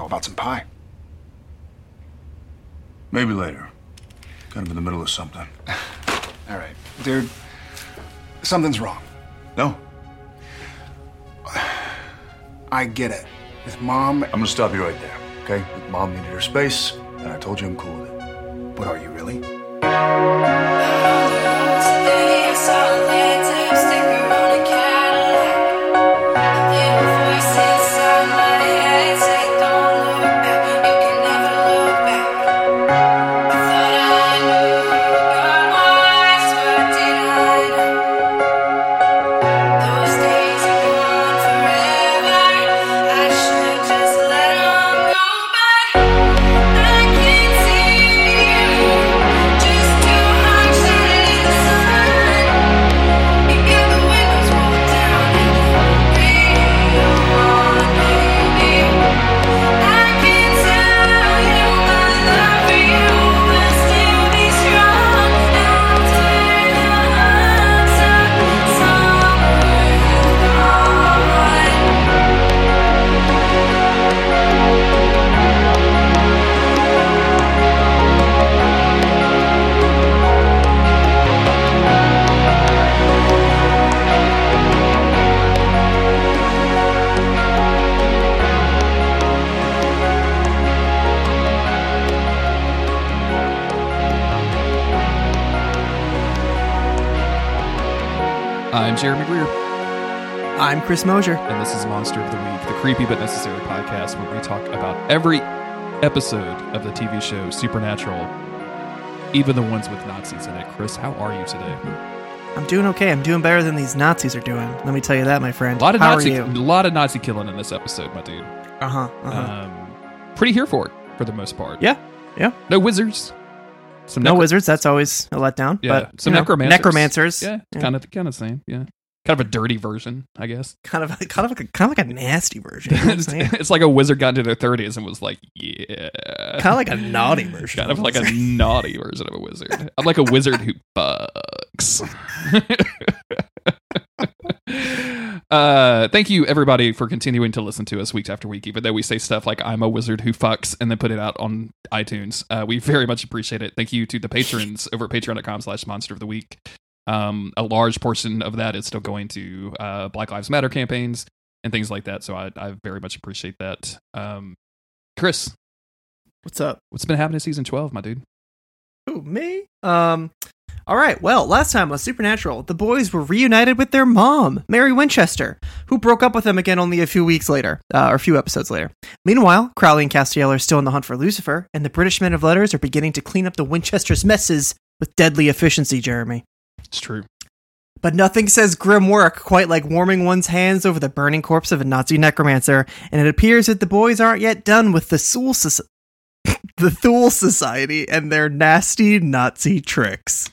How 0.00 0.06
about 0.06 0.24
some 0.24 0.34
pie? 0.34 0.64
Maybe 3.12 3.34
later. 3.34 3.68
Kind 4.48 4.66
of 4.66 4.70
in 4.70 4.74
the 4.74 4.80
middle 4.80 5.02
of 5.02 5.10
something. 5.10 5.46
All 6.48 6.56
right, 6.56 6.74
dude. 7.02 7.28
Something's 8.40 8.80
wrong. 8.80 9.02
No? 9.58 9.76
I 12.72 12.86
get 12.86 13.10
it. 13.10 13.26
With 13.66 13.78
mom, 13.82 14.24
I'm 14.24 14.30
gonna 14.30 14.46
stop 14.46 14.72
you 14.72 14.82
right 14.82 14.98
there, 15.02 15.18
okay? 15.44 15.62
Mom 15.90 16.14
needed 16.14 16.32
her 16.32 16.40
space, 16.40 16.94
and 17.18 17.28
I 17.28 17.38
told 17.38 17.60
you 17.60 17.66
I'm 17.66 17.76
cool 17.76 18.00
with 18.00 18.10
it. 18.10 18.76
but 18.76 18.86
are 18.88 18.96
you 18.96 19.10
really? 19.10 20.59
I'm 98.72 98.96
Jeremy 98.96 99.24
Greer, 99.26 99.44
I'm 100.58 100.80
Chris 100.82 101.04
Mosier. 101.04 101.34
and 101.34 101.60
this 101.60 101.74
is 101.74 101.84
Monster 101.86 102.20
of 102.20 102.30
the 102.30 102.36
Week, 102.38 102.62
the 102.68 102.80
creepy 102.80 103.04
but 103.04 103.18
necessary 103.18 103.58
podcast 103.60 104.20
where 104.22 104.34
we 104.34 104.40
talk 104.42 104.64
about 104.68 105.10
every 105.10 105.40
episode 106.02 106.56
of 106.74 106.84
the 106.84 106.90
TV 106.92 107.20
show 107.20 107.50
Supernatural, 107.50 108.22
even 109.34 109.56
the 109.56 109.62
ones 109.62 109.88
with 109.88 109.98
Nazis 110.06 110.46
in 110.46 110.54
it. 110.54 110.66
Chris, 110.76 110.96
how 110.96 111.12
are 111.14 111.36
you 111.38 111.44
today? 111.46 111.76
I'm 112.56 112.66
doing 112.66 112.86
okay. 112.86 113.10
I'm 113.10 113.22
doing 113.22 113.42
better 113.42 113.62
than 113.62 113.74
these 113.76 113.94
Nazis 113.96 114.34
are 114.36 114.40
doing. 114.40 114.68
Let 114.84 114.92
me 114.94 115.00
tell 115.00 115.16
you 115.16 115.24
that, 115.24 115.40
my 115.42 115.52
friend. 115.52 115.80
A 115.80 115.82
lot 115.84 115.94
of 115.94 116.00
How 116.00 116.14
Nazi, 116.14 116.36
a 116.36 116.44
lot 116.46 116.86
of 116.86 116.92
Nazi 116.92 117.18
killing 117.18 117.48
in 117.48 117.56
this 117.56 117.72
episode, 117.72 118.12
my 118.14 118.22
dude. 118.22 118.42
Uh 118.80 118.88
huh. 118.88 119.08
Uh-huh. 119.22 119.52
Um, 119.64 120.34
pretty 120.36 120.52
here 120.52 120.66
for 120.66 120.86
it 120.86 120.92
for 121.18 121.24
the 121.24 121.32
most 121.32 121.56
part. 121.56 121.82
yeah. 121.82 121.96
Yeah. 122.36 122.52
No 122.70 122.78
wizards. 122.78 123.32
Some 124.10 124.22
No 124.22 124.34
necro- 124.34 124.38
wizards. 124.38 124.66
That's 124.66 124.86
always 124.86 125.26
a 125.32 125.36
letdown. 125.36 125.78
Yeah, 125.82 126.00
But 126.10 126.20
some 126.20 126.32
you 126.32 126.34
know, 126.34 126.40
necromancers. 126.40 126.70
Necromancers. 126.78 127.42
Yeah, 127.42 127.60
kind 127.80 127.96
of 127.96 128.10
kind 128.10 128.28
of 128.28 128.34
same. 128.34 128.62
Yeah, 128.66 128.84
kind 129.26 129.40
of 129.40 129.40
a 129.40 129.44
dirty 129.44 129.76
version, 129.76 130.24
I 130.38 130.46
guess. 130.46 130.76
Kind 130.84 131.04
of, 131.04 131.10
kind 131.28 131.44
of 131.44 131.50
like 131.50 131.60
a, 131.60 131.66
kind 131.72 131.90
of 131.92 131.96
like 131.98 132.06
a 132.06 132.12
nasty 132.12 132.58
version. 132.58 132.96
You 132.96 133.04
know 133.04 133.12
it's, 133.12 133.28
it's 133.32 133.70
like 133.70 133.82
a 133.82 133.88
wizard 133.88 134.18
got 134.18 134.30
into 134.30 134.42
their 134.42 134.54
thirties 134.54 134.96
and 134.96 135.06
was 135.06 135.22
like, 135.22 135.38
yeah, 135.54 136.08
kind 136.58 136.66
of 136.66 136.74
like 136.76 136.88
a 136.90 136.96
naughty 136.96 137.44
version. 137.50 137.78
kind 137.80 137.92
of 137.92 137.98
like 138.00 138.16
a 138.16 138.30
naughty 138.32 138.96
version 138.96 139.26
of 139.28 139.34
a 139.34 139.38
wizard. 139.40 139.90
I'm 139.96 140.04
like 140.04 140.18
a 140.18 140.24
wizard 140.24 140.56
who 140.60 140.72
fucks. 140.96 142.02
Uh, 145.50 146.08
thank 146.08 146.30
you 146.30 146.46
everybody 146.46 146.92
for 146.92 147.08
continuing 147.08 147.52
to 147.52 147.60
listen 147.60 147.84
to 147.86 148.00
us 148.00 148.14
week 148.14 148.30
after 148.30 148.46
week, 148.48 148.66
even 148.66 148.82
though 148.82 148.92
we 148.92 149.02
say 149.02 149.18
stuff 149.18 149.46
like 149.46 149.60
"I'm 149.64 149.82
a 149.82 149.88
wizard 149.88 150.20
who 150.20 150.32
fucks" 150.32 150.76
and 150.80 150.90
then 150.90 150.98
put 150.98 151.10
it 151.10 151.18
out 151.18 151.36
on 151.38 151.70
iTunes. 151.92 152.44
Uh, 152.50 152.64
we 152.66 152.78
very 152.78 153.06
much 153.06 153.24
appreciate 153.24 153.62
it. 153.62 153.74
Thank 153.76 153.92
you 153.92 154.06
to 154.06 154.18
the 154.18 154.28
patrons 154.28 154.88
over 154.92 155.06
at 155.06 155.10
Patreon.com/slash 155.10 155.86
Monster 155.86 156.14
of 156.14 156.20
the 156.20 156.26
Week. 156.26 156.58
Um, 157.06 157.52
a 157.56 157.62
large 157.62 158.00
portion 158.00 158.42
of 158.42 158.56
that 158.56 158.76
is 158.76 158.86
still 158.86 159.00
going 159.00 159.28
to 159.28 159.74
uh, 159.80 160.08
Black 160.08 160.30
Lives 160.30 160.50
Matter 160.50 160.68
campaigns 160.68 161.26
and 161.64 161.72
things 161.72 161.90
like 161.90 162.04
that. 162.04 162.22
So 162.22 162.34
I, 162.36 162.50
I 162.56 162.74
very 162.84 163.00
much 163.00 163.16
appreciate 163.16 163.56
that. 163.58 163.98
Um, 164.14 164.54
Chris, 165.18 165.52
What's 166.42 166.60
up? 166.60 166.78
what's 166.90 167.04
been 167.04 167.16
happening 167.16 167.40
season 167.40 167.64
twelve, 167.64 167.92
my 167.92 168.00
dude? 168.00 168.22
Who 169.06 169.22
me? 169.22 169.66
Um. 169.82 170.30
All 170.90 170.96
right. 170.96 171.22
Well, 171.22 171.46
last 171.46 171.70
time 171.70 171.92
on 171.92 171.98
Supernatural, 171.98 172.64
the 172.64 172.74
boys 172.74 173.12
were 173.12 173.22
reunited 173.22 173.78
with 173.78 173.92
their 173.92 174.04
mom, 174.04 174.64
Mary 174.68 174.92
Winchester, 174.92 175.56
who 175.86 175.98
broke 175.98 176.20
up 176.20 176.34
with 176.34 176.42
them 176.42 176.58
again 176.58 176.80
only 176.80 177.00
a 177.00 177.06
few 177.06 177.24
weeks 177.24 177.48
later, 177.48 177.80
uh, 177.94 178.08
or 178.08 178.16
a 178.16 178.18
few 178.18 178.36
episodes 178.36 178.72
later. 178.72 178.90
Meanwhile, 179.24 179.70
Crowley 179.76 180.02
and 180.02 180.10
Castiel 180.10 180.52
are 180.52 180.58
still 180.58 180.80
in 180.80 180.84
the 180.84 180.90
hunt 180.90 181.04
for 181.04 181.16
Lucifer, 181.16 181.68
and 181.72 181.84
the 181.84 181.90
British 181.90 182.20
men 182.20 182.34
of 182.34 182.42
letters 182.42 182.74
are 182.74 182.80
beginning 182.80 183.12
to 183.12 183.20
clean 183.20 183.46
up 183.46 183.54
the 183.54 183.62
Winchesters' 183.62 184.24
messes 184.24 184.74
with 184.98 185.14
deadly 185.14 185.48
efficiency. 185.48 186.00
Jeremy. 186.00 186.42
It's 186.82 186.98
true. 186.98 187.22
But 188.00 188.16
nothing 188.16 188.48
says 188.48 188.74
grim 188.74 189.08
work 189.08 189.38
quite 189.38 189.68
like 189.68 189.84
warming 189.84 190.24
one's 190.24 190.48
hands 190.48 190.84
over 190.84 190.98
the 190.98 191.08
burning 191.08 191.42
corpse 191.42 191.70
of 191.70 191.80
a 191.80 191.84
Nazi 191.84 192.18
necromancer, 192.18 192.84
and 193.12 193.20
it 193.20 193.30
appears 193.30 193.66
that 193.66 193.78
the 193.78 193.86
boys 193.86 194.20
aren't 194.20 194.42
yet 194.42 194.64
done 194.64 194.90
with 194.90 195.10
the 195.10 195.18
Thule, 195.18 195.54
Soc- 195.54 195.86
the 196.78 196.90
Thule 196.90 197.30
Society 197.30 198.08
and 198.08 198.32
their 198.32 198.48
nasty 198.48 199.20
Nazi 199.20 199.80
tricks. 199.80 200.50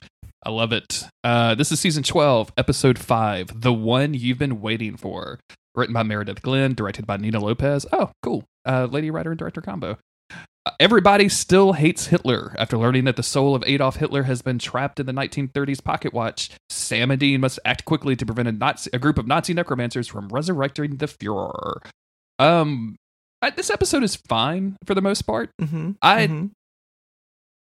I 0.48 0.50
love 0.50 0.72
it. 0.72 1.04
Uh, 1.26 1.56
this 1.56 1.74
is 1.74 1.80
season 1.82 2.04
12, 2.04 2.54
episode 2.56 2.98
5, 2.98 3.60
The 3.60 3.74
One 3.74 4.14
You've 4.14 4.38
Been 4.38 4.62
Waiting 4.62 4.96
For. 4.96 5.42
Written 5.76 5.94
by 5.94 6.04
Meredith 6.04 6.42
Glynn, 6.42 6.74
directed 6.74 7.06
by 7.06 7.18
Nina 7.18 7.42
Lopez. 7.42 7.86
Oh, 7.92 8.12
cool. 8.24 8.46
Uh, 8.66 8.88
lady 8.90 9.12
writer 9.12 9.32
and 9.32 9.38
director 9.38 9.60
combo. 9.60 9.98
Uh, 10.32 10.72
everybody 10.80 11.28
still 11.28 11.74
hates 11.74 12.08
Hitler. 12.08 12.56
After 12.58 12.78
learning 12.78 13.04
that 13.04 13.18
the 13.18 13.24
soul 13.24 13.56
of 13.56 13.64
Adolf 13.68 13.98
Hitler 13.98 14.24
has 14.24 14.42
been 14.42 14.58
trapped 14.58 15.02
in 15.02 15.06
the 15.06 15.12
1930s 15.12 15.84
pocket 15.84 16.14
watch, 16.14 16.50
Sam 16.70 17.12
and 17.12 17.20
Dean 17.20 17.42
must 17.42 17.60
act 17.66 17.84
quickly 17.84 18.16
to 18.16 18.26
prevent 18.26 18.48
a, 18.48 18.54
Nazi, 18.54 18.90
a 18.94 19.00
group 19.00 19.18
of 19.18 19.28
Nazi 19.28 19.54
necromancers 19.54 20.08
from 20.08 20.30
resurrecting 20.30 20.96
the 20.96 21.08
Fuhrer. 21.08 21.82
Um, 22.40 22.96
I, 23.42 23.50
this 23.50 23.70
episode 23.70 24.04
is 24.04 24.16
fine 24.16 24.78
for 24.86 24.96
the 24.96 25.02
most 25.02 25.24
part. 25.24 25.50
Mm-hmm. 25.62 25.92
I 26.02 26.50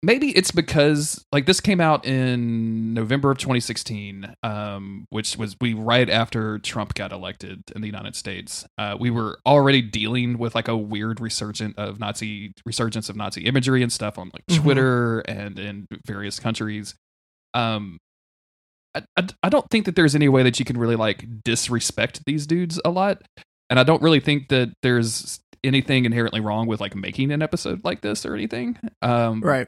maybe 0.04 0.30
it's 0.38 0.52
because 0.52 1.26
like 1.32 1.46
this 1.48 1.60
came 1.62 1.80
out 1.82 2.06
in 2.06 2.94
November 2.94 3.32
of 3.32 3.38
2016, 3.40 4.36
um, 4.44 5.06
which 5.10 5.38
was 5.38 5.56
we 5.62 5.74
right 5.74 6.10
after 6.10 6.60
Trump 6.60 6.94
got 6.94 7.12
elected 7.12 7.64
in 7.76 7.82
the 7.82 7.88
United 7.88 8.16
States. 8.16 8.66
Uh, 8.78 8.98
we 9.00 9.10
were 9.10 9.40
already 9.46 9.82
dealing 9.82 10.38
with 10.38 10.54
like 10.54 10.68
a 10.68 10.78
weird 10.78 11.20
resurgence 11.22 11.74
of 11.78 12.00
Nazi 12.00 12.54
resurgence 12.66 13.10
of 13.10 13.16
Nazi 13.16 13.46
imagery 13.46 13.82
and 13.82 13.92
stuff 13.92 14.20
on 14.20 14.30
like 14.34 14.46
Mhm. 14.48 14.62
Twitter 14.62 15.20
and 15.22 15.58
in 15.58 15.88
various 16.06 16.40
countries. 16.40 16.94
Um, 17.54 17.98
I, 18.94 19.04
I, 19.18 19.28
I 19.44 19.50
don't 19.50 19.68
think 19.72 19.86
that 19.86 19.96
there's 19.96 20.14
any 20.16 20.30
way 20.30 20.44
that 20.44 20.60
you 20.60 20.66
can 20.66 20.78
really 20.78 20.96
like 20.98 21.26
disrespect 21.44 22.22
these 22.26 22.46
dudes 22.46 22.80
a 22.86 22.90
lot, 22.90 23.22
and 23.70 23.80
I 23.80 23.84
don't 23.84 24.02
really 24.02 24.20
think 24.20 24.50
that 24.50 24.74
there's 24.84 25.40
anything 25.64 26.04
inherently 26.04 26.42
wrong 26.42 26.68
with 26.68 26.82
like 26.82 26.94
making 26.94 27.32
an 27.32 27.42
episode 27.42 27.86
like 27.86 28.02
this 28.02 28.26
or 28.26 28.36
anything. 28.36 28.78
Um, 29.02 29.40
Right. 29.40 29.68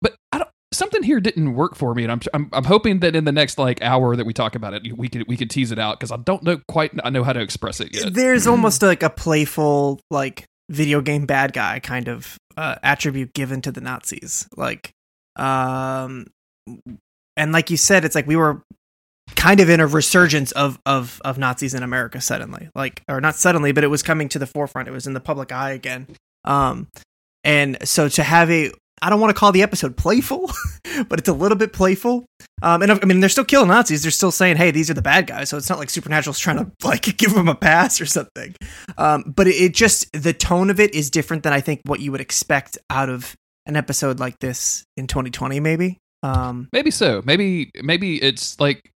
But 0.00 0.16
I 0.32 0.38
don't. 0.38 0.50
Something 0.72 1.02
here 1.02 1.20
didn't 1.20 1.54
work 1.54 1.74
for 1.74 1.94
me, 1.94 2.02
and 2.02 2.12
I'm, 2.12 2.20
I'm 2.34 2.50
I'm 2.52 2.64
hoping 2.64 3.00
that 3.00 3.14
in 3.16 3.24
the 3.24 3.32
next 3.32 3.56
like 3.56 3.80
hour 3.82 4.16
that 4.16 4.26
we 4.26 4.32
talk 4.32 4.54
about 4.54 4.74
it, 4.74 4.96
we 4.96 5.08
could 5.08 5.26
we 5.28 5.36
could 5.36 5.50
tease 5.50 5.72
it 5.72 5.78
out 5.78 5.98
because 5.98 6.10
I 6.10 6.16
don't 6.16 6.42
know 6.42 6.60
quite 6.68 6.92
I 7.04 7.10
know 7.10 7.24
how 7.24 7.32
to 7.32 7.40
express 7.40 7.80
it 7.80 7.94
yet. 7.94 8.12
There's 8.12 8.46
almost 8.46 8.82
like 8.82 9.02
a 9.02 9.10
playful, 9.10 10.00
like 10.10 10.44
video 10.68 11.00
game 11.00 11.24
bad 11.24 11.52
guy 11.52 11.78
kind 11.78 12.08
of 12.08 12.36
uh, 12.56 12.76
attribute 12.82 13.32
given 13.32 13.62
to 13.62 13.72
the 13.72 13.80
Nazis. 13.80 14.48
Like, 14.56 14.90
um, 15.36 16.26
and 17.36 17.52
like 17.52 17.70
you 17.70 17.76
said, 17.76 18.04
it's 18.04 18.14
like 18.14 18.26
we 18.26 18.36
were 18.36 18.62
kind 19.34 19.60
of 19.60 19.68
in 19.68 19.80
a 19.80 19.86
resurgence 19.86 20.52
of 20.52 20.78
of 20.86 21.20
of 21.24 21.38
Nazis 21.38 21.74
in 21.74 21.82
America 21.82 22.20
suddenly, 22.20 22.68
like 22.74 23.02
or 23.08 23.20
not 23.20 23.36
suddenly, 23.36 23.72
but 23.72 23.84
it 23.84 23.88
was 23.88 24.02
coming 24.02 24.28
to 24.30 24.38
the 24.38 24.46
forefront. 24.46 24.88
It 24.88 24.92
was 24.92 25.06
in 25.06 25.14
the 25.14 25.20
public 25.20 25.52
eye 25.52 25.72
again. 25.72 26.06
Um, 26.44 26.88
and 27.44 27.78
so 27.86 28.08
to 28.08 28.22
have 28.22 28.50
a 28.50 28.72
I 29.02 29.10
don't 29.10 29.20
want 29.20 29.34
to 29.34 29.38
call 29.38 29.52
the 29.52 29.62
episode 29.62 29.96
playful, 29.96 30.50
but 31.08 31.18
it's 31.18 31.28
a 31.28 31.32
little 31.32 31.58
bit 31.58 31.72
playful. 31.72 32.24
Um, 32.62 32.82
and 32.82 32.92
I 32.92 33.04
mean, 33.04 33.20
they're 33.20 33.28
still 33.28 33.44
killing 33.44 33.68
Nazis. 33.68 34.02
They're 34.02 34.10
still 34.10 34.30
saying, 34.30 34.56
"Hey, 34.56 34.70
these 34.70 34.88
are 34.90 34.94
the 34.94 35.02
bad 35.02 35.26
guys." 35.26 35.50
So 35.50 35.56
it's 35.56 35.68
not 35.68 35.78
like 35.78 35.90
Supernatural's 35.90 36.38
trying 36.38 36.58
to 36.58 36.70
like 36.86 37.02
give 37.16 37.34
them 37.34 37.48
a 37.48 37.54
pass 37.54 38.00
or 38.00 38.06
something. 38.06 38.54
Um, 38.96 39.34
but 39.36 39.46
it, 39.46 39.56
it 39.56 39.74
just 39.74 40.10
the 40.12 40.32
tone 40.32 40.70
of 40.70 40.80
it 40.80 40.94
is 40.94 41.10
different 41.10 41.42
than 41.42 41.52
I 41.52 41.60
think 41.60 41.82
what 41.84 42.00
you 42.00 42.12
would 42.12 42.20
expect 42.20 42.78
out 42.88 43.10
of 43.10 43.34
an 43.66 43.76
episode 43.76 44.20
like 44.20 44.38
this 44.38 44.84
in 44.96 45.06
2020, 45.06 45.60
maybe. 45.60 45.98
Um, 46.22 46.68
Maybe 46.72 46.90
so. 46.90 47.22
Maybe 47.24 47.70
maybe 47.82 48.20
it's 48.22 48.58
like 48.58 48.90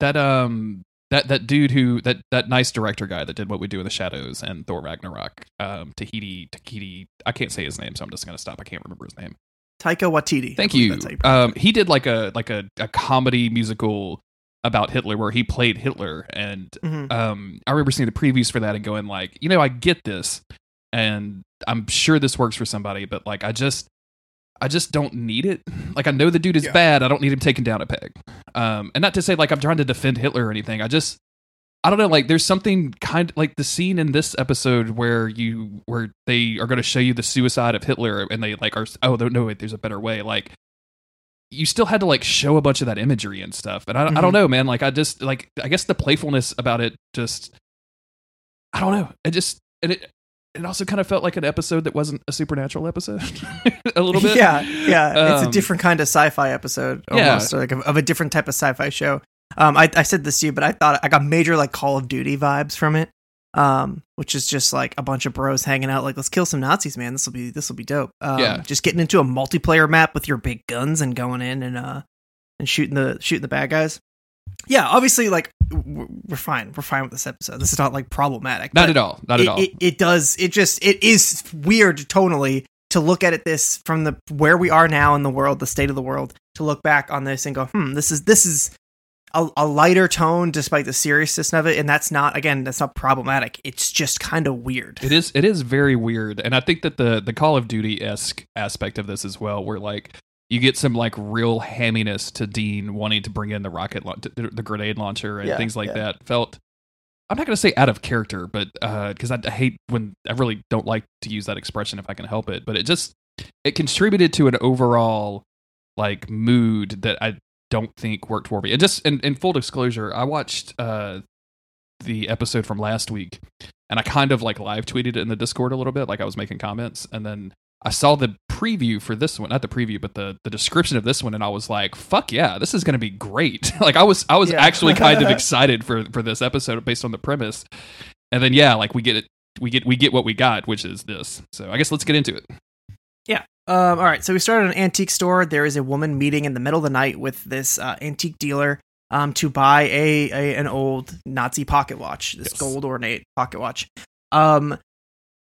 that 0.00 0.16
um 0.16 0.82
that 1.10 1.28
that 1.28 1.46
dude 1.46 1.70
who 1.70 2.00
that 2.02 2.18
that 2.30 2.48
nice 2.48 2.70
director 2.70 3.06
guy 3.06 3.24
that 3.24 3.34
did 3.34 3.50
what 3.50 3.60
we 3.60 3.66
do 3.66 3.78
in 3.80 3.84
the 3.84 3.90
shadows 3.90 4.42
and 4.42 4.66
Thor 4.66 4.80
Ragnarok. 4.80 5.44
Um 5.58 5.92
Tahiti 5.96 6.48
Tahiti 6.52 7.08
I 7.26 7.32
can't 7.32 7.52
say 7.52 7.64
his 7.64 7.80
name, 7.80 7.94
so 7.96 8.04
I'm 8.04 8.10
just 8.10 8.24
gonna 8.26 8.38
stop. 8.38 8.60
I 8.60 8.64
can't 8.64 8.82
remember 8.84 9.04
his 9.04 9.16
name. 9.18 9.34
Taika 9.82 10.10
Waititi. 10.10 10.56
Thank 10.56 10.74
you. 10.74 10.98
Um 11.24 11.52
he 11.56 11.72
did 11.72 11.88
like 11.88 12.06
a 12.06 12.30
like 12.34 12.50
a, 12.50 12.64
a 12.78 12.88
comedy 12.88 13.48
musical 13.48 14.20
about 14.62 14.90
Hitler 14.90 15.16
where 15.16 15.30
he 15.30 15.42
played 15.42 15.78
Hitler 15.78 16.26
and. 16.30 16.68
Mhm. 16.84 17.10
um 17.10 17.60
I 17.66 17.70
remember 17.72 17.90
seeing 17.90 18.06
the 18.06 18.12
previews 18.12 18.52
for 18.52 18.60
that 18.60 18.74
and 18.74 18.84
going 18.84 19.06
like, 19.06 19.38
you 19.40 19.48
know, 19.48 19.60
I 19.60 19.68
get 19.68 20.04
this 20.04 20.42
and 20.92 21.42
I'm 21.66 21.86
sure 21.88 22.18
this 22.18 22.38
works 22.38 22.56
for 22.56 22.64
somebody, 22.66 23.04
but 23.04 23.26
like 23.26 23.42
I 23.44 23.52
just 23.52 23.86
I 24.60 24.68
just 24.68 24.92
don't 24.92 25.14
need 25.14 25.46
it. 25.46 25.62
Like 25.96 26.06
I 26.06 26.10
know 26.10 26.30
the 26.30 26.38
dude 26.38 26.56
is 26.56 26.64
Yeah. 26.64 26.72
bad. 26.72 27.02
I 27.02 27.08
don't 27.08 27.20
need 27.22 27.32
him 27.32 27.38
taken 27.38 27.64
down 27.64 27.80
a 27.80 27.86
peg. 27.86 28.12
Um 28.54 28.90
and 28.94 29.02
not 29.02 29.14
to 29.14 29.22
say 29.22 29.34
like 29.34 29.50
I'm 29.52 29.60
trying 29.60 29.78
to 29.78 29.84
defend 29.84 30.18
Hitler 30.18 30.46
or 30.46 30.50
anything. 30.50 30.80
I 30.82 30.88
just 30.88 31.16
I 31.82 31.88
don't 31.88 31.98
know, 31.98 32.08
like 32.08 32.28
there's 32.28 32.44
something 32.44 32.92
kind 33.00 33.30
of 33.30 33.36
like 33.38 33.56
the 33.56 33.64
scene 33.64 33.98
in 33.98 34.12
this 34.12 34.36
episode 34.38 34.90
where 34.90 35.28
you 35.28 35.80
where 35.86 36.10
they 36.26 36.58
are 36.58 36.66
going 36.66 36.76
to 36.76 36.82
show 36.82 36.98
you 37.00 37.14
the 37.14 37.22
suicide 37.22 37.74
of 37.74 37.84
Hitler 37.84 38.26
and 38.30 38.42
they 38.42 38.54
like 38.56 38.76
are 38.76 38.86
oh 39.02 39.16
no 39.16 39.46
wait 39.46 39.58
there's 39.60 39.72
a 39.72 39.78
better 39.78 39.98
way 39.98 40.20
like 40.20 40.50
you 41.50 41.64
still 41.66 41.86
had 41.86 42.00
to 42.00 42.06
like 42.06 42.22
show 42.22 42.56
a 42.56 42.60
bunch 42.60 42.80
of 42.82 42.86
that 42.86 42.98
imagery 42.98 43.40
and 43.40 43.54
stuff 43.54 43.84
and 43.88 43.96
I, 43.96 44.02
I 44.06 44.20
don't 44.20 44.24
Mhm. 44.30 44.32
know 44.34 44.48
man 44.48 44.66
like 44.66 44.82
I 44.82 44.90
just 44.90 45.22
like 45.22 45.48
I 45.62 45.68
guess 45.68 45.84
the 45.84 45.94
playfulness 45.94 46.54
about 46.58 46.80
it 46.82 46.94
just 47.14 47.54
I 48.72 48.80
don't 48.80 48.92
know 48.92 49.12
it 49.24 49.30
just 49.32 49.58
and 49.82 49.92
it 49.92 50.10
it 50.54 50.64
also 50.64 50.84
kind 50.84 51.00
of 51.00 51.06
felt 51.06 51.22
like 51.22 51.36
an 51.36 51.44
episode 51.44 51.84
that 51.84 51.94
wasn't 51.94 52.22
a 52.28 52.32
supernatural 52.32 52.88
episode 52.88 53.22
a 53.96 54.02
little 54.02 54.20
bit 54.20 54.36
Yeah, 54.36 54.60
yeah. 54.62 55.32
it's 55.34 55.42
a 55.42 55.46
Um, 55.46 55.50
different 55.50 55.80
kind 55.80 56.00
of 56.00 56.04
sci-fi 56.04 56.50
episode, 56.52 57.04
Yeah. 57.12 57.28
almost 57.30 57.52
like 57.52 57.70
of, 57.72 57.80
of 57.82 57.96
a 57.96 58.02
different 58.02 58.32
type 58.32 58.46
of 58.48 58.54
sci-fi 58.54 58.88
show. 58.88 59.20
Um, 59.56 59.76
I, 59.76 59.90
I 59.96 60.02
said 60.02 60.24
this 60.24 60.40
to 60.40 60.46
you, 60.46 60.52
but 60.52 60.62
I 60.64 60.72
thought 60.72 61.00
I 61.02 61.08
got 61.08 61.24
major 61.24 61.56
like 61.56 61.72
Call 61.72 61.96
of 61.98 62.08
Duty 62.08 62.36
vibes 62.36 62.76
from 62.76 62.96
it. 62.96 63.10
Um, 63.54 64.04
which 64.14 64.36
is 64.36 64.46
just 64.46 64.72
like 64.72 64.94
a 64.96 65.02
bunch 65.02 65.26
of 65.26 65.32
bros 65.32 65.64
hanging 65.64 65.90
out, 65.90 66.04
like 66.04 66.16
let's 66.16 66.28
kill 66.28 66.46
some 66.46 66.60
Nazis, 66.60 66.96
man. 66.96 67.14
This 67.14 67.26
will 67.26 67.32
be 67.32 67.50
this 67.50 67.68
will 67.68 67.74
be 67.74 67.82
dope. 67.82 68.10
Um, 68.20 68.38
Yeah. 68.38 68.58
just 68.58 68.84
getting 68.84 69.00
into 69.00 69.18
a 69.18 69.24
multiplayer 69.24 69.88
map 69.90 70.14
with 70.14 70.28
your 70.28 70.36
big 70.36 70.64
guns 70.68 71.00
and 71.00 71.16
going 71.16 71.42
in 71.42 71.64
and 71.64 71.76
uh 71.76 72.02
and 72.60 72.68
shooting 72.68 72.94
the 72.94 73.18
shooting 73.20 73.42
the 73.42 73.48
bad 73.48 73.70
guys. 73.70 73.98
Yeah, 74.66 74.86
obviously, 74.86 75.28
like 75.28 75.50
we're 75.72 76.36
fine. 76.36 76.72
We're 76.76 76.82
fine 76.82 77.02
with 77.02 77.10
this 77.12 77.26
episode. 77.26 77.60
This 77.60 77.72
is 77.72 77.78
not 77.78 77.92
like 77.92 78.10
problematic. 78.10 78.74
not 78.74 78.90
at 78.90 78.96
all 78.96 79.20
not 79.26 79.40
it, 79.40 79.44
at 79.44 79.48
all 79.48 79.60
It, 79.60 79.70
it 79.80 79.98
does. 79.98 80.36
It 80.38 80.52
just 80.52 80.84
it 80.84 81.02
is 81.02 81.42
weird 81.52 81.98
tonally 81.98 82.64
to 82.90 83.00
look 83.00 83.24
at 83.24 83.32
it 83.32 83.44
this 83.44 83.80
from 83.84 84.04
the 84.04 84.16
where 84.30 84.56
we 84.56 84.70
are 84.70 84.88
now 84.88 85.14
in 85.14 85.22
the 85.22 85.30
world, 85.30 85.60
the 85.60 85.66
state 85.66 85.90
of 85.90 85.96
the 85.96 86.02
world, 86.02 86.34
to 86.56 86.64
look 86.64 86.82
back 86.82 87.10
on 87.10 87.24
this 87.24 87.46
and 87.46 87.54
go, 87.54 87.66
hmm, 87.66 87.94
this 87.94 88.10
is 88.10 88.24
this 88.24 88.44
is 88.44 88.70
a, 89.32 89.48
a 89.56 89.66
lighter 89.66 90.08
tone 90.08 90.50
despite 90.50 90.84
the 90.84 90.92
seriousness 90.92 91.52
of 91.52 91.66
it, 91.66 91.78
and 91.78 91.88
that's 91.88 92.10
not 92.10 92.36
again 92.36 92.64
that's 92.64 92.80
not 92.80 92.94
problematic. 92.94 93.60
It's 93.64 93.90
just 93.90 94.20
kind 94.20 94.46
of 94.46 94.58
weird. 94.58 95.00
It 95.02 95.12
is 95.12 95.32
it 95.34 95.44
is 95.44 95.62
very 95.62 95.96
weird, 95.96 96.40
and 96.40 96.54
I 96.54 96.60
think 96.60 96.82
that 96.82 96.96
the 96.96 97.20
the 97.20 97.32
Call 97.32 97.56
of 97.56 97.68
Duty 97.68 98.02
esque 98.02 98.44
aspect 98.56 98.98
of 98.98 99.06
this 99.06 99.24
as 99.24 99.40
well, 99.40 99.64
where 99.64 99.78
like 99.78 100.16
you 100.50 100.58
get 100.58 100.76
some 100.76 100.94
like 100.94 101.14
real 101.16 101.60
hamminess 101.60 102.30
to 102.32 102.46
Dean 102.46 102.94
wanting 102.94 103.22
to 103.22 103.30
bring 103.30 103.50
in 103.50 103.62
the 103.62 103.70
rocket 103.70 104.04
laun- 104.04 104.20
the, 104.20 104.62
grenade 104.62 104.98
launcher 104.98 105.38
and 105.38 105.48
Yeah, 105.48 105.56
things 105.56 105.76
like 105.76 105.88
yeah. 105.88 105.94
that. 105.94 106.24
Felt 106.24 106.58
I'm 107.30 107.38
not 107.38 107.46
going 107.46 107.54
to 107.54 107.60
say 107.60 107.72
out 107.76 107.88
of 107.88 108.02
character, 108.02 108.48
but 108.48 108.68
because 108.72 109.30
I, 109.30 109.38
I 109.44 109.50
hate 109.50 109.76
when 109.88 110.14
I 110.28 110.32
really 110.32 110.62
don't 110.68 110.84
like 110.84 111.04
to 111.22 111.30
use 111.30 111.46
that 111.46 111.56
expression 111.56 112.00
if 112.00 112.06
I 112.10 112.14
can 112.14 112.26
help 112.26 112.50
it, 112.50 112.64
but 112.66 112.76
it 112.76 112.84
just 112.84 113.12
it 113.64 113.76
contributed 113.76 114.32
to 114.34 114.48
an 114.48 114.56
overall 114.60 115.44
like 115.96 116.28
mood 116.28 117.02
that 117.02 117.18
I 117.22 117.38
don't 117.70 117.94
think 117.96 118.28
worked 118.28 118.48
for 118.48 118.60
me. 118.60 118.72
And 118.72 118.80
just 118.80 119.06
in, 119.06 119.20
in 119.20 119.36
full 119.36 119.52
disclosure, 119.52 120.12
I 120.12 120.24
watched 120.24 120.74
uh 120.78 121.20
the 122.02 122.28
episode 122.28 122.66
from 122.66 122.78
last 122.78 123.10
week 123.10 123.38
and 123.90 124.00
I 124.00 124.02
kind 124.02 124.32
of 124.32 124.42
like 124.42 124.58
live 124.58 124.86
tweeted 124.86 125.08
it 125.08 125.16
in 125.18 125.28
the 125.28 125.36
Discord 125.36 125.70
a 125.70 125.76
little 125.76 125.92
bit, 125.92 126.08
like 126.08 126.20
I 126.20 126.24
was 126.24 126.36
making 126.36 126.58
comments, 126.58 127.06
and 127.12 127.24
then 127.24 127.54
I 127.82 127.90
saw 127.90 128.16
the 128.16 128.34
preview 128.60 129.00
for 129.00 129.14
this 129.16 129.38
one, 129.40 129.48
not 129.50 129.62
the 129.62 129.68
preview, 129.68 130.00
but 130.00 130.14
the 130.14 130.36
the 130.44 130.50
description 130.50 130.96
of 130.96 131.04
this 131.04 131.22
one, 131.22 131.34
and 131.34 131.42
I 131.42 131.48
was 131.48 131.70
like, 131.70 131.94
"Fuck 131.94 132.32
yeah, 132.32 132.58
this 132.58 132.74
is 132.74 132.84
going 132.84 132.92
to 132.94 132.98
be 132.98 133.10
great!" 133.10 133.72
like 133.80 133.96
I 133.96 134.02
was 134.02 134.24
I 134.28 134.36
was 134.36 134.50
Yeah. 134.50 134.60
actually 134.62 134.94
kind 134.94 135.22
of 135.22 135.30
excited 135.36 135.84
for 135.84 136.04
for 136.12 136.22
this 136.22 136.42
episode 136.42 136.84
based 136.84 137.04
on 137.04 137.10
the 137.12 137.18
premise, 137.18 137.64
and 138.32 138.42
then 138.42 138.52
yeah, 138.52 138.74
like 138.74 138.94
we 138.94 139.02
get 139.02 139.16
it, 139.16 139.26
we 139.60 139.70
get 139.70 139.86
we 139.86 139.96
get 139.96 140.12
what 140.12 140.24
we 140.24 140.34
got, 140.34 140.66
which 140.66 140.84
is 140.84 141.04
this. 141.04 141.42
So 141.52 141.70
I 141.70 141.76
guess 141.78 141.90
let's 141.90 142.04
get 142.04 142.16
into 142.16 142.36
it. 142.36 142.44
Yeah. 143.26 143.42
Um, 143.66 143.98
all 143.98 144.04
right, 144.04 144.24
so 144.24 144.32
we 144.32 144.38
started 144.40 144.70
an 144.72 144.76
antique 144.76 145.10
store. 145.10 145.46
There 145.46 145.64
is 145.64 145.76
a 145.76 145.82
woman 145.82 146.18
meeting 146.18 146.44
in 146.44 146.54
the 146.54 146.60
middle 146.60 146.78
of 146.78 146.84
the 146.84 146.90
night 146.90 147.20
with 147.20 147.42
this 147.44 147.78
uh, 147.78 147.96
antique 148.02 148.36
dealer 148.38 148.80
um, 149.12 149.32
to 149.34 149.48
buy 149.48 149.82
a, 149.82 150.30
a 150.32 150.54
an 150.56 150.66
old 150.66 151.14
Nazi 151.24 151.64
pocket 151.64 151.98
watch, 151.98 152.32
this 152.32 152.48
Yes. 152.52 152.58
gold 152.60 152.84
ornate 152.84 153.22
pocket 153.36 153.60
watch. 153.60 153.86
Um, 154.32 154.76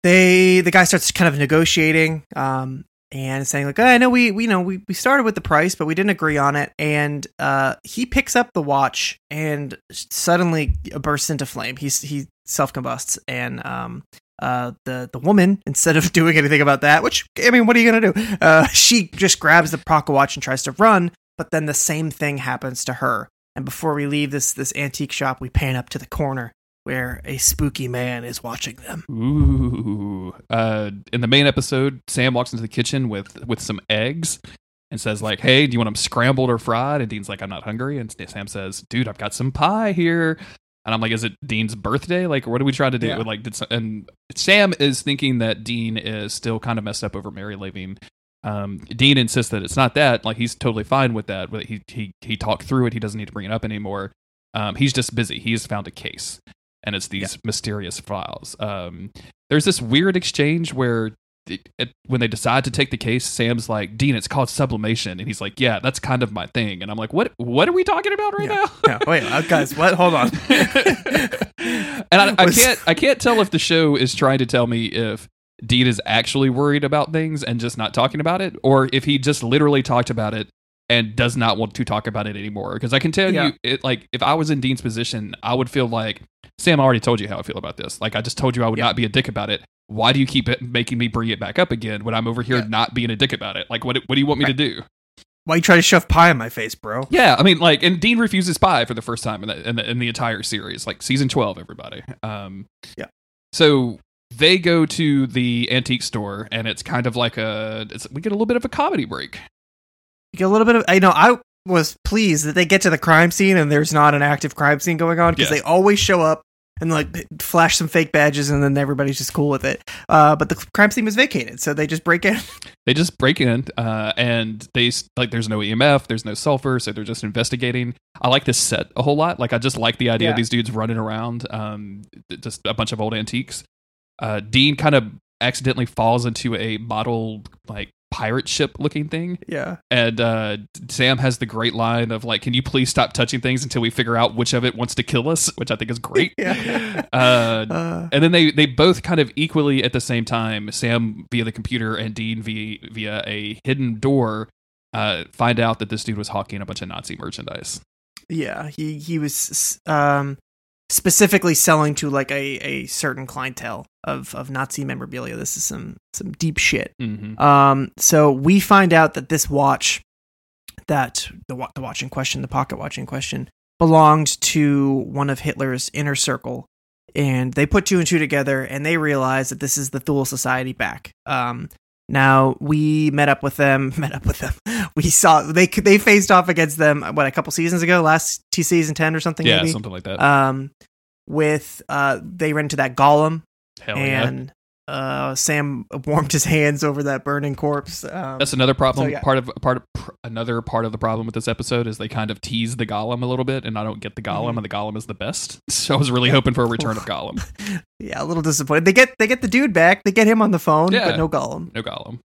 they 0.02 0.60
the 0.60 0.70
guy 0.70 0.84
starts 0.84 1.10
kind 1.10 1.28
of 1.32 1.38
negotiating 1.38 2.22
um, 2.36 2.84
and 3.12 3.46
saying 3.46 3.66
like, 3.66 3.78
I 3.78 3.98
know 3.98 4.10
we 4.10 4.30
we 4.30 4.44
you 4.44 4.48
know 4.48 4.60
we 4.60 4.82
we 4.88 4.94
started 4.94 5.22
with 5.24 5.34
the 5.34 5.40
price, 5.40 5.74
but 5.74 5.86
we 5.86 5.94
didn't 5.94 6.10
agree 6.10 6.38
on 6.38 6.56
it. 6.56 6.72
And 6.78 7.26
uh, 7.38 7.76
he 7.84 8.06
picks 8.06 8.34
up 8.34 8.50
the 8.54 8.62
watch 8.62 9.18
and 9.30 9.76
suddenly 9.90 10.74
bursts 11.00 11.30
into 11.30 11.46
flame. 11.46 11.76
He's 11.76 12.00
he 12.00 12.26
self 12.46 12.72
combusts 12.72 13.18
and 13.28 13.64
um, 13.64 14.02
uh, 14.40 14.72
the 14.86 15.10
the 15.12 15.18
woman 15.18 15.62
instead 15.66 15.96
of 15.96 16.12
doing 16.12 16.36
anything 16.36 16.62
about 16.62 16.80
that, 16.80 17.02
which 17.02 17.26
I 17.44 17.50
mean, 17.50 17.66
what 17.66 17.76
are 17.76 17.80
you 17.80 17.92
gonna 17.92 18.12
do? 18.12 18.36
Uh, 18.40 18.66
she 18.68 19.08
just 19.08 19.38
grabs 19.38 19.70
the 19.70 19.78
pocket 19.78 20.12
watch 20.12 20.34
and 20.34 20.42
tries 20.42 20.62
to 20.64 20.72
run, 20.72 21.12
but 21.36 21.50
then 21.50 21.66
the 21.66 21.74
same 21.74 22.10
thing 22.10 22.38
happens 22.38 22.84
to 22.86 22.94
her. 22.94 23.28
And 23.54 23.66
before 23.66 23.92
we 23.92 24.06
leave 24.06 24.30
this 24.30 24.52
this 24.52 24.72
antique 24.74 25.12
shop, 25.12 25.40
we 25.40 25.50
pan 25.50 25.76
up 25.76 25.90
to 25.90 25.98
the 25.98 26.06
corner 26.06 26.52
where 26.84 27.20
a 27.24 27.38
spooky 27.38 27.88
man 27.88 28.24
is 28.24 28.42
watching 28.42 28.76
them. 28.76 29.04
Ooh. 29.10 30.34
Uh, 30.50 30.90
in 31.12 31.20
the 31.20 31.26
main 31.26 31.46
episode, 31.46 32.00
Sam 32.08 32.34
walks 32.34 32.52
into 32.52 32.62
the 32.62 32.68
kitchen 32.68 33.08
with 33.08 33.44
with 33.46 33.60
some 33.60 33.80
eggs 33.88 34.40
and 34.90 35.00
says 35.00 35.22
like, 35.22 35.40
"Hey, 35.40 35.66
do 35.66 35.72
you 35.72 35.78
want 35.78 35.86
them 35.86 35.96
scrambled 35.96 36.50
or 36.50 36.58
fried?" 36.58 37.00
And 37.00 37.08
Dean's 37.10 37.28
like, 37.28 37.42
"I'm 37.42 37.50
not 37.50 37.64
hungry." 37.64 37.98
And 37.98 38.14
Sam 38.28 38.46
says, 38.46 38.84
"Dude, 38.90 39.08
I've 39.08 39.18
got 39.18 39.34
some 39.34 39.52
pie 39.52 39.92
here." 39.92 40.38
And 40.84 40.92
I'm 40.92 41.00
like, 41.00 41.12
"Is 41.12 41.22
it 41.24 41.32
Dean's 41.46 41.74
birthday? 41.74 42.26
Like, 42.26 42.46
what 42.46 42.60
are 42.60 42.64
we 42.64 42.72
trying 42.72 42.92
to 42.92 42.98
do?" 42.98 43.06
Yeah. 43.08 43.18
Like, 43.18 43.42
did 43.42 43.54
some, 43.54 43.68
and 43.70 44.10
Sam 44.34 44.74
is 44.80 45.02
thinking 45.02 45.38
that 45.38 45.62
Dean 45.64 45.96
is 45.96 46.34
still 46.34 46.58
kind 46.58 46.78
of 46.78 46.84
messed 46.84 47.04
up 47.04 47.14
over 47.14 47.30
Mary 47.30 47.56
leaving. 47.56 47.98
Um, 48.44 48.78
Dean 48.78 49.16
insists 49.18 49.52
that 49.52 49.62
it's 49.62 49.76
not 49.76 49.94
that. 49.94 50.24
Like, 50.24 50.36
he's 50.36 50.56
totally 50.56 50.82
fine 50.84 51.14
with 51.14 51.26
that. 51.28 51.50
He 51.64 51.82
he 51.86 52.12
he 52.20 52.36
talked 52.36 52.64
through 52.64 52.86
it. 52.86 52.92
He 52.92 52.98
doesn't 52.98 53.16
need 53.16 53.28
to 53.28 53.32
bring 53.32 53.46
it 53.46 53.52
up 53.52 53.64
anymore. 53.64 54.12
Um, 54.54 54.74
he's 54.74 54.92
just 54.92 55.14
busy. 55.14 55.38
He's 55.38 55.66
found 55.66 55.86
a 55.86 55.90
case, 55.92 56.40
and 56.84 56.94
it's 56.96 57.08
these 57.08 57.38
mysterious 57.44 58.00
files. 58.00 58.56
Um, 58.60 59.12
there's 59.50 59.64
this 59.64 59.80
weird 59.82 60.16
exchange 60.16 60.72
where 60.72 61.12
it, 61.46 61.68
it, 61.78 61.92
when 62.06 62.20
they 62.20 62.28
decide 62.28 62.64
to 62.64 62.70
take 62.70 62.90
the 62.90 62.96
case, 62.96 63.24
Sam's 63.24 63.68
like, 63.68 63.96
"Dean, 63.96 64.14
it's 64.14 64.28
called 64.28 64.48
sublimation," 64.48 65.18
and 65.18 65.26
he's 65.26 65.40
like, 65.40 65.58
"Yeah, 65.58 65.80
that's 65.80 65.98
kind 65.98 66.22
of 66.22 66.32
my 66.32 66.46
thing." 66.46 66.82
And 66.82 66.90
I'm 66.90 66.96
like, 66.96 67.12
"What? 67.12 67.32
What 67.36 67.68
are 67.68 67.72
we 67.72 67.84
talking 67.84 68.12
about 68.12 68.38
right 68.38 68.48
now?" 68.48 68.64
yeah, 68.86 68.98
wait, 69.06 69.24
uh, 69.24 69.42
guys, 69.42 69.76
what? 69.76 69.94
Hold 69.94 70.14
on. 70.14 70.30
and 70.48 72.06
I, 72.12 72.34
I 72.38 72.50
can't 72.50 72.80
I 72.86 72.94
can't 72.94 73.20
tell 73.20 73.40
if 73.40 73.50
the 73.50 73.58
show 73.58 73.96
is 73.96 74.14
trying 74.14 74.38
to 74.38 74.46
tell 74.46 74.66
me 74.66 74.86
if 74.86 75.28
Dean 75.64 75.86
is 75.86 76.00
actually 76.06 76.50
worried 76.50 76.84
about 76.84 77.12
things 77.12 77.42
and 77.42 77.58
just 77.58 77.76
not 77.76 77.92
talking 77.92 78.20
about 78.20 78.40
it, 78.40 78.54
or 78.62 78.88
if 78.92 79.04
he 79.04 79.18
just 79.18 79.42
literally 79.42 79.82
talked 79.82 80.10
about 80.10 80.34
it 80.34 80.48
and 80.92 81.16
does 81.16 81.36
not 81.36 81.56
want 81.56 81.74
to 81.74 81.84
talk 81.84 82.06
about 82.06 82.26
it 82.26 82.36
anymore. 82.36 82.74
Because 82.74 82.92
I 82.92 82.98
can 82.98 83.12
tell 83.12 83.32
Yeah. 83.32 83.46
you, 83.46 83.52
it 83.62 83.82
like 83.84 84.06
if 84.12 84.22
I 84.22 84.34
was 84.34 84.50
in 84.50 84.60
Dean's 84.60 84.80
position, 84.82 85.34
I 85.42 85.54
would 85.54 85.70
feel 85.70 85.86
like 85.88 86.22
Sam 86.58 86.78
I 86.80 86.82
already 86.84 87.00
told 87.00 87.20
you 87.20 87.28
how 87.28 87.38
I 87.38 87.42
feel 87.42 87.56
about 87.58 87.76
this. 87.76 88.00
Like 88.00 88.14
I 88.14 88.20
just 88.20 88.36
told 88.38 88.56
you 88.56 88.64
I 88.64 88.68
would 88.68 88.78
Yeah. 88.78 88.84
not 88.84 88.96
be 88.96 89.04
a 89.04 89.08
dick 89.08 89.28
about 89.28 89.50
it. 89.50 89.62
Why 89.88 90.12
do 90.12 90.20
you 90.20 90.26
keep 90.26 90.48
it 90.48 90.62
making 90.62 90.98
me 90.98 91.08
bring 91.08 91.28
it 91.30 91.40
back 91.40 91.58
up 91.58 91.70
again 91.72 92.04
when 92.04 92.14
I'm 92.14 92.26
over 92.28 92.42
here 92.42 92.58
Yeah. 92.58 92.66
not 92.68 92.94
being 92.94 93.10
a 93.10 93.16
dick 93.16 93.32
about 93.32 93.56
it? 93.56 93.66
Like 93.70 93.84
what 93.84 93.96
what 94.06 94.14
do 94.16 94.20
you 94.20 94.26
want 94.26 94.38
me 94.40 94.46
to 94.46 94.52
do? 94.52 94.82
Why 95.44 95.56
you 95.56 95.62
try 95.62 95.74
to 95.76 95.82
shove 95.82 96.06
pie 96.06 96.30
in 96.30 96.36
my 96.36 96.48
face, 96.48 96.74
bro? 96.76 97.08
Yeah, 97.10 97.34
I 97.36 97.42
mean, 97.42 97.58
like, 97.58 97.82
and 97.82 97.98
Dean 97.98 98.18
refuses 98.18 98.58
pie 98.58 98.84
for 98.84 98.94
the 98.94 99.02
first 99.02 99.24
time 99.24 99.42
in 99.42 99.48
the 99.48 99.68
in 99.68 99.74
the, 99.76 99.90
in 99.90 99.98
the 99.98 100.06
entire 100.06 100.42
series, 100.44 100.86
like 100.86 101.02
season 101.02 101.28
twelve. 101.28 101.58
Everybody, 101.58 102.02
um, 102.22 102.66
Yeah. 102.96 103.06
So 103.52 103.98
they 104.34 104.56
go 104.56 104.86
to 104.86 105.26
the 105.26 105.68
antique 105.72 106.04
store, 106.04 106.46
and 106.52 106.68
it's 106.68 106.82
kind 106.82 107.06
of 107.08 107.16
like 107.16 107.36
a 107.38 107.86
it's, 107.90 108.08
we 108.12 108.20
get 108.20 108.30
a 108.30 108.36
little 108.36 108.46
bit 108.46 108.56
of 108.56 108.64
a 108.64 108.68
comedy 108.68 109.04
break. 109.04 109.40
You 110.32 110.38
get 110.38 110.44
a 110.44 110.48
little 110.48 110.64
bit 110.64 110.76
of. 110.76 110.84
I 110.88 110.98
know. 110.98 111.10
I 111.14 111.38
was 111.66 111.96
pleased 112.04 112.44
that 112.46 112.54
they 112.54 112.64
get 112.64 112.80
to 112.82 112.90
the 112.90 112.98
crime 112.98 113.30
scene 113.30 113.56
and 113.56 113.70
there's 113.70 113.92
not 113.92 114.14
an 114.14 114.22
active 114.22 114.54
crime 114.56 114.80
scene 114.80 114.96
going 114.96 115.20
on 115.20 115.34
because 115.34 115.50
Yeah. 115.50 115.58
they 115.58 115.62
always 115.62 115.98
show 115.98 116.20
up 116.20 116.42
and 116.80 116.90
like 116.90 117.06
flash 117.40 117.76
some 117.76 117.86
fake 117.86 118.10
badges, 118.10 118.50
and 118.50 118.62
then 118.62 118.76
everybody's 118.76 119.18
just 119.18 119.32
cool 119.32 119.48
with 119.48 119.64
it. 119.64 119.80
Uh, 120.08 120.34
but 120.34 120.48
the 120.48 120.56
crime 120.74 120.90
scene 120.90 121.04
was 121.04 121.14
vacated, 121.14 121.60
so 121.60 121.72
they 121.74 121.86
just 121.86 122.02
break 122.04 122.24
in. 122.24 122.36
They 122.84 122.94
just 122.94 123.16
break 123.16 123.40
in, 123.40 123.64
uh, 123.78 124.12
and 124.16 124.66
they 124.74 124.90
like. 125.16 125.30
There's 125.30 125.48
no 125.48 125.58
EMF, 125.60 126.08
there's 126.08 126.24
no 126.24 126.34
sulfur, 126.34 126.80
so 126.80 126.90
they're 126.90 127.04
just 127.04 127.22
investigating. 127.22 127.94
I 128.20 128.26
like 128.28 128.42
this 128.42 128.58
set 128.58 128.88
a 128.96 129.02
whole 129.04 129.14
lot. 129.14 129.38
Like 129.38 129.52
I 129.52 129.58
just 129.58 129.76
like 129.76 129.98
the 129.98 130.10
idea 130.10 130.30
of 130.30 130.36
these 130.36 130.48
dudes 130.48 130.68
running 130.72 130.96
around, 130.96 131.46
um, 131.54 132.02
just 132.40 132.60
a 132.66 132.74
bunch 132.74 132.90
of 132.90 133.00
old 133.00 133.14
antiques. 133.14 133.62
Uh, 134.18 134.40
Dean 134.40 134.74
kind 134.74 134.96
of 134.96 135.12
accidentally 135.40 135.86
falls 135.86 136.26
into 136.26 136.56
a 136.56 136.76
model 136.78 137.44
like 137.68 137.90
pirate 138.12 138.46
ship 138.46 138.76
looking 138.78 139.08
thing, 139.08 139.38
yeah, 139.48 139.78
and 139.90 140.20
uh, 140.20 140.58
Sam 140.88 141.18
has 141.18 141.38
the 141.38 141.46
great 141.46 141.74
line 141.74 142.12
of 142.12 142.22
like, 142.24 142.42
"Can 142.42 142.54
you 142.54 142.62
please 142.62 142.88
stop 142.90 143.12
touching 143.12 143.40
things 143.40 143.64
until 143.64 143.82
we 143.82 143.90
figure 143.90 144.16
out 144.16 144.36
which 144.36 144.52
of 144.52 144.64
it 144.64 144.76
wants 144.76 144.94
to 144.94 145.02
kill 145.02 145.28
us?" 145.28 145.50
Which 145.56 145.70
I 145.70 145.76
think 145.76 145.90
is 145.90 145.98
great. 145.98 146.34
Yeah. 146.38 147.06
uh, 147.12 147.66
uh, 147.68 148.08
and 148.12 148.22
then 148.22 148.32
they 148.32 148.50
they 148.52 148.66
both 148.66 149.02
kind 149.02 149.18
of 149.20 149.32
equally 149.34 149.82
at 149.82 149.92
the 149.92 150.00
same 150.00 150.24
time, 150.24 150.70
Sam 150.70 151.26
via 151.32 151.42
the 151.44 151.52
computer 151.52 151.96
and 151.96 152.14
Dean 152.14 152.42
via 152.42 152.78
via 152.90 153.24
a 153.26 153.58
hidden 153.64 153.98
door, 153.98 154.48
uh, 154.92 155.24
find 155.32 155.58
out 155.58 155.78
that 155.78 155.88
this 155.88 156.04
dude 156.04 156.18
was 156.18 156.28
hawking 156.28 156.60
a 156.60 156.66
bunch 156.66 156.82
of 156.82 156.88
Nazi 156.88 157.16
merchandise. 157.18 157.80
yeah. 158.28 158.68
He 158.76 158.98
he 158.98 159.18
was 159.18 159.80
um 159.86 160.38
specifically 160.92 161.54
selling 161.54 161.94
to 161.96 162.10
like 162.10 162.30
a 162.30 162.56
a 162.58 162.86
certain 162.86 163.26
clientele 163.26 163.86
of 164.04 164.34
of 164.34 164.50
Nazi 164.50 164.84
memorabilia. 164.84 165.36
This 165.36 165.56
is 165.56 165.64
some 165.64 165.96
some 166.12 166.32
deep 166.32 166.58
shit. 166.58 166.92
Mm-hmm. 167.00 167.40
Um, 167.42 167.90
so 167.96 168.30
we 168.30 168.60
find 168.60 168.92
out 168.92 169.14
that 169.14 169.28
this 169.28 169.48
watch, 169.48 170.02
that 170.86 171.28
the 171.48 171.68
the 171.74 171.80
watch 171.80 172.02
in 172.02 172.10
question, 172.10 172.42
the 172.42 172.48
pocket 172.48 172.78
watch 172.78 172.98
in 172.98 173.06
question, 173.06 173.48
belonged 173.78 174.40
to 174.42 174.92
one 174.92 175.30
of 175.30 175.40
Hitler's 175.40 175.90
inner 175.94 176.14
circle, 176.14 176.66
and 177.14 177.54
they 177.54 177.66
put 177.66 177.86
two 177.86 177.98
and 177.98 178.06
two 178.06 178.18
together, 178.18 178.62
and 178.62 178.84
they 178.84 178.98
realize 178.98 179.48
that 179.48 179.60
this 179.60 179.78
is 179.78 179.90
the 179.90 180.00
Thule 180.00 180.26
Society 180.26 180.74
back. 180.74 181.12
Um, 181.24 181.70
now 182.08 182.56
we 182.60 183.10
met 183.10 183.30
up 183.30 183.42
with 183.42 183.56
them, 183.56 183.94
met 183.98 184.14
up 184.14 184.26
with 184.26 184.40
them. 184.40 184.52
We 184.96 185.04
saw 185.04 185.42
they 185.42 185.66
they 185.66 185.98
faced 185.98 186.30
off 186.30 186.48
against 186.48 186.76
them 186.78 187.02
what 187.14 187.26
a 187.26 187.30
couple 187.30 187.50
seasons 187.52 187.82
ago, 187.82 188.02
last 188.02 188.42
T 188.52 188.62
season 188.62 188.94
ten 188.94 189.14
or 189.14 189.20
something. 189.20 189.46
Yeah, 189.46 189.58
maybe? 189.58 189.70
something 189.72 189.92
like 189.92 190.04
that. 190.04 190.20
Um, 190.20 190.70
with 191.28 191.80
uh, 191.88 192.20
they 192.22 192.52
ran 192.52 192.64
into 192.66 192.76
that 192.76 192.96
golem 192.96 193.42
Hell 193.80 193.96
yeah. 193.96 194.26
and 194.28 194.52
uh, 194.88 195.34
Sam 195.36 195.86
warmed 196.06 196.32
his 196.32 196.44
hands 196.44 196.82
over 196.82 197.04
that 197.04 197.22
burning 197.24 197.54
corpse. 197.54 198.02
Um, 198.04 198.38
That's 198.38 198.52
another 198.52 198.74
problem. 198.74 199.06
so, 199.06 199.08
yeah. 199.10 199.20
Part 199.20 199.38
of 199.38 199.48
part 199.62 199.76
of 199.78 199.82
pr- 199.94 200.10
another 200.24 200.60
part 200.60 200.84
of 200.84 200.90
the 200.92 200.98
problem 200.98 201.24
with 201.24 201.34
this 201.36 201.46
episode 201.46 201.86
is 201.86 201.98
they 201.98 202.08
kind 202.08 202.30
of 202.32 202.40
tease 202.40 202.76
the 202.76 202.84
golem 202.84 203.22
a 203.22 203.26
little 203.26 203.44
bit, 203.44 203.64
and 203.64 203.78
I 203.78 203.84
don't 203.84 204.00
get 204.00 204.16
the 204.16 204.22
golem, 204.22 204.52
Mhm. 204.54 204.56
and 204.56 204.64
the 204.64 204.68
golem 204.68 204.96
is 204.96 205.06
the 205.06 205.14
best. 205.14 205.58
So 205.70 205.94
I 205.94 205.96
was 205.98 206.10
really 206.10 206.30
hoping 206.30 206.52
for 206.52 206.64
a 206.64 206.68
return 206.68 206.96
of 206.96 207.04
golem. 207.06 207.40
yeah, 208.00 208.20
a 208.22 208.24
little 208.24 208.42
disappointed. 208.42 208.84
They 208.84 208.92
get 208.92 209.14
they 209.18 209.26
get 209.28 209.40
the 209.40 209.48
dude 209.48 209.72
back. 209.72 210.02
They 210.04 210.12
get 210.12 210.26
him 210.26 210.42
on 210.42 210.50
the 210.50 210.58
phone, 210.58 210.92
Yeah. 210.92 211.08
but 211.08 211.16
no 211.16 211.28
Golem. 211.28 211.72
no 211.74 211.82
golem. 211.82 212.18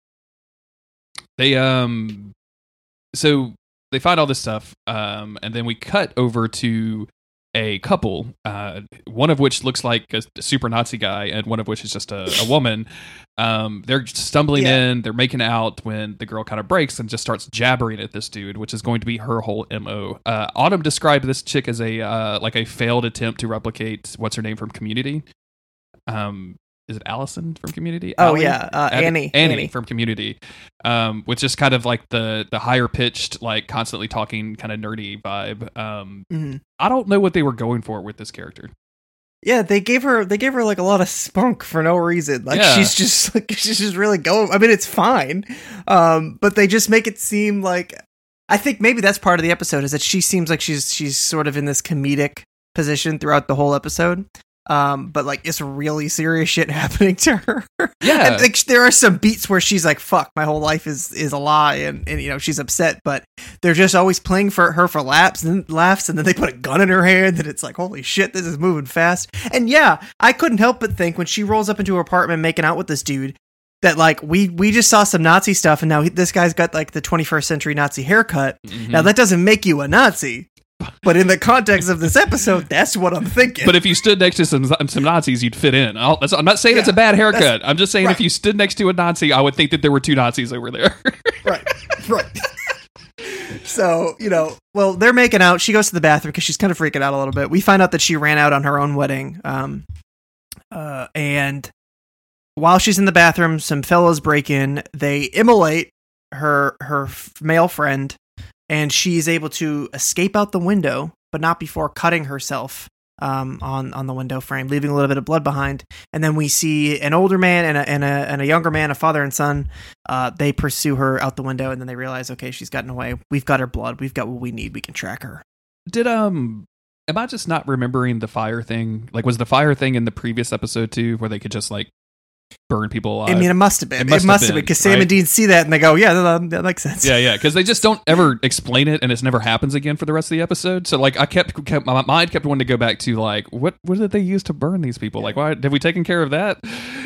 They 1.38 1.56
um, 1.56 2.32
so 3.18 3.54
they 3.92 4.00
find 4.00 4.20
all 4.20 4.26
this 4.26 4.40
stuff, 4.40 4.74
um, 4.88 5.38
and 5.42 5.54
then 5.54 5.66
we 5.66 5.76
cut 5.76 6.14
over 6.18 6.48
to 6.48 7.08
a 7.56 7.80
couple, 7.80 8.28
uh, 8.46 8.82
one 9.08 9.30
of 9.32 9.40
which 9.40 9.64
looks 9.64 9.84
like 9.84 10.06
a 10.14 10.22
super 10.42 10.70
Nazi 10.70 10.98
guy, 10.98 11.26
and 11.26 11.48
one 11.48 11.60
of 11.60 11.68
which 11.68 11.84
is 11.84 11.92
just 11.92 12.12
a, 12.12 12.30
a 12.42 12.46
woman. 12.50 12.86
Um, 13.40 13.84
they're 13.88 14.06
stumbling 14.06 14.64
Yeah. 14.64 14.92
in, 14.92 15.02
they're 15.02 15.14
making 15.14 15.42
out 15.42 15.84
when 15.84 16.18
the 16.20 16.26
girl 16.28 16.44
kind 16.44 16.60
of 16.60 16.68
breaks 16.68 17.00
and 17.00 17.10
just 17.10 17.22
starts 17.22 17.48
jabbering 17.48 18.00
at 18.00 18.12
this 18.12 18.30
dude, 18.30 18.58
which 18.58 18.74
is 18.76 18.82
going 18.84 19.00
to 19.00 19.08
be 19.08 19.18
her 19.18 19.42
whole 19.42 19.66
mo. 19.72 20.20
Uh, 20.26 20.48
Autumn 20.56 20.84
described 20.84 21.26
this 21.26 21.42
chick 21.42 21.68
as 21.68 21.82
a 21.82 22.02
uh, 22.02 22.40
like 22.42 22.56
a 22.56 22.66
failed 22.66 23.06
attempt 23.06 23.40
to 23.40 23.48
replicate 23.48 24.14
what's 24.20 24.36
her 24.36 24.42
name 24.44 24.58
from 24.58 24.70
Community. 24.70 25.24
Um, 26.08 26.58
is 26.88 26.98
it 26.98 27.04
Allison 27.06 27.56
from 27.56 27.72
Community? 27.72 28.14
Oh 28.18 28.28
Allie? 28.28 28.44
yeah, 28.44 28.70
uh, 28.72 28.90
Abby- 28.92 29.06
Annie, 29.06 29.32
Annie, 29.34 29.68
from 29.68 29.86
Community, 29.86 30.38
um, 30.86 31.24
which 31.26 31.44
is 31.44 31.56
kind 31.56 31.74
of 31.74 31.86
like 31.86 32.08
the 32.10 32.46
the 32.52 32.60
higher 32.60 32.88
pitched, 32.88 33.42
like 33.42 33.68
constantly 33.68 34.08
talking, 34.08 34.56
kind 34.56 34.72
of 34.72 34.80
nerdy 34.80 35.22
vibe. 35.22 35.76
Um, 35.78 36.24
Mhm. 36.32 36.62
I 36.80 36.90
don't 36.90 37.08
know 37.08 37.20
what 37.20 37.34
they 37.34 37.44
were 37.44 37.54
going 37.54 37.82
for 37.82 38.02
with 38.02 38.18
this 38.18 38.32
character. 38.32 38.70
Yeah, 39.44 39.62
they 39.62 39.80
gave 39.80 40.02
her 40.04 40.26
they 40.26 40.38
gave 40.38 40.54
her 40.54 40.64
like 40.64 40.80
a 40.80 40.84
lot 40.84 41.00
of 41.02 41.10
spunk 41.10 41.64
for 41.64 41.84
no 41.84 41.96
reason. 41.96 42.44
Like 42.46 42.60
Yeah. 42.60 42.76
she's 42.76 42.96
just 42.96 43.36
like 43.36 43.52
she's 43.52 43.78
just 43.80 43.96
really 43.96 44.18
going. 44.18 44.52
I 44.52 44.58
mean, 44.58 44.72
it's 44.72 44.86
fine, 44.88 45.44
um, 45.88 46.38
but 46.42 46.56
they 46.56 46.68
just 46.68 46.90
make 46.90 47.06
it 47.08 47.20
seem 47.20 47.62
like 47.62 47.94
I 48.50 48.58
think 48.58 48.80
maybe 48.80 49.02
that's 49.02 49.18
part 49.20 49.40
of 49.40 49.44
the 49.44 49.52
episode 49.52 49.84
is 49.84 49.92
that 49.92 50.02
she 50.02 50.22
seems 50.22 50.50
like 50.50 50.62
she's 50.62 50.94
she's 50.94 51.18
sort 51.18 51.48
of 51.48 51.58
in 51.58 51.66
this 51.66 51.82
comedic 51.82 52.44
position 52.74 53.20
throughout 53.20 53.48
the 53.48 53.56
whole 53.56 53.76
episode. 53.76 54.26
Um, 54.70 55.08
but 55.10 55.26
like 55.26 55.42
it's 55.46 55.62
really 55.62 56.10
serious 56.10 56.50
shit 56.50 56.70
happening 56.82 57.16
to 57.18 57.38
her. 57.38 57.64
Yeah. 58.02 58.34
and, 58.34 58.42
like 58.42 58.58
there 58.66 58.82
are 58.84 58.92
some 58.92 59.18
beats 59.18 59.50
where 59.50 59.62
she's 59.62 59.86
like, 59.86 60.00
"Fuck, 60.00 60.32
my 60.36 60.44
whole 60.44 60.60
life 60.60 60.88
is 60.88 61.12
is 61.12 61.32
a 61.34 61.38
lie," 61.38 61.76
and 61.76 62.08
and 62.08 62.22
you 62.22 62.30
know 62.30 62.38
she's 62.38 62.60
upset. 62.60 63.00
But 63.04 63.24
they're 63.62 63.74
just 63.74 63.96
always 63.96 64.20
playing 64.20 64.50
for 64.52 64.72
her 64.74 64.88
for 64.88 65.02
laps 65.02 65.44
and 65.44 65.70
laughs, 65.70 66.10
and 66.10 66.18
then 66.18 66.26
they 66.26 66.34
put 66.34 66.50
a 66.50 66.58
gun 66.58 66.82
in 66.82 66.90
her 66.90 67.06
hand, 67.06 67.40
and 67.40 67.48
it's 67.48 67.64
like, 67.64 67.76
"Holy 67.78 68.02
shit, 68.02 68.34
this 68.34 68.46
is 68.46 68.58
moving 68.58 68.86
fast." 68.86 69.30
And 69.52 69.70
yeah, 69.70 70.02
I 70.20 70.34
couldn't 70.34 70.58
help 70.60 70.80
but 70.80 70.94
think 70.94 71.18
when 71.18 71.28
she 71.28 71.44
rolls 71.44 71.70
up 71.70 71.80
into 71.80 71.96
her 71.96 72.02
apartment 72.02 72.42
making 72.42 72.66
out 72.66 72.78
with 72.78 72.88
this 72.88 73.04
dude. 73.04 73.36
That 73.84 73.96
like 73.96 74.24
we 74.24 74.50
we 74.50 74.72
just 74.72 74.90
saw 74.90 75.04
some 75.04 75.22
Nazi 75.22 75.54
stuff 75.54 75.84
and 75.84 75.90
now 75.90 76.02
he, 76.02 76.10
this 76.10 76.32
guy's 76.32 76.56
got 76.56 76.74
like 76.74 76.92
the 76.94 77.02
21st 77.02 77.44
century 77.44 77.76
Nazi 77.76 78.02
haircut. 78.02 78.58
Mhm. 78.66 78.90
Now 78.90 79.04
that 79.04 79.16
doesn't 79.16 79.44
make 79.44 79.68
you 79.68 79.82
a 79.82 79.88
Nazi, 79.88 80.50
but 81.04 81.18
in 81.18 81.28
the 81.28 81.38
context 81.38 81.90
of 81.90 82.00
this 82.00 82.16
episode, 82.16 82.68
that's 82.68 82.96
what 82.98 83.14
I'm 83.16 83.26
thinking. 83.26 83.66
but 83.66 83.76
if 83.76 83.86
you 83.86 83.96
stood 83.96 84.20
next 84.20 84.38
to 84.38 84.46
some 84.46 84.66
some 84.66 85.04
Nazis, 85.04 85.44
you'd 85.44 85.56
fit 85.56 85.74
in. 85.74 85.98
I'll, 85.98 86.18
that's, 86.18 86.34
I'm 86.34 86.46
not 86.46 86.60
saying 86.60 86.78
it's 86.78 86.88
a 86.88 86.94
bad 86.94 87.16
haircut. 87.16 87.62
I'm 87.64 87.78
just 87.78 87.92
saying 87.92 88.10
if 88.10 88.20
you 88.20 88.30
stood 88.30 88.56
next 88.58 88.76
to 88.76 88.90
a 88.90 88.94
Nazi, 88.94 89.32
I 89.32 89.42
would 89.42 89.56
think 89.56 89.72
that 89.72 89.82
there 89.82 89.92
were 89.92 90.00
two 90.00 90.16
Nazis 90.16 90.54
over 90.54 90.72
there. 90.72 90.96
right, 91.46 91.64
right. 92.10 92.40
so 93.64 94.16
you 94.20 94.30
know, 94.30 94.56
well, 94.74 94.94
they're 94.94 95.14
making 95.14 95.42
out. 95.42 95.62
She 95.62 95.74
goes 95.74 95.88
to 95.90 95.96
the 95.96 96.02
bathroom 96.02 96.32
because 96.32 96.44
she's 96.44 96.58
kind 96.58 96.72
of 96.72 96.78
freaking 96.78 97.02
out 97.02 97.14
a 97.14 97.18
little 97.18 97.34
bit. 97.34 97.50
We 97.50 97.62
find 97.62 97.82
out 97.82 97.92
that 97.92 98.02
she 98.02 98.16
ran 98.16 98.38
out 98.38 98.54
on 98.54 98.64
her 98.64 98.80
own 98.80 98.96
wedding. 98.96 99.40
Um, 99.44 99.86
uh, 100.72 101.08
and 101.16 101.70
while 102.56 102.80
she's 102.80 102.98
in 103.00 103.06
the 103.06 103.12
bathroom, 103.12 103.60
some 103.60 103.84
fellows 103.84 104.20
break 104.20 104.50
in. 104.50 104.84
They 104.94 105.30
immolate 105.34 105.92
her 106.34 106.76
her 106.82 107.08
male 107.42 107.68
friend, 107.68 108.16
and 108.70 108.92
she's 108.92 109.28
able 109.28 109.50
to 109.50 109.90
escape 109.94 110.36
out 110.36 110.52
the 110.52 110.60
window, 110.60 111.14
but 111.32 111.42
not 111.42 111.60
before 111.60 111.90
cutting 111.90 112.26
herself 112.26 112.90
um, 113.20 113.60
on 113.62 113.94
on 113.94 114.08
the 114.08 114.14
window 114.14 114.40
frame, 114.40 114.68
leaving 114.68 114.92
a 114.92 114.94
little 114.94 115.08
bit 115.08 115.18
of 115.18 115.26
blood 115.26 115.44
behind. 115.44 115.84
And 116.14 116.24
then 116.24 116.36
we 116.36 116.48
see 116.48 117.00
an 117.00 117.14
older 117.14 117.38
man 117.38 117.66
and 117.66 117.78
a 117.78 117.90
and 117.90 118.04
a, 118.04 118.08
and 118.08 118.42
a 118.42 118.46
younger 118.46 118.72
man, 118.72 118.92
a 118.92 118.96
father 118.96 119.24
and 119.24 119.34
son. 119.34 119.70
Uh, 120.08 120.30
they 120.30 120.52
pursue 120.54 120.96
her 120.96 121.22
out 121.22 121.36
the 121.36 121.44
window, 121.44 121.72
and 121.72 121.82
then 121.82 121.88
they 121.88 121.96
realize, 121.96 122.30
okay, 122.32 122.52
she's 122.52 122.70
gotten 122.70 122.90
away. 122.90 123.16
We've 123.32 123.46
got 123.46 123.60
her 123.60 123.68
blood. 123.68 124.00
We've 124.00 124.14
got 124.14 124.28
what 124.28 124.40
we 124.40 124.52
need. 124.52 124.74
We 124.74 124.82
can 124.82 124.94
track 124.94 125.24
her. 125.24 125.42
Did 125.90 126.08
um, 126.08 126.66
am 127.08 127.18
I 127.18 127.26
just 127.26 127.48
not 127.48 127.68
remembering 127.68 128.20
the 128.20 128.28
fire 128.28 128.62
thing? 128.62 129.10
Like, 129.14 129.26
was 129.26 129.38
the 129.38 129.46
fire 129.46 129.74
thing 129.74 129.96
in 129.96 130.06
the 130.06 130.12
previous 130.12 130.54
episode 130.54 130.92
too, 130.92 131.18
where 131.18 131.30
they 131.30 131.40
could 131.40 131.52
just 131.52 131.72
like 131.72 131.90
burn 132.70 132.90
people 132.90 133.18
alive? 133.18 133.30
I 133.30 133.40
mean, 133.40 133.50
it 133.50 133.56
must 133.56 133.82
have 133.82 133.90
been. 133.90 134.02
It 134.02 134.08
It 134.08 134.10
must 134.10 134.26
must, 134.26 134.44
have 134.46 134.56
been 134.56 134.64
because 134.64 134.78
Sam 134.78 134.94
right? 134.94 135.02
and 135.02 135.10
Dean 135.10 135.26
see 135.26 135.48
that 135.48 135.66
and 135.66 135.74
they 135.74 135.80
go, 135.80 135.96
yeah, 135.96 136.14
that, 136.14 136.50
that 136.50 136.64
makes 136.64 136.84
sense. 136.84 137.06
Yeah, 137.06 137.18
yeah, 137.18 137.34
because 137.34 137.54
they 137.54 137.64
just 137.64 137.84
don't 137.84 138.02
ever 138.08 138.40
explain 138.44 138.88
it, 138.88 139.02
and 139.04 139.12
it's 139.12 139.24
never 139.24 139.40
happens 139.40 139.76
again 139.76 139.98
for 139.98 140.06
the 140.06 140.14
rest 140.14 140.28
of 140.28 140.36
the 140.36 140.42
episode. 140.42 140.88
So, 140.88 141.00
like, 141.00 141.20
I 141.20 141.26
kept, 141.26 141.66
kept 141.66 141.86
my 141.86 142.02
mind 142.02 142.32
kept 142.32 142.46
wanting 142.46 142.60
to 142.60 142.66
go 142.66 142.78
back 142.78 143.00
to 143.00 143.16
like, 143.16 143.48
what, 143.52 143.76
what 143.84 143.98
did 143.98 144.12
they 144.12 144.20
use 144.20 144.44
to 144.44 144.54
burn 144.54 144.82
these 144.82 144.98
people? 144.98 145.22
Like, 145.22 145.36
why 145.36 145.50
have 145.50 145.72
we 145.72 145.80
taken 145.80 146.04
care 146.04 146.22
of 146.22 146.30
that? 146.32 146.62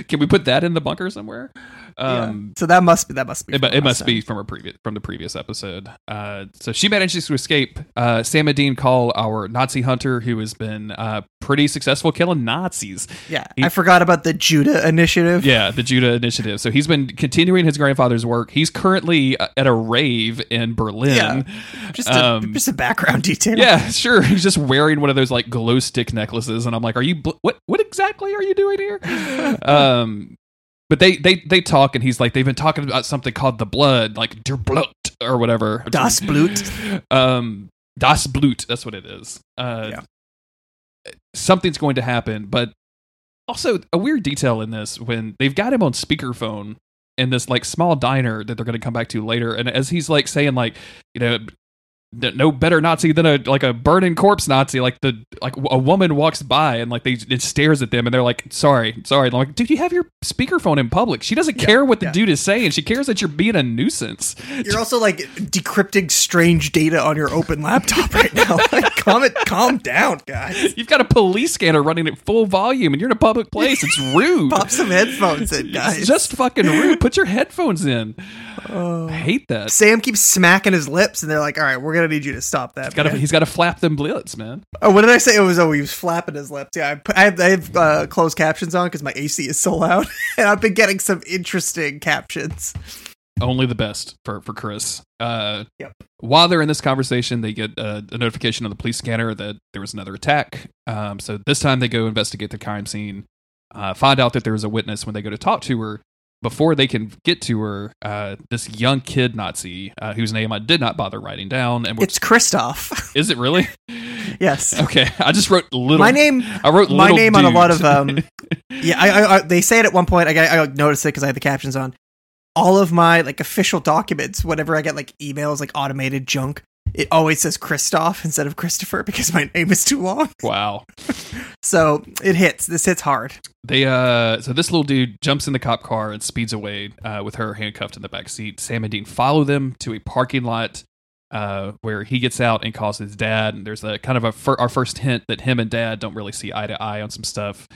Can 0.08 0.20
we 0.20 0.28
put 0.28 0.46
that 0.46 0.64
in 0.64 0.74
the 0.74 0.82
bunker 0.82 1.10
somewhere? 1.10 1.52
Um, 1.98 2.54
So 2.58 2.66
that 2.66 2.84
must 2.84 3.08
be 3.08 3.14
that 3.16 3.28
must 3.28 3.46
be. 3.48 3.54
it, 3.56 3.64
it 3.64 3.84
must 3.84 4.00
time. 4.02 4.06
be 4.08 4.22
from 4.22 4.38
a 4.38 4.44
previous 4.44 4.76
from 4.84 4.94
the 4.94 5.02
previous 5.02 5.36
episode. 5.36 5.90
Uh, 6.08 6.46
so 6.54 6.72
she 6.72 6.88
manages 6.90 7.26
to 7.28 7.34
escape. 7.34 7.80
Uh, 7.96 8.24
Sam 8.24 8.48
and 8.48 8.56
Dean 8.56 8.76
call 8.76 9.12
our 9.16 9.48
Nazi 9.48 9.82
hunter, 9.82 10.20
who 10.22 10.38
has 10.40 10.54
been 10.54 10.92
uh, 10.92 11.22
pretty 11.40 11.68
successful 11.68 12.12
killing 12.12 12.44
Nazis. 12.44 13.08
Yeah, 13.30 13.46
He- 13.56 13.64
I 13.64 13.70
forgot 13.70 14.02
about 14.02 14.24
the 14.24 14.34
Judah 14.34 14.88
initiative. 14.88 15.46
Yeah, 15.46 15.72
the 15.72 15.84
Judah 15.84 16.14
Initiative. 16.14 16.60
So 16.62 16.72
he's 16.72 16.88
been 16.88 17.08
continuing 17.08 17.66
his 17.66 17.78
grandfather's 17.78 18.26
work. 18.26 18.52
He's 18.52 18.70
currently 18.70 19.38
uh, 19.38 19.48
at 19.58 19.68
a 19.68 19.74
rave 19.74 20.42
in 20.50 20.74
Berlin. 20.76 21.16
Yeah. 21.16 21.44
just 21.94 22.10
a, 22.10 22.26
Um, 22.26 22.54
just 22.54 22.68
a 22.68 22.74
background 22.74 23.24
detail. 23.24 23.58
Yeah, 23.58 23.90
sure. 23.90 24.22
He's 24.22 24.44
just 24.44 24.58
wearing 24.58 25.02
one 25.02 25.10
of 25.10 25.16
those 25.16 25.32
like 25.32 25.50
glow 25.50 25.80
stick 25.80 26.14
necklaces, 26.14 26.66
and 26.66 26.76
I'm 26.76 26.82
like, 26.82 26.96
"Are 26.96 27.02
you? 27.02 27.16
Bl- 27.16 27.32
what? 27.42 27.58
What 27.66 27.80
exactly 27.82 28.34
are 28.36 28.44
you 28.44 28.54
doing 28.54 28.78
here?" 28.80 29.00
um, 29.64 30.36
but 30.92 31.00
they 31.00 31.16
they 31.16 31.36
they 31.48 31.62
talk, 31.62 31.96
and 31.96 32.04
he's 32.04 32.20
like, 32.20 32.34
they've 32.34 32.44
been 32.44 32.54
talking 32.54 32.84
about 32.84 33.06
something 33.06 33.32
called 33.32 33.60
the 33.60 33.66
blood, 33.66 34.18
like 34.18 34.44
der 34.44 34.58
Blut 34.58 34.92
or 35.24 35.38
whatever. 35.38 35.86
Das 35.90 36.20
Blut. 36.20 36.70
Um, 37.10 37.70
das 37.98 38.28
Blut. 38.28 38.66
That's 38.68 38.86
what 38.86 38.94
it 38.94 39.06
is. 39.06 39.40
Uh, 39.58 39.88
Yeah. 39.90 41.14
Something's 41.34 41.78
going 41.78 41.96
to 41.96 42.02
happen, 42.02 42.48
but 42.48 42.74
also 43.48 43.80
a 43.94 43.98
weird 43.98 44.24
detail 44.24 44.60
in 44.60 44.72
this 44.72 45.00
when 45.00 45.38
they've 45.40 45.56
got 45.56 45.72
him 45.72 45.82
on 45.82 45.94
speakerphone 45.94 46.76
in 47.18 47.30
this 47.30 47.48
like 47.48 47.64
small 47.64 47.96
diner 47.96 48.44
that 48.44 48.56
they're 48.56 48.66
going 48.66 48.74
to 48.74 48.80
come 48.80 48.94
back 48.94 49.08
to 49.10 49.26
later, 49.26 49.54
and 49.54 49.70
as 49.70 49.88
he's 49.88 50.10
like 50.10 50.28
saying 50.28 50.56
like, 50.56 50.76
you 51.14 51.22
know, 51.22 51.38
no 52.14 52.52
better 52.52 52.82
Nazi 52.82 53.14
than 53.14 53.26
a 53.26 53.38
like 53.38 53.64
a 53.64 53.74
burning 53.74 54.16
corpse 54.16 54.48
Nazi. 54.48 54.82
Like 54.82 55.00
the 55.02 55.24
like 55.42 55.56
a 55.58 55.78
woman 55.78 56.16
walks 56.16 56.42
by 56.42 56.78
and 56.78 56.92
like 56.92 57.04
they 57.04 57.14
it 57.14 57.42
stares 57.42 57.82
at 57.82 57.92
them 57.92 58.06
and 58.06 58.14
they're 58.14 58.22
like, 58.22 58.46
sorry, 58.50 59.02
sorry. 59.06 59.28
And 59.28 59.36
I'm 59.36 59.40
like, 59.40 59.56
dude, 59.56 59.70
you 59.70 59.78
have 59.78 59.94
your 59.94 60.12
speakerphone 60.24 60.78
in 60.78 60.90
public. 60.90 61.24
She 61.24 61.36
doesn't 61.36 61.56
care 61.58 61.86
what 61.86 62.00
the 62.02 62.08
yeah. 62.08 62.12
dude 62.12 62.30
is 62.30 62.42
saying. 62.42 62.72
She 62.72 62.82
cares 62.82 63.08
that 63.08 63.22
you're 63.22 63.30
being 63.30 63.56
a 63.56 63.64
nuisance. 63.64 64.36
You're 64.66 64.78
also 64.78 65.00
like 65.00 65.20
decrypting 65.20 66.12
strange 66.12 66.72
data 66.72 67.02
on 67.02 67.16
your 67.16 67.30
open 67.34 67.62
laptop 67.62 68.14
right 68.14 68.34
now. 68.34 68.58
Like, 68.72 68.96
calm 68.98 69.24
it, 69.24 69.34
calm 69.46 69.78
down, 69.78 70.22
guys. 70.26 70.78
You've 70.78 70.88
got 70.88 71.00
a 71.02 71.06
police 71.06 71.54
scanner 71.54 71.82
running 71.82 72.08
at 72.08 72.18
full 72.18 72.46
volume 72.46 72.94
and 72.94 73.00
you're 73.00 73.10
in 73.10 73.14
a 73.14 73.20
public 73.20 73.52
place. 73.52 73.84
It's 73.84 74.00
rude. 74.16 74.52
Pop 74.52 74.70
some 74.70 74.90
headphones 74.90 75.52
in, 75.54 75.68
It's 75.68 75.76
guys. 75.76 76.08
just 76.08 76.34
fucking 76.34 76.66
rude. 76.66 77.00
Put 77.00 77.16
your 77.16 77.26
headphones 77.26 77.86
in. 77.86 78.16
Oh. 78.70 79.08
I 79.08 79.14
hate 79.14 79.48
that. 79.48 79.72
Sam 79.72 80.02
keeps 80.02 80.20
smacking 80.20 80.74
his 80.74 80.88
lips, 80.88 81.24
and 81.24 81.32
they're 81.32 81.40
like, 81.40 81.58
"All 81.58 81.64
right, 81.64 81.78
we're 81.78 81.94
gonna 81.94 82.01
need 82.08 82.26
you 82.26 82.34
to 82.34 82.42
stop 82.42 82.76
that." 82.76 82.94
Gotta, 82.96 83.12
he's 83.12 83.32
got 83.32 83.40
to 83.40 83.46
flap 83.46 83.80
them 83.80 83.96
blitz, 83.96 84.38
man. 84.38 84.64
Oh, 84.82 84.92
what 84.92 85.02
did 85.02 85.10
I 85.10 85.18
say? 85.18 85.36
It 85.36 85.42
was 85.42 85.60
oh, 85.60 85.72
he 85.72 85.82
was 85.82 85.94
flapping 85.94 86.36
his 86.36 86.52
lips. 86.52 86.70
Yeah, 86.76 86.96
I, 87.08 87.14
I 87.16 87.24
have, 87.26 87.40
I 87.40 87.50
have 87.50 87.76
uh, 87.76 88.08
closed 88.08 88.38
captions 88.38 88.76
on 88.76 88.88
because 88.88 89.04
my 89.04 89.14
AC 89.16 89.48
is 89.48 89.60
so 89.60 89.76
loud, 89.76 90.08
and 90.38 90.48
I've 90.48 90.62
been 90.62 90.74
getting 90.74 91.00
some 91.00 91.22
interesting 91.28 92.00
captions. 92.00 92.74
Only 93.40 93.66
the 93.66 93.76
best 93.76 94.16
for 94.26 94.42
for 94.42 94.54
Chris. 94.54 95.02
Uh, 95.20 95.64
Yep. 95.80 95.94
While 96.20 96.48
they're 96.48 96.62
in 96.62 96.68
this 96.68 96.82
conversation, 96.82 97.42
they 97.42 97.54
get 97.54 97.72
uh, 97.78 98.02
a 98.12 98.18
notification 98.18 98.66
on 98.66 98.70
the 98.70 98.76
police 98.76 98.98
scanner 98.98 99.34
that 99.34 99.58
there 99.74 99.82
was 99.82 99.94
another 99.94 100.14
attack. 100.14 100.70
Um, 100.86 101.20
so 101.20 101.40
this 101.46 101.60
time 101.60 101.80
they 101.80 101.88
go 101.88 102.06
investigate 102.06 102.52
the 102.52 102.60
crime 102.60 102.86
scene, 102.86 103.26
uh, 103.74 103.94
find 103.96 104.20
out 104.20 104.34
that 104.34 104.44
there 104.44 104.54
was 104.54 104.64
a 104.64 104.70
witness. 104.70 105.06
When 105.06 105.14
they 105.14 105.22
go 105.24 105.32
to 105.32 105.38
talk 105.38 105.62
to 105.62 105.82
her, 105.82 106.02
before 106.42 106.74
they 106.76 106.88
can 106.88 107.12
get 107.24 107.42
to 107.44 107.60
her, 107.62 107.94
uh, 108.02 108.36
this 108.50 108.70
young 108.80 109.02
kid 109.02 109.36
Nazi, 109.36 109.94
uh, 110.02 110.14
whose 110.14 110.34
name 110.34 110.52
I 110.52 110.60
did 110.60 110.80
not 110.82 110.98
bother 110.98 111.20
writing 111.20 111.48
down, 111.50 111.86
and 111.86 112.02
It's 112.02 112.18
Christoph. 112.20 113.12
is 113.16 113.30
it 113.30 113.38
really? 113.38 113.68
yes, 114.40 114.80
Okay, 114.82 115.08
I 115.20 115.32
just 115.32 115.50
wrote 115.50 115.72
little. 115.72 116.00
my 116.00 116.12
name. 116.12 116.42
I 116.64 116.70
wrote 116.70 116.90
My 116.90 117.12
name 117.12 117.36
on 117.36 117.46
a 117.46 117.50
lot 117.50 117.72
of 117.72 117.84
um. 117.84 118.20
Yeah, 118.70 118.96
I, 119.00 119.10
I, 119.10 119.36
I 119.36 119.40
they 119.42 119.62
say 119.62 119.80
it 119.80 119.86
at 119.86 119.94
one 119.94 120.06
point. 120.06 120.28
I 120.28 120.62
I 120.62 120.66
noticed 120.66 121.06
it 121.06 121.10
because 121.10 121.24
I 121.24 121.28
had 121.28 121.36
the 121.36 121.40
captions 121.42 121.76
on. 121.76 121.94
All 122.56 122.78
of 122.80 122.92
my 122.92 123.22
like 123.22 123.40
official 123.40 123.80
documents, 123.80 124.44
whenever 124.44 124.76
I 124.76 124.82
get 124.82 124.96
like 124.96 125.14
emails, 125.20 125.60
like 125.60 125.72
automated 125.76 126.28
junk, 126.28 126.64
it 126.94 127.08
always 127.12 127.40
says 127.40 127.58
Christoph 127.58 128.26
instead 128.26 128.48
of 128.48 128.56
Christopher 128.56 129.04
because 129.06 129.34
my 129.34 129.50
name 129.54 129.72
is 129.72 129.84
too 129.86 130.02
long. 130.02 130.30
wow. 130.44 130.86
So 131.64 132.04
it 132.24 132.36
hits. 132.36 132.66
This 132.66 132.86
hits 132.86 133.02
hard. 133.02 133.36
They 133.64 133.86
uh 133.86 134.42
so 134.42 134.52
this 134.52 134.72
little 134.72 134.84
dude 134.84 135.22
jumps 135.22 135.46
in 135.46 135.54
the 135.54 135.60
cop 135.60 135.84
car 135.84 136.12
and 136.12 136.24
speeds 136.24 136.54
away 136.54 136.90
uh, 137.06 137.22
with 137.24 137.36
her 137.36 137.54
handcuffed 137.54 137.96
in 137.96 138.02
the 138.02 138.10
back 138.10 138.30
seat. 138.30 138.60
Sam 138.60 138.84
and 138.84 138.92
Dean 138.92 139.06
follow 139.06 139.44
them 139.44 139.76
to 139.80 139.94
a 139.94 140.00
parking 140.00 140.44
lot 140.44 140.84
uh, 141.30 141.74
where 141.82 142.04
he 142.04 142.18
gets 142.18 142.42
out 142.42 142.66
and 142.66 142.74
calls 142.74 142.98
his 142.98 143.16
dad. 143.16 143.54
And 143.54 143.66
there's 143.66 143.84
a 143.84 144.00
kind 144.00 144.18
of 144.18 144.24
a 144.24 144.32
fir- 144.32 144.58
our 144.60 144.70
first 144.70 144.98
hint 144.98 145.24
that 145.28 145.42
him 145.42 145.60
and 145.60 145.70
dad 145.70 146.00
don't 146.00 146.16
really 146.16 146.32
see 146.32 146.52
eye 146.54 146.66
to 146.68 146.82
eye 146.82 147.02
on 147.02 147.12
some 147.12 147.24
stuff. 147.24 147.68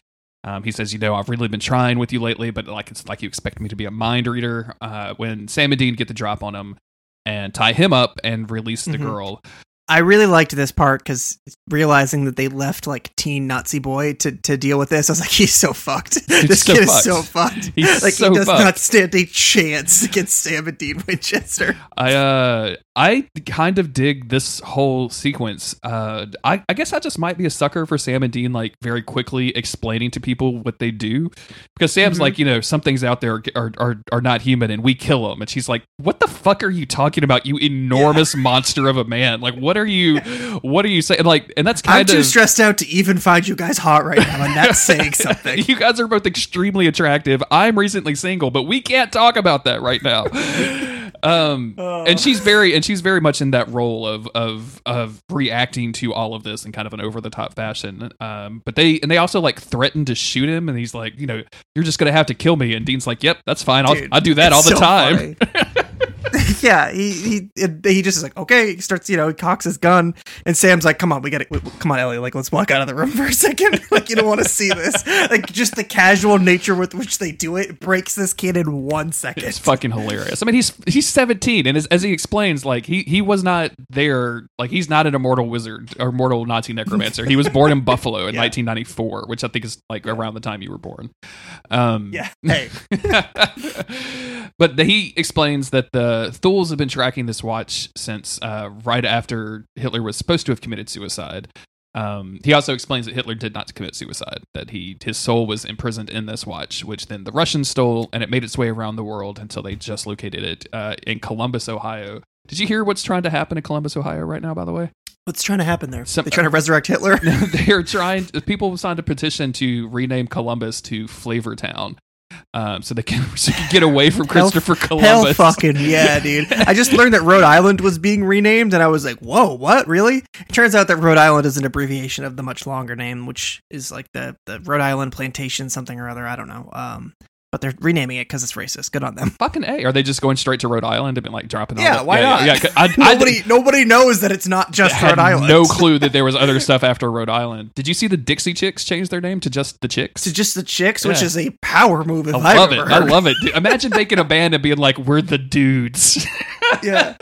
Um, 0.43 0.63
he 0.63 0.71
says, 0.71 0.91
"You 0.91 0.99
know, 0.99 1.13
I've 1.15 1.29
really 1.29 1.47
been 1.47 1.59
trying 1.59 1.97
with 1.99 2.11
you 2.11 2.19
lately, 2.19 2.49
but 2.49 2.67
like 2.67 2.89
it's 2.91 3.07
like 3.07 3.21
you 3.21 3.27
expect 3.27 3.59
me 3.59 3.69
to 3.69 3.75
be 3.75 3.85
a 3.85 3.91
mind 3.91 4.25
reader." 4.27 4.75
Uh, 4.81 5.13
when 5.17 5.47
Sam 5.47 5.71
and 5.71 5.79
Dean 5.79 5.93
get 5.95 6.07
the 6.07 6.13
drop 6.13 6.43
on 6.43 6.55
him 6.55 6.77
and 7.25 7.53
tie 7.53 7.73
him 7.73 7.91
up 7.93 8.19
and 8.23 8.49
release 8.51 8.85
the 8.85 8.97
Mhm. 8.97 9.01
girl, 9.01 9.41
I 9.87 9.99
really 9.99 10.25
liked 10.25 10.55
this 10.55 10.71
part 10.71 11.01
because 11.03 11.37
realizing 11.69 12.25
that 12.25 12.35
they 12.37 12.47
left 12.47 12.87
like 12.87 13.15
teen 13.15 13.45
Nazi 13.45 13.77
boy 13.77 14.13
to, 14.15 14.31
to 14.31 14.57
deal 14.57 14.79
with 14.79 14.89
this, 14.89 15.09
I 15.09 15.13
was 15.13 15.19
like, 15.19 15.29
he's 15.29 15.53
so 15.53 15.73
fucked. 15.73 16.27
this 16.27 16.61
so 16.63 16.73
kid 16.73 16.85
fucked. 16.87 16.97
is 16.97 17.03
so 17.03 17.21
fucked. 17.21 17.71
He's 17.75 18.01
like 18.03 18.13
so 18.13 18.29
he 18.31 18.35
does 18.37 18.47
fucked. 18.47 18.63
not 18.63 18.77
stand 18.79 19.13
a 19.13 19.25
chance 19.25 20.03
against 20.03 20.37
Sam 20.37 20.67
and 20.67 20.77
Dean 20.77 21.03
Winchester. 21.07 21.75
I 21.97 22.13
uh 22.15 22.75
I 22.97 23.27
kind 23.45 23.77
of 23.77 23.91
dig 23.93 24.29
this 24.29 24.59
whole 24.61 25.09
sequence. 25.09 25.75
Uh 25.83 26.27
I, 26.43 26.63
I 26.67 26.73
guess 26.73 26.91
I 26.91 26.99
just 26.99 27.19
might 27.19 27.37
be 27.37 27.45
a 27.45 27.49
sucker 27.51 27.85
for 27.85 27.97
Sam 27.99 28.23
and 28.23 28.33
Dean 28.33 28.53
like 28.53 28.73
very 28.81 29.03
quickly 29.03 29.49
explaining 29.55 30.09
to 30.11 30.19
people 30.19 30.57
what 30.63 30.79
they 30.79 30.89
do. 30.91 31.29
Because 31.75 31.93
Sam's 31.93 32.17
Mhm. 32.17 32.21
like, 32.21 32.39
you 32.39 32.45
know, 32.45 32.59
some 32.61 32.81
things 32.81 33.03
out 33.03 33.21
there 33.21 33.43
are, 33.55 33.71
are 33.77 33.95
are 34.11 34.21
not 34.21 34.41
human 34.41 34.71
and 34.71 34.83
we 34.83 34.95
kill 34.95 35.29
them. 35.29 35.41
And 35.41 35.49
she's 35.49 35.69
like, 35.69 35.83
What 35.97 36.19
the 36.21 36.27
fuck 36.27 36.63
are 36.63 36.69
you 36.71 36.87
talking 36.87 37.23
about, 37.23 37.45
you 37.45 37.57
enormous 37.57 38.35
monster 38.35 38.87
of 38.87 38.97
a 38.97 39.03
man? 39.03 39.41
Like 39.41 39.53
what 39.55 39.74
are 39.77 39.85
you 39.85 40.19
what 40.61 40.85
are 40.85 40.89
you 40.89 41.01
saying? 41.01 41.23
Like 41.23 41.51
and 41.57 41.65
that's 41.65 41.81
kind 41.81 41.95
of 41.95 41.99
I'm 42.01 42.05
kind 42.07 42.17
too 42.17 42.23
stressed 42.23 42.59
out 42.59 42.77
to 42.79 42.87
even 42.87 43.17
find 43.17 43.47
you 43.47 43.55
guys 43.55 43.77
hot 43.77 44.05
right 44.05 44.19
now, 44.19 44.45
and 44.45 44.55
that's 44.55 44.79
saying 44.85 45.13
something. 45.13 45.59
you 45.59 45.75
guys 45.75 45.99
are 45.99 46.07
both 46.07 46.25
extremely 46.25 46.87
attractive. 46.87 47.43
I'm 47.51 47.77
recently 47.77 48.15
single, 48.15 48.51
but 48.51 48.63
we 48.63 48.81
can't 48.81 49.11
talk 49.11 49.35
about 49.35 49.65
that 49.65 49.81
right 49.81 50.01
now. 50.03 50.25
Um, 51.25 51.73
and 51.77 52.19
she's 52.19 52.39
very 52.39 52.75
and 52.75 52.85
she's 52.85 53.01
very 53.01 53.19
much 53.19 53.41
in 53.41 53.51
that 53.51 53.67
role 53.69 54.07
of 54.07 54.27
of 54.35 54.81
of 54.85 55.23
reacting 55.31 55.91
to 55.93 56.13
all 56.13 56.35
of 56.35 56.43
this 56.43 56.65
in 56.65 56.71
kind 56.71 56.85
of 56.85 56.93
an 56.93 57.01
over 57.01 57.19
the 57.19 57.31
top 57.31 57.55
fashion. 57.55 58.11
Um, 58.19 58.61
but 58.63 58.75
they 58.75 58.99
and 58.99 59.09
they 59.09 59.17
also 59.17 59.41
like 59.41 59.59
threaten 59.59 60.05
to 60.05 60.15
shoot 60.15 60.47
him, 60.47 60.69
and 60.69 60.77
he's 60.77 60.93
like, 60.93 61.19
you 61.19 61.25
know, 61.25 61.41
you're 61.73 61.85
just 61.85 61.97
gonna 61.97 62.11
have 62.11 62.27
to 62.27 62.35
kill 62.35 62.55
me. 62.57 62.75
And 62.75 62.85
Dean's 62.85 63.07
like, 63.07 63.23
yep, 63.23 63.39
that's 63.45 63.63
fine. 63.63 63.87
I'll 63.87 63.95
Dude, 63.95 64.09
I 64.11 64.19
do 64.19 64.35
that 64.35 64.53
all 64.53 64.61
the 64.61 64.75
so 64.75 64.79
time. 64.79 65.35
yeah, 66.65 66.91
he 66.91 67.11
he 67.11 67.49
he 67.83 68.01
just 68.01 68.17
is 68.17 68.23
like 68.23 68.35
okay. 68.35 68.75
He 68.75 68.81
starts, 68.81 69.07
you 69.09 69.17
know, 69.17 69.27
he 69.27 69.33
cocks 69.35 69.63
his 69.65 69.77
gun, 69.77 70.15
and 70.45 70.57
Sam's 70.57 70.83
like, 70.83 70.97
"Come 70.97 71.13
on, 71.13 71.21
we 71.21 71.29
got 71.29 71.37
to 71.39 71.59
Come 71.79 71.91
on, 71.91 71.99
Ellie. 71.99 72.17
Like, 72.17 72.33
let's 72.33 72.51
walk 72.51 72.71
out 72.71 72.81
of 72.81 72.87
the 72.87 72.95
room 72.95 73.11
for 73.11 73.25
a 73.25 73.31
second. 73.31 73.79
like, 73.91 74.09
you 74.09 74.15
don't 74.15 74.27
want 74.27 74.41
to 74.41 74.49
see 74.49 74.69
this. 74.69 75.05
Like, 75.29 75.45
just 75.47 75.75
the 75.75 75.83
casual 75.83 76.39
nature 76.39 76.73
with 76.73 76.95
which 76.95 77.19
they 77.19 77.31
do 77.31 77.55
it 77.55 77.79
breaks 77.79 78.15
this 78.15 78.33
kid 78.33 78.57
in 78.57 78.83
one 78.83 79.11
second. 79.11 79.43
It's 79.43 79.59
fucking 79.59 79.91
hilarious. 79.91 80.41
I 80.41 80.45
mean, 80.47 80.55
he's 80.55 80.73
he's 80.87 81.07
17, 81.07 81.67
and 81.67 81.77
as, 81.77 81.85
as 81.87 82.01
he 82.01 82.11
explains, 82.11 82.65
like 82.65 82.87
he 82.87 83.03
he 83.03 83.21
was 83.21 83.43
not 83.43 83.71
there. 83.91 84.47
Like 84.57 84.71
he's 84.71 84.89
not 84.89 85.05
an 85.05 85.13
immortal 85.13 85.47
wizard 85.47 85.93
or 85.99 86.11
mortal 86.11 86.45
Nazi 86.45 86.73
necromancer. 86.73 87.25
He 87.25 87.35
was 87.35 87.47
born 87.47 87.71
in 87.71 87.81
Buffalo 87.85 88.25
in 88.27 88.33
Yeah. 88.33 88.41
1994, 88.41 89.25
which 89.27 89.43
I 89.43 89.49
think 89.49 89.65
is 89.65 89.81
like 89.87 90.07
around 90.07 90.33
the 90.33 90.39
time 90.39 90.63
you 90.63 90.71
were 90.71 90.79
born. 90.79 91.11
Um, 91.69 92.11
yeah. 92.11 92.29
Hey, 92.41 92.69
but 94.57 94.75
the, 94.77 94.83
he 94.83 95.13
explains 95.17 95.71
that 95.71 95.89
the 95.91 96.29
Thuls 96.31 96.69
have 96.69 96.77
been 96.77 96.89
tracking 96.89 97.25
this 97.25 97.43
watch 97.43 97.89
since 97.97 98.39
uh, 98.41 98.69
right 98.83 99.05
after 99.05 99.65
Hitler 99.75 100.01
was 100.01 100.15
supposed 100.15 100.45
to 100.45 100.51
have 100.51 100.61
committed 100.61 100.89
suicide. 100.89 101.47
Um, 101.93 102.39
he 102.43 102.51
also 102.51 102.73
explains 102.73 103.05
that 103.05 103.15
Hitler 103.15 103.35
did 103.35 103.53
not 103.53 103.73
commit 103.73 103.95
suicide; 103.95 104.39
that 104.53 104.71
he 104.71 104.97
his 105.03 105.17
soul 105.17 105.47
was 105.47 105.63
imprisoned 105.63 106.09
in 106.09 106.25
this 106.25 106.45
watch, 106.45 106.83
which 106.83 107.07
then 107.07 107.23
the 107.23 107.31
Russians 107.31 107.69
stole, 107.69 108.09
and 108.11 108.21
it 108.21 108.29
made 108.29 108.43
its 108.43 108.57
way 108.57 108.67
around 108.69 108.97
the 108.97 109.03
world 109.03 109.39
until 109.39 109.63
they 109.63 109.75
just 109.75 110.05
located 110.05 110.43
it 110.43 110.67
uh, 110.73 110.95
in 111.07 111.19
Columbus, 111.19 111.69
Ohio. 111.69 112.21
Did 112.47 112.59
you 112.59 112.67
hear 112.67 112.83
what's 112.83 113.01
trying 113.01 113.23
to 113.23 113.29
happen 113.29 113.57
in 113.57 113.63
Columbus, 113.63 113.95
Ohio, 113.95 114.21
right 114.21 114.41
now? 114.41 114.53
By 114.53 114.65
the 114.65 114.73
way, 114.73 114.91
what's 115.23 115.41
trying 115.41 115.59
to 115.59 115.63
happen 115.63 115.89
there? 115.89 116.03
Some- 116.03 116.25
They're 116.25 116.31
trying 116.31 116.45
to 116.47 116.49
resurrect 116.49 116.87
Hitler. 116.87 117.17
they're 117.21 117.81
trying. 117.83 118.25
People 118.45 118.75
signed 118.75 118.99
a 118.99 119.03
petition 119.03 119.53
to 119.53 119.87
rename 119.87 120.27
Columbus 120.27 120.81
to 120.81 121.05
Flavortown, 121.05 121.95
um, 122.53 122.81
so 122.81 122.93
they 122.93 123.01
can, 123.03 123.23
so 123.37 123.51
can 123.51 123.69
get 123.71 123.83
away 123.83 124.09
from 124.09 124.27
Hell- 124.29 124.49
Christopher 124.51 124.75
Hell 124.75 124.99
Columbus. 124.99 125.37
fucking 125.37 125.75
yeah, 125.77 126.19
dude. 126.23 126.51
I 126.51 126.73
just 126.73 126.93
learned 126.93 127.13
that 127.13 127.21
Rhode 127.21 127.43
Island 127.43 127.81
was 127.81 127.97
being 127.99 128.23
renamed, 128.23 128.73
and 128.73 128.81
I 128.81 128.87
was 128.87 129.05
like, 129.05 129.19
whoa, 129.19 129.53
what? 129.53 129.87
Really? 129.87 130.23
It 130.39 130.53
turns 130.53 130.75
out 130.75 130.87
that 130.87 130.97
Rhode 130.97 131.17
Island 131.17 131.45
is 131.45 131.57
an 131.57 131.65
abbreviation 131.65 132.25
of 132.25 132.37
the 132.37 132.43
much 132.43 132.65
longer 132.67 132.95
name, 132.95 133.25
which 133.25 133.61
is 133.69 133.91
like 133.91 134.11
the, 134.13 134.35
the 134.45 134.59
Rhode 134.61 134.81
Island 134.81 135.11
Plantation 135.11 135.69
something 135.69 135.99
or 135.99 136.09
other. 136.09 136.25
I 136.25 136.35
don't 136.35 136.47
know. 136.47 136.69
Um, 136.73 137.13
but 137.55 137.61
they're 137.61 137.73
renaming 137.79 138.17
it 138.17 138.25
because 138.25 138.43
it's 138.43 138.51
racist. 138.51 138.91
Good 138.91 139.01
on 139.01 139.15
them. 139.15 139.29
Fucking 139.29 139.63
a! 139.63 139.85
Are 139.85 139.93
they 139.93 140.03
just 140.03 140.19
going 140.21 140.35
straight 140.35 140.59
to 140.59 140.67
Rhode 140.67 140.83
Island 140.83 141.17
and 141.17 141.23
been 141.23 141.31
like 141.31 141.47
dropping? 141.47 141.77
all 141.77 141.85
Yeah, 141.85 142.01
why 142.01 142.19
not? 142.19 142.45
Yeah, 142.45 142.59
yeah. 142.61 142.69
I, 142.75 142.93
I, 142.97 143.13
nobody, 143.13 143.43
nobody 143.45 143.85
knows 143.85 144.19
that 144.19 144.31
it's 144.33 144.45
not 144.45 144.73
just 144.73 145.01
Rhode 145.01 145.19
Island. 145.19 145.47
no 145.47 145.63
clue 145.69 145.97
that 145.99 146.11
there 146.11 146.25
was 146.25 146.35
other 146.35 146.59
stuff 146.59 146.83
after 146.83 147.09
Rhode 147.09 147.29
Island. 147.29 147.73
Did 147.73 147.87
you 147.87 147.93
see 147.93 148.07
the 148.07 148.17
Dixie 148.17 148.53
Chicks 148.53 148.83
change 148.83 149.07
their 149.07 149.21
name 149.21 149.39
to 149.39 149.49
just 149.49 149.79
the 149.79 149.87
Chicks? 149.87 150.23
to 150.25 150.33
just 150.33 150.53
the 150.53 150.63
chicks, 150.63 151.05
which 151.05 151.21
is 151.21 151.37
a 151.37 151.49
power 151.61 152.03
move. 152.03 152.27
If 152.27 152.35
I 152.35 152.57
love 152.57 152.73
it. 152.73 152.79
ever 152.79 152.91
I 152.91 152.99
love 152.99 153.25
it. 153.25 153.37
Dude, 153.41 153.55
Imagine 153.55 153.91
making 153.91 154.19
a 154.19 154.25
band 154.25 154.53
and 154.53 154.61
being 154.61 154.77
like, 154.77 154.97
"We're 154.97 155.21
the 155.21 155.37
dudes." 155.37 156.27
yeah. 156.83 157.15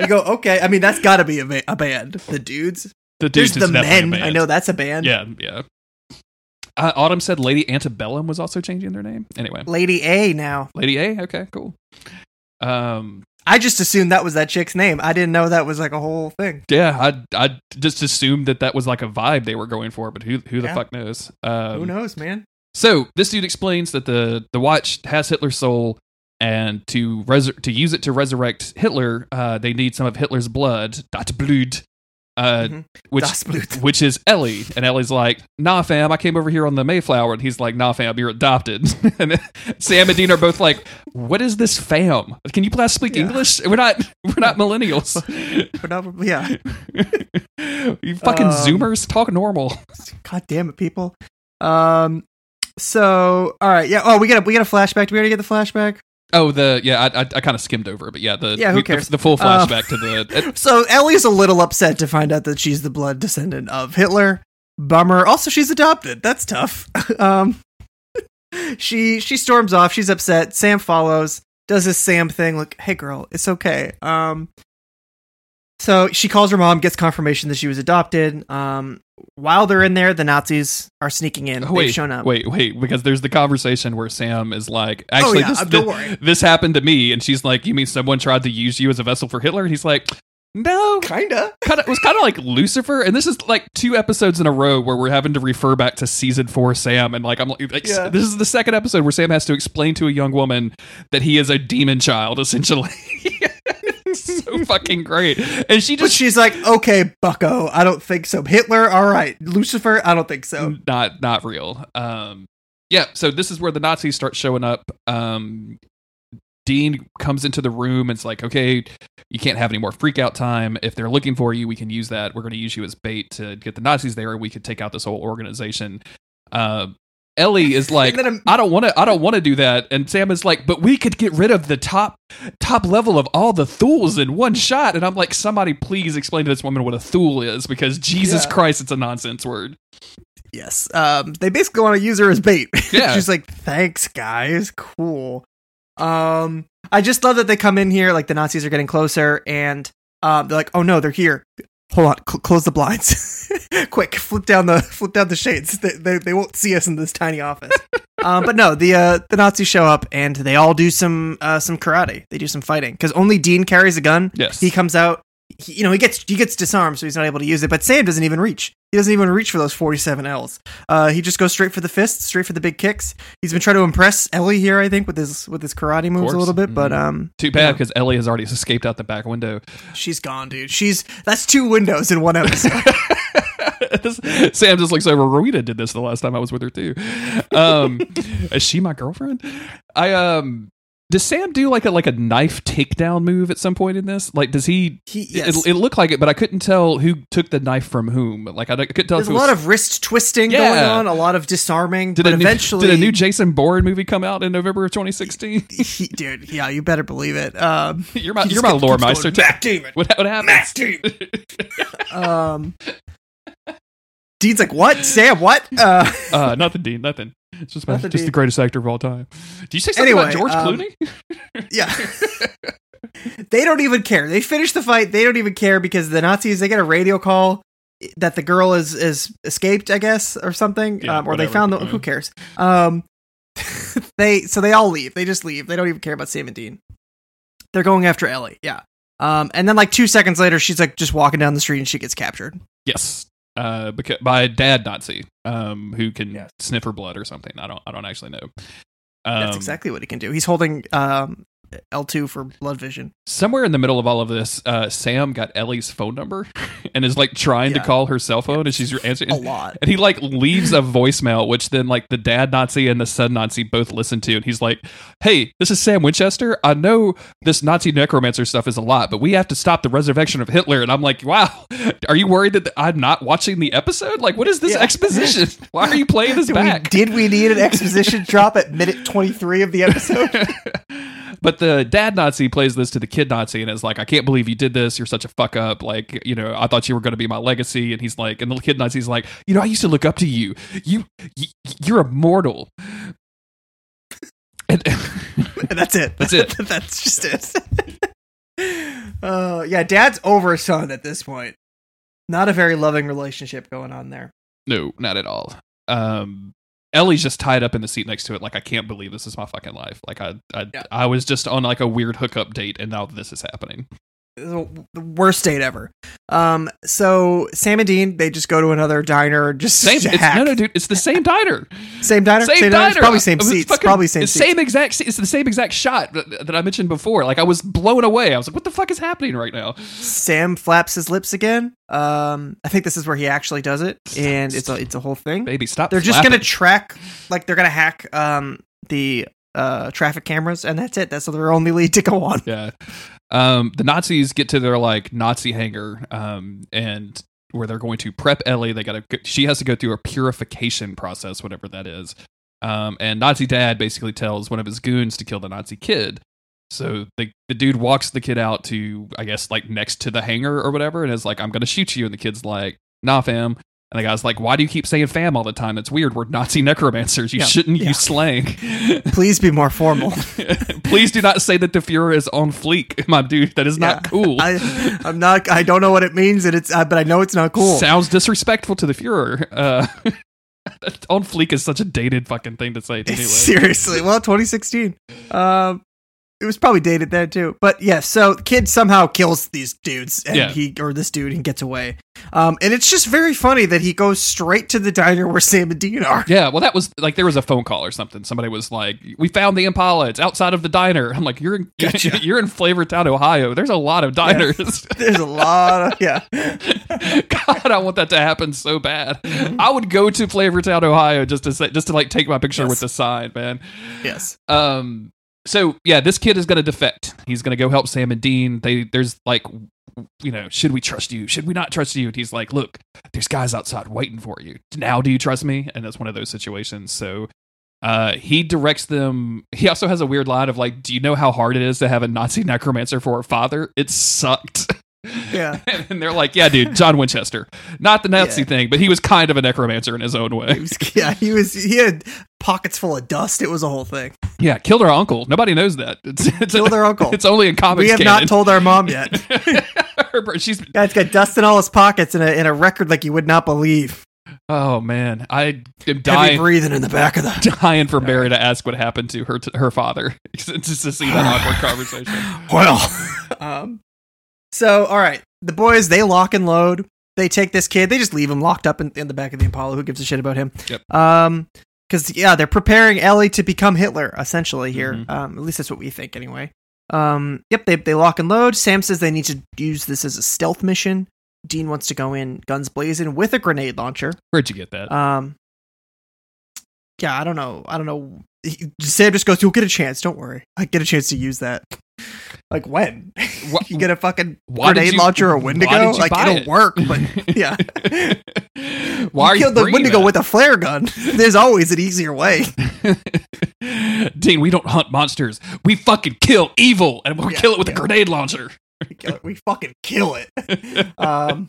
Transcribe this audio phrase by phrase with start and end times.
[0.00, 0.58] You go, okay.
[0.60, 2.14] I mean, that's got to be a, ba- a band.
[2.14, 2.92] The dudes.
[3.20, 4.10] the There's dudes the is definitely a men.
[4.10, 4.24] band.
[4.24, 5.06] I know that's a band.
[5.06, 5.62] Yeah, yeah.
[6.78, 9.26] Uh, Autumn said Lady Antebellum was also changing their name.
[9.36, 10.70] Anyway, Lady A now.
[10.74, 11.20] Lady A.
[11.22, 11.74] Okay, cool.
[12.60, 15.00] Um, I just assumed that was that chick's name.
[15.02, 16.64] I didn't know that was like a whole thing.
[16.70, 20.10] yeah, I I just assumed that that was like a vibe they were going for,
[20.10, 20.74] but who who the Yeah.
[20.74, 21.32] fuck knows?
[21.42, 22.44] Um, Who knows, man?
[22.74, 25.98] So this dude explains that the the watch has Hitler's soul,
[26.40, 30.48] and to res- to use it to resurrect Hitler, uh, they need some of Hitler's
[30.48, 31.82] blood, dat Blut.
[32.38, 32.84] Uh, Mhm.
[33.10, 33.24] which
[33.82, 37.32] which is Ellie, and Ellie's like, "Nah, fam, I came over here on the Mayflower,"
[37.34, 38.86] and he's like, "Nah, fam, you're adopted."
[39.18, 39.38] and
[39.78, 42.36] Sam and Dean are both like, "What is this fam?
[42.52, 43.22] Can you please speak Yeah.
[43.22, 43.60] English?
[43.66, 45.14] We're not we're not millennials.
[45.82, 46.48] But not- yeah.
[48.02, 49.72] you fucking Um, Zoomers talk normal."
[50.22, 51.14] God damn it, people.
[51.60, 52.24] Um.
[52.78, 54.02] So, all right, yeah.
[54.04, 55.08] Oh, we got a we got a flashback.
[55.08, 55.98] Do we already get the flashback?
[56.32, 58.72] Oh, the yeah, I I, I kind of skimmed over, it, but yeah, the Yeah,
[58.72, 59.06] who cares?
[59.06, 62.44] The, the full Uh, flashback to the So Ellie's a little upset to find out
[62.44, 64.42] that she's the blood descendant of Hitler.
[64.78, 65.26] Bummer.
[65.26, 66.22] Also, she's adopted.
[66.22, 66.88] That's tough.
[67.20, 67.56] um,
[68.78, 69.92] she she storms off.
[69.92, 70.54] She's upset.
[70.54, 71.42] Sam follows.
[71.66, 72.56] Does this Sam thing?
[72.56, 73.92] Like, hey girl, it's okay.
[74.02, 74.48] Um,
[75.80, 78.48] so she calls her mom, gets confirmation that she was adopted.
[78.50, 79.00] Um,
[79.34, 81.64] while they're in there, the Nazis are sneaking in.
[81.64, 82.24] Oh, They've wait, shown up.
[82.24, 85.70] wait, wait, because there's the conversation where Sam is like, actually, oh yeah, this, thi-
[85.70, 86.18] don't worry.
[86.20, 88.98] this happened to me, and she's like, you mean someone tried to use you as
[88.98, 89.62] a vessel for Hitler?
[89.62, 90.08] And he's like,
[90.54, 91.52] no, Kinda.
[91.60, 94.46] kind of it was kind of like Lucifer, and this is like two episodes in
[94.46, 97.48] a row where we're having to refer back to season four Sam, and like I'm
[97.48, 98.08] like, like, Yeah.
[98.08, 100.74] this is the second episode where Sam has to explain to a young woman
[101.12, 102.90] that he is a demon child, essentially.
[104.14, 108.42] so fucking great, and she But just she's like, okay, Bucko, I don't think so.
[108.42, 109.40] Hitler, all right.
[109.40, 110.76] Lucifer, I don't think so.
[110.86, 111.84] not not real.
[111.94, 112.46] Um,
[112.90, 113.06] yeah.
[113.14, 114.90] So this is where the Nazis start showing up.
[115.06, 115.78] Um,
[116.64, 118.84] Dean comes into the room and it's like, okay,
[119.30, 120.76] you can't have any more freak out time.
[120.82, 122.34] If they're looking for you, we can use that.
[122.34, 124.32] We're going to use you as bait to get the Nazis there.
[124.32, 126.02] And we could take out this whole organization.
[126.52, 126.88] Uh,
[127.38, 128.98] Ellie is like, I'm- don't want to.
[129.00, 129.86] I don't want to do that.
[129.90, 132.16] And Sam is like, but we could get rid of the top
[132.60, 134.94] top level of all the thools in one shot.
[134.96, 138.44] And I'm like, somebody please explain to this woman what a thool is because Jesus
[138.44, 138.50] Yeah.
[138.50, 139.76] Christ, it's a nonsense word.
[140.52, 140.88] Yes.
[140.94, 142.68] Um, they basically want to use her as bait.
[142.92, 143.14] Yeah.
[143.14, 144.70] She's like, thanks, guys.
[144.70, 145.44] Cool.
[145.98, 149.42] Um, I just love that they come in here, like the Nazis are getting closer,
[149.46, 149.90] and
[150.22, 151.42] um, they're like, oh no, they're here.
[151.94, 153.50] Hold on, cl- close the blinds.
[153.90, 155.78] Quick, flip down the flip down the shades.
[155.78, 157.72] They, they, they won't see us in this tiny office.
[158.22, 161.60] um, but no, the uh, the Nazis show up and they all do some uh,
[161.60, 162.24] some karate.
[162.30, 164.30] They do some fighting because only Dean carries a gun.
[164.34, 164.60] Yes.
[164.60, 165.22] He comes out.
[165.56, 167.70] He, you know, he gets he gets disarmed, so he's not able to use it.
[167.70, 168.74] But Sam doesn't even reach.
[168.92, 170.60] He doesn't even reach for those forty-seven L's.
[170.88, 173.14] Uh, he just goes straight for the fists, straight for the big kicks.
[173.42, 176.32] He's been trying to impress Ellie here, I think, with his with his karate moves
[176.32, 176.74] a little bit.
[176.74, 176.98] But Mhm.
[176.98, 179.60] um, Too bad because Ellie has already escaped out the back window.
[179.94, 180.70] she's gone, dude.
[180.70, 182.72] She's that's two windows in one episode.
[184.54, 185.26] Sam just looks over.
[185.26, 186.94] Rowena did this the last time I was with her too.
[187.54, 188.00] Um,
[188.52, 189.42] is she my girlfriend?
[189.94, 190.70] I um.
[191.10, 194.34] Does Sam do like a like a knife takedown move at some point in this?
[194.34, 195.00] Like, does he?
[195.06, 195.64] He- yes.
[195.64, 198.44] It, it looked like it, but I couldn't tell who took the knife from whom.
[198.44, 199.16] Like, I, I couldn't tell.
[199.16, 200.58] There's a was, lot of wrist twisting Yeah.
[200.68, 202.12] going on, a lot of disarming.
[202.12, 204.84] Did but a new, eventually, did a new Jason Bourne movie come out in November
[204.84, 205.66] of 2016?
[205.70, 207.56] he, dude, yeah, you better believe it.
[207.60, 209.32] Um, you're my he you're my lore meister.
[209.34, 209.92] Matt Damon.
[209.94, 210.46] What what happens?
[210.46, 211.44] Matt Damon.
[212.12, 212.74] Um,
[214.40, 215.04] Dean's like, what?
[215.04, 215.66] Sam, what?
[215.76, 217.00] Uh, Uh, nothing, Dean.
[217.00, 217.32] Nothing.
[217.60, 219.26] It's just, my, just the greatest actor of all time.
[219.68, 220.94] Do you say something about George um, Clooney?
[221.70, 221.92] yeah.
[223.50, 224.28] they don't even care.
[224.28, 225.12] They finish the fight.
[225.12, 227.62] They don't even care because the Nazis they get a radio call
[228.16, 231.72] that the girl is is escaped, I guess, or something, Yeah, um, or they found
[231.72, 231.78] the.
[231.78, 232.30] Who cares?
[232.56, 233.04] Um,
[234.18, 235.14] they so they all leave.
[235.14, 235.66] They just leave.
[235.66, 236.78] They don't even care about Sam and Dean.
[237.72, 238.58] They're going after Ellie.
[238.62, 238.80] Yeah.
[239.20, 241.88] Um, and then like two seconds later, she's like just walking down the street and
[241.88, 242.58] she gets captured.
[242.86, 243.26] Yes.
[243.56, 246.50] Uh, because by a dad Nazi, um, who can Yes.
[246.60, 247.52] sniff her blood or something.
[247.58, 247.82] I don't.
[247.86, 248.48] I don't actually know.
[249.24, 250.30] Um, That's exactly what he can do.
[250.30, 251.44] He's holding um
[251.92, 253.12] L two for blood vision.
[253.26, 256.46] Somewhere in the middle of all of this, uh, Sam got Ellie's phone number
[256.94, 259.30] and is like trying to call her cell phone, and she's answering.
[259.30, 259.76] A lot.
[259.82, 263.32] And he like leaves a voicemail, which then like the dad Nazi and the son
[263.32, 264.80] Nazi both listen to, and he's like,
[265.20, 266.58] "Hey, this is Sam Winchester.
[266.64, 269.88] I know this Nazi necromancer stuff is a lot, but we have to stop the
[269.88, 271.66] resurrection of Hitler." And I'm like, "Wow,
[272.08, 274.20] are you worried that I'm not watching the episode?
[274.20, 274.80] Like, what is this Yeah.
[274.80, 275.48] exposition?
[275.72, 278.72] Why are you playing this Did we, back?" did we need an exposition drop at
[278.72, 280.30] minute 23 of the episode?
[281.42, 284.24] But the dad Nazi plays this to the kid Nazi and is like, I can't
[284.24, 284.98] believe you did this.
[284.98, 285.82] You're such a fuck up.
[285.82, 287.92] Like, you know, I thought you were going to be my legacy.
[287.92, 290.16] And he's like, and the kid Nazi's like, you know, I used to look up
[290.16, 290.54] to you.
[290.84, 291.04] You,
[291.36, 291.46] you
[291.84, 292.68] you're immortal.
[294.68, 294.82] And,
[295.70, 296.16] And that's it.
[296.16, 296.56] That's it.
[296.58, 298.12] that's just it.
[299.22, 301.54] uh, yeah, dad's over son at this point.
[302.28, 304.30] Not a very loving relationship going on there.
[304.66, 305.54] no, not at all.
[305.86, 306.52] Um,
[306.92, 308.40] Ellie's just tied up in the seat next to it.
[308.42, 310.00] Like, I can't believe this is my fucking life.
[310.06, 310.82] Like, I, I, Yeah.
[310.90, 313.88] I was just on like a weird hookup date, and now this is happening.
[314.94, 315.90] The worst date ever.
[316.30, 320.00] Um, so Sam and Dean they just go to another diner, just Same.
[320.36, 320.70] no, no, dude.
[320.74, 321.66] It's the same diner.
[322.02, 322.70] same diner, Same, diner?
[322.70, 323.00] diner.
[323.00, 324.44] probably same was seats, fucking- probably same it's seats.
[324.46, 325.00] Same exact.
[325.00, 327.24] It's the same exact shot that, that I mentioned before.
[327.24, 328.34] Like I was blown away.
[328.34, 331.74] I was like, "What the fuck is happening right now?" Sam flaps his lips again.
[331.88, 335.00] Um, I think this is where he actually does it, and it's a it's a
[335.00, 335.44] whole thing.
[335.44, 335.90] Baby, stop.
[335.90, 336.32] They're just flapping.
[336.32, 336.96] gonna track,
[337.30, 341.08] like they're gonna hack um the uh traffic cameras, and that's it.
[341.10, 342.42] That's their only lead to go on.
[342.44, 342.70] Yeah.
[343.30, 348.12] Um, the Nazis get to their like Nazi hangar, um, and where they're going to
[348.12, 348.72] prep Ellie.
[348.72, 349.20] They got to.
[349.24, 352.14] She has to go through a purification process, whatever that is.
[352.62, 356.20] Um, and Nazi dad basically tells one of his goons to kill the Nazi kid.
[356.70, 360.22] So the the dude walks the kid out to, I guess, like next to the
[360.22, 363.20] hangar or whatever, and is like, "I'm gonna shoot you." And the kid's like, "Nah,
[363.20, 363.56] fam."
[363.90, 365.74] And the guy's like, "Why do you keep saying fam all the time?
[365.76, 366.14] That's weird.
[366.14, 367.32] We're Nazi necromancers.
[367.32, 367.88] You Yeah, shouldn't yeah.
[367.88, 368.44] use slang."
[369.12, 370.10] Please be more formal.
[370.84, 373.54] Please do not say that the Fuhrer is on fleek, my dude.
[373.56, 374.42] That is not cool.
[374.42, 375.50] I, I'm not.
[375.50, 376.70] I don't know what it means, and it's.
[376.70, 377.78] Uh, but I know it's not cool.
[377.78, 379.46] Sounds disrespectful to the Fuhrer.
[379.50, 379.86] Uh,
[381.08, 383.00] on fleek is such a dated fucking thing to say.
[383.06, 383.14] Anyway.
[383.22, 384.96] Seriously, well, 2016.
[385.30, 385.82] Um,
[386.40, 387.56] it was probably dated there too.
[387.60, 390.48] But yeah, so the kid somehow kills these dudes, and Yeah.
[390.50, 391.96] he or this dude and gets away.
[392.32, 395.70] Um, and it's just very funny that he goes straight to the diner where Sam
[395.70, 396.24] and Dean are.
[396.26, 398.24] Yeah, well, that was like there was a phone call or something.
[398.24, 400.08] Somebody was like, "We found the Impala.
[400.08, 402.18] It's outside of the diner." I'm like, "You're in, Gotcha.
[402.18, 403.54] you're in Flavortown, Ohio.
[403.54, 406.24] There's a lot of diners." There's a lot of yeah.
[407.28, 409.22] God, I want that to happen so bad.
[409.22, 409.60] Mm-hmm.
[409.60, 412.62] I would go to Flavortown, Ohio, just to say, just to like take my picture
[412.62, 412.70] Yes.
[412.70, 413.60] with the sign, man.
[414.02, 414.38] Yes.
[414.48, 415.12] Um.
[415.48, 417.14] So yeah, this kid is going to defect.
[417.26, 418.60] He's going to go help Sam and Dean.
[418.60, 419.46] They there's like,
[420.22, 421.26] you know, should we trust you?
[421.26, 422.08] Should we not trust you?
[422.08, 422.78] And he's like, look,
[423.12, 424.58] there's guys outside waiting for you.
[424.76, 425.70] Now, do you trust me?
[425.74, 426.92] And that's one of those situations.
[426.92, 427.28] So.
[427.80, 429.44] Uh, he directs them.
[429.52, 431.78] He also has a weird line of like, "Do you know how hard it is
[431.78, 433.70] to have a Nazi necromancer for a father?
[433.76, 434.72] It sucked."
[435.32, 435.60] Yeah.
[435.90, 437.46] and they're like, "Yeah, dude, John Winchester,
[437.78, 438.46] not the Nazi Yeah.
[438.46, 440.58] thing, but he was kind of a necromancer in his own He way.
[440.58, 441.52] was, yeah, he was.
[441.54, 442.04] He had
[442.40, 443.40] pockets full of dust.
[443.40, 444.12] It was a whole thing.
[444.40, 445.24] Yeah, killed her uncle.
[445.26, 445.98] Nobody knows that.
[446.04, 447.12] It's, it's Killed their uncle.
[447.12, 447.84] It's only in comics.
[447.84, 448.20] We have canon.
[448.22, 449.16] not told our mom yet.
[450.12, 453.04] Her, she's guy's got dust in all his pockets and a, and a record like
[453.04, 454.04] you would not believe.
[454.48, 457.56] oh man, I am Heavy dying breathing in the back of the.
[457.60, 461.24] dying for Mary to ask what happened to her her father just to see that
[461.26, 462.14] awkward conversation.
[462.52, 462.80] Well,
[463.40, 463.80] um,
[464.52, 466.86] so all right, the boys they lock and load.
[467.16, 467.90] They take this kid.
[467.90, 469.74] They just leave him locked up in, in the back of the Impala.
[469.74, 470.52] Who gives a shit about him?
[470.68, 470.82] Yep.
[470.94, 471.48] Um,
[471.88, 474.92] because yeah, they're preparing Ellie to become Hitler essentially here.
[474.94, 475.10] Mhm.
[475.10, 476.52] Um, at least that's what we think anyway.
[476.90, 478.56] Um, yep, they they lock and load.
[478.56, 481.08] Sam says they need to use this as a stealth mission.
[481.46, 484.12] Dean wants to go in guns blazing with a grenade launcher.
[484.30, 484.90] Where'd you get that?
[484.92, 485.34] Um,
[487.00, 487.64] yeah, I don't know.
[487.66, 488.20] I don't know.
[488.80, 490.00] Sam just goes, "You'll get a chance.
[490.00, 490.44] Don't worry.
[490.56, 491.62] I get a chance to use that."
[492.50, 493.12] Like when?
[493.52, 495.90] Wha- you get a fucking grenade you- launcher or Wendigo?
[495.92, 496.46] Like it'll it?
[496.46, 496.98] work, but
[497.36, 497.56] yeah.
[499.12, 500.04] Why are you killed the Wendigo that?
[500.04, 500.88] with a flare gun.
[500.96, 502.44] There's always an easier way.
[504.18, 505.40] Dean, we don't hunt monsters.
[505.64, 507.74] We fucking kill evil, and we'll Yeah, kill it with yeah.
[507.74, 508.50] a grenade launcher.
[508.88, 508.96] We.
[509.22, 510.30] We fucking kill it.
[510.98, 511.46] Um,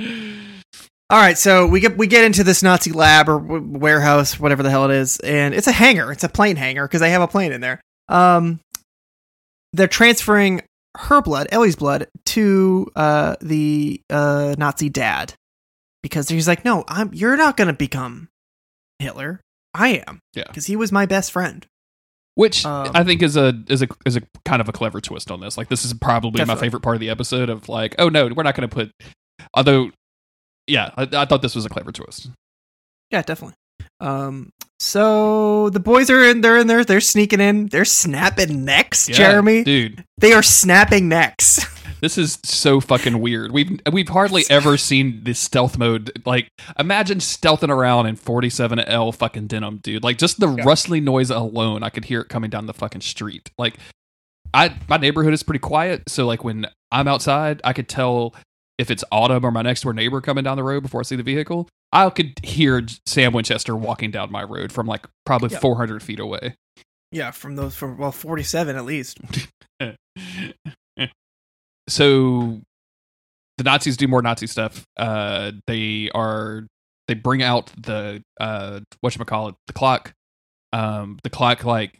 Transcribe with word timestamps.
All 1.12 1.20
right, 1.20 1.38
so 1.38 1.66
we 1.68 1.80
get 1.80 1.98
we 1.98 2.08
get 2.08 2.24
into 2.26 2.44
this 2.44 2.62
Nazi 2.64 2.92
lab 2.92 3.30
or 3.30 3.40
w- 3.40 3.64
warehouse, 3.78 4.40
whatever 4.40 4.64
the 4.64 4.70
hell 4.70 4.86
it 4.86 4.92
is, 4.92 5.18
and 5.20 5.54
it's 5.54 5.68
a 5.68 5.72
hangar. 5.72 6.12
It's 6.12 6.24
a 6.24 6.30
plane 6.30 6.56
hangar 6.56 6.88
because 6.88 7.02
they 7.02 7.12
have 7.12 7.22
a 7.22 7.28
plane 7.28 7.52
in 7.52 7.62
there. 7.62 7.82
Um, 8.10 8.60
they're 9.74 9.88
transferring 9.88 10.62
her 10.98 11.22
blood, 11.22 11.48
Ellie's 11.52 11.76
blood, 11.76 12.08
to 12.28 12.88
uh 12.96 13.36
the 13.42 14.02
uh 14.10 14.56
Nazi 14.58 14.90
dad 14.90 15.34
because 16.04 16.30
he's 16.30 16.48
like, 16.48 16.66
no, 16.66 16.84
I'm 16.88 17.12
you're 17.14 17.38
not 17.38 17.58
gonna 17.58 17.74
become 17.74 18.30
Hitler. 19.00 19.42
I 19.74 20.04
am. 20.08 20.20
Yeah. 20.34 20.46
because 20.48 20.66
he 20.66 20.76
was 20.76 20.92
my 20.92 21.06
best 21.06 21.32
friend. 21.32 21.66
Which 22.36 22.66
Um, 22.66 22.92
I 22.94 23.04
think 23.04 23.22
is 23.22 23.36
a 23.36 23.54
is 23.68 23.82
a 23.82 23.88
is 24.06 24.16
a 24.16 24.22
kind 24.46 24.62
of 24.62 24.70
a 24.70 24.72
clever 24.72 25.02
twist 25.02 25.30
on 25.30 25.42
this. 25.42 25.58
Like 25.58 25.68
this 25.70 25.84
is 25.86 25.94
probably 25.94 26.44
my 26.46 26.56
favorite 26.56 26.82
part 26.82 26.96
of 26.96 27.02
the 27.02 27.10
episode 27.10 27.50
of 27.50 27.68
like, 27.70 27.96
oh 28.00 28.08
no, 28.10 28.28
we're 28.34 28.44
not 28.44 28.56
going 28.56 28.68
to 28.70 28.74
put. 28.74 28.92
Although, 29.54 29.92
yeah, 30.66 30.92
I, 30.96 31.04
I 31.12 31.26
thought 31.26 31.42
this 31.42 31.54
was 31.56 31.66
a 31.66 31.70
clever 31.70 31.92
twist. 31.92 32.30
Yeah, 33.12 33.22
definitely. 33.24 33.56
Um, 34.00 34.52
so 34.80 35.70
the 35.70 35.80
boys 35.80 36.10
are 36.10 36.24
in. 36.24 36.42
They're 36.42 36.58
in 36.58 36.68
there. 36.68 36.84
They're 36.86 37.02
sneaking 37.02 37.42
in. 37.42 37.68
They're 37.68 37.86
snapping 37.86 38.64
necks. 38.64 39.10
Yeah, 39.10 39.16
Jeremy, 39.16 39.64
dude, 39.64 40.04
they 40.18 40.32
are 40.34 40.44
snapping 40.44 41.10
necks. 41.10 41.66
this 42.02 42.18
is 42.18 42.40
so 42.44 42.80
fucking 42.80 43.20
weird. 43.20 43.52
We've 43.52 43.80
we've 43.92 44.08
hardly 44.08 44.46
ever 44.50 44.78
seen 44.78 45.22
this 45.24 45.38
stealth 45.40 45.78
mode. 45.78 46.12
Like, 46.26 46.48
imagine 46.78 47.18
stealthing 47.20 47.70
around 47.70 48.06
in 48.06 48.16
47L 48.16 49.14
fucking 49.16 49.48
denim, 49.48 49.78
dude. 49.84 50.04
Like, 50.04 50.18
just 50.18 50.40
the 50.40 50.50
Yeah. 50.50 50.64
rustling 50.66 51.04
noise 51.04 51.30
alone, 51.30 51.84
I 51.84 51.90
could 51.90 52.06
hear 52.06 52.22
it 52.22 52.30
coming 52.30 52.50
down 52.50 52.66
the 52.66 52.74
fucking 52.74 53.02
street. 53.02 53.52
Like, 53.58 53.76
I 54.54 54.74
my 54.88 54.96
neighborhood 54.98 55.34
is 55.34 55.44
pretty 55.44 55.60
quiet, 55.60 56.04
so 56.08 56.26
like 56.26 56.44
when 56.44 56.66
I'm 56.92 57.08
outside, 57.10 57.60
I 57.66 57.74
could 57.74 57.90
tell 57.90 58.34
if 58.80 58.90
it's 58.90 59.04
autumn 59.12 59.46
or 59.46 59.52
my 59.52 59.62
next 59.62 59.82
door 59.82 59.94
neighbor 59.94 60.22
coming 60.22 60.44
down 60.44 60.56
the 60.58 60.64
road 60.64 60.82
before 60.82 61.02
I 61.02 61.04
see 61.04 61.18
the 61.18 61.22
vehicle. 61.24 61.68
I 61.92 62.10
could 62.10 62.34
hear 62.44 62.82
Sam 63.06 63.34
Winchester 63.34 63.76
walking 63.76 64.10
down 64.10 64.32
my 64.32 64.44
road 64.44 64.72
from 64.72 64.88
like 64.88 65.06
probably 65.26 65.50
Yeah. 65.52 65.60
400 65.60 66.02
feet 66.02 66.20
away. 66.20 66.56
Yeah, 67.12 67.32
from 67.32 67.56
those 67.56 67.76
from 67.76 67.98
well, 67.98 68.12
forty 68.12 68.44
seven 68.44 68.76
at 68.76 68.86
least. 68.86 69.18
so 71.88 72.62
the 73.58 73.64
Nazis 73.64 73.98
do 73.98 74.08
more 74.08 74.22
Nazi 74.22 74.48
stuff. 74.48 74.86
Uh, 74.96 75.52
they 75.68 76.10
are 76.14 76.68
they 77.08 77.16
bring 77.16 77.42
out 77.42 77.72
the 77.82 78.22
uh 78.40 78.82
what 79.02 79.16
you 79.18 79.26
call 79.26 79.50
it 79.50 79.56
the 79.68 79.74
clock. 79.74 80.14
Um, 80.72 81.18
the 81.24 81.32
clock 81.32 81.66
like 81.66 81.98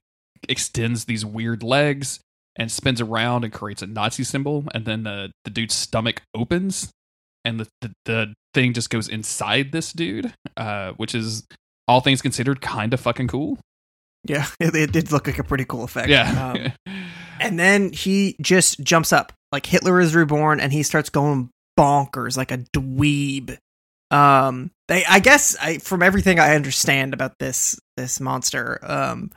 extends 0.48 1.06
these 1.06 1.26
weird 1.26 1.64
legs 1.64 2.20
and 2.60 2.72
spins 2.72 3.00
around 3.00 3.46
and 3.46 3.54
creates 3.54 3.82
a 3.82 3.88
Nazi 3.88 4.24
symbol, 4.24 4.66
and 4.74 4.86
then 4.86 5.04
the 5.04 5.32
the 5.46 5.50
dude's 5.50 5.74
stomach 5.74 6.22
opens, 6.36 6.92
and 7.46 7.60
the 7.60 7.68
the, 7.82 7.94
the 8.06 8.34
thing 8.54 8.74
just 8.74 8.90
goes 8.90 9.08
inside 9.08 9.72
this 9.72 9.94
dude, 9.94 10.34
uh, 10.58 10.92
which 10.98 11.16
is 11.16 11.48
all 11.88 12.02
things 12.02 12.22
considered 12.22 12.62
kind 12.62 12.94
of 12.94 13.00
fucking 13.00 13.30
cool. 13.30 13.58
Yeah, 14.26 14.46
it, 14.60 14.76
it 14.76 14.92
did 14.92 15.12
look 15.12 15.26
like 15.26 15.40
a 15.40 15.44
pretty 15.44 15.66
cool 15.66 15.86
effect. 15.86 16.10
Yeah. 16.10 16.74
Um, 16.86 16.96
and 17.40 17.58
then 17.58 17.92
he 17.94 18.36
just 18.42 18.82
jumps 18.82 19.14
up 19.14 19.34
like 19.52 19.66
Hitler 19.66 20.00
is 20.00 20.14
reborn, 20.14 20.60
and 20.60 20.72
he 20.74 20.84
starts 20.84 21.10
going 21.10 21.50
bonkers 21.80 22.38
like 22.38 22.52
a 22.52 22.60
dweeb. 22.76 23.58
Um, 24.12 24.72
they, 24.88 25.06
I 25.06 25.20
guess, 25.20 25.56
I 25.62 25.78
from 25.78 26.04
everything 26.04 26.40
I 26.40 26.56
understand 26.56 27.14
about 27.14 27.34
this 27.40 27.80
this 27.96 28.20
monster, 28.20 28.80
um, 28.84 29.32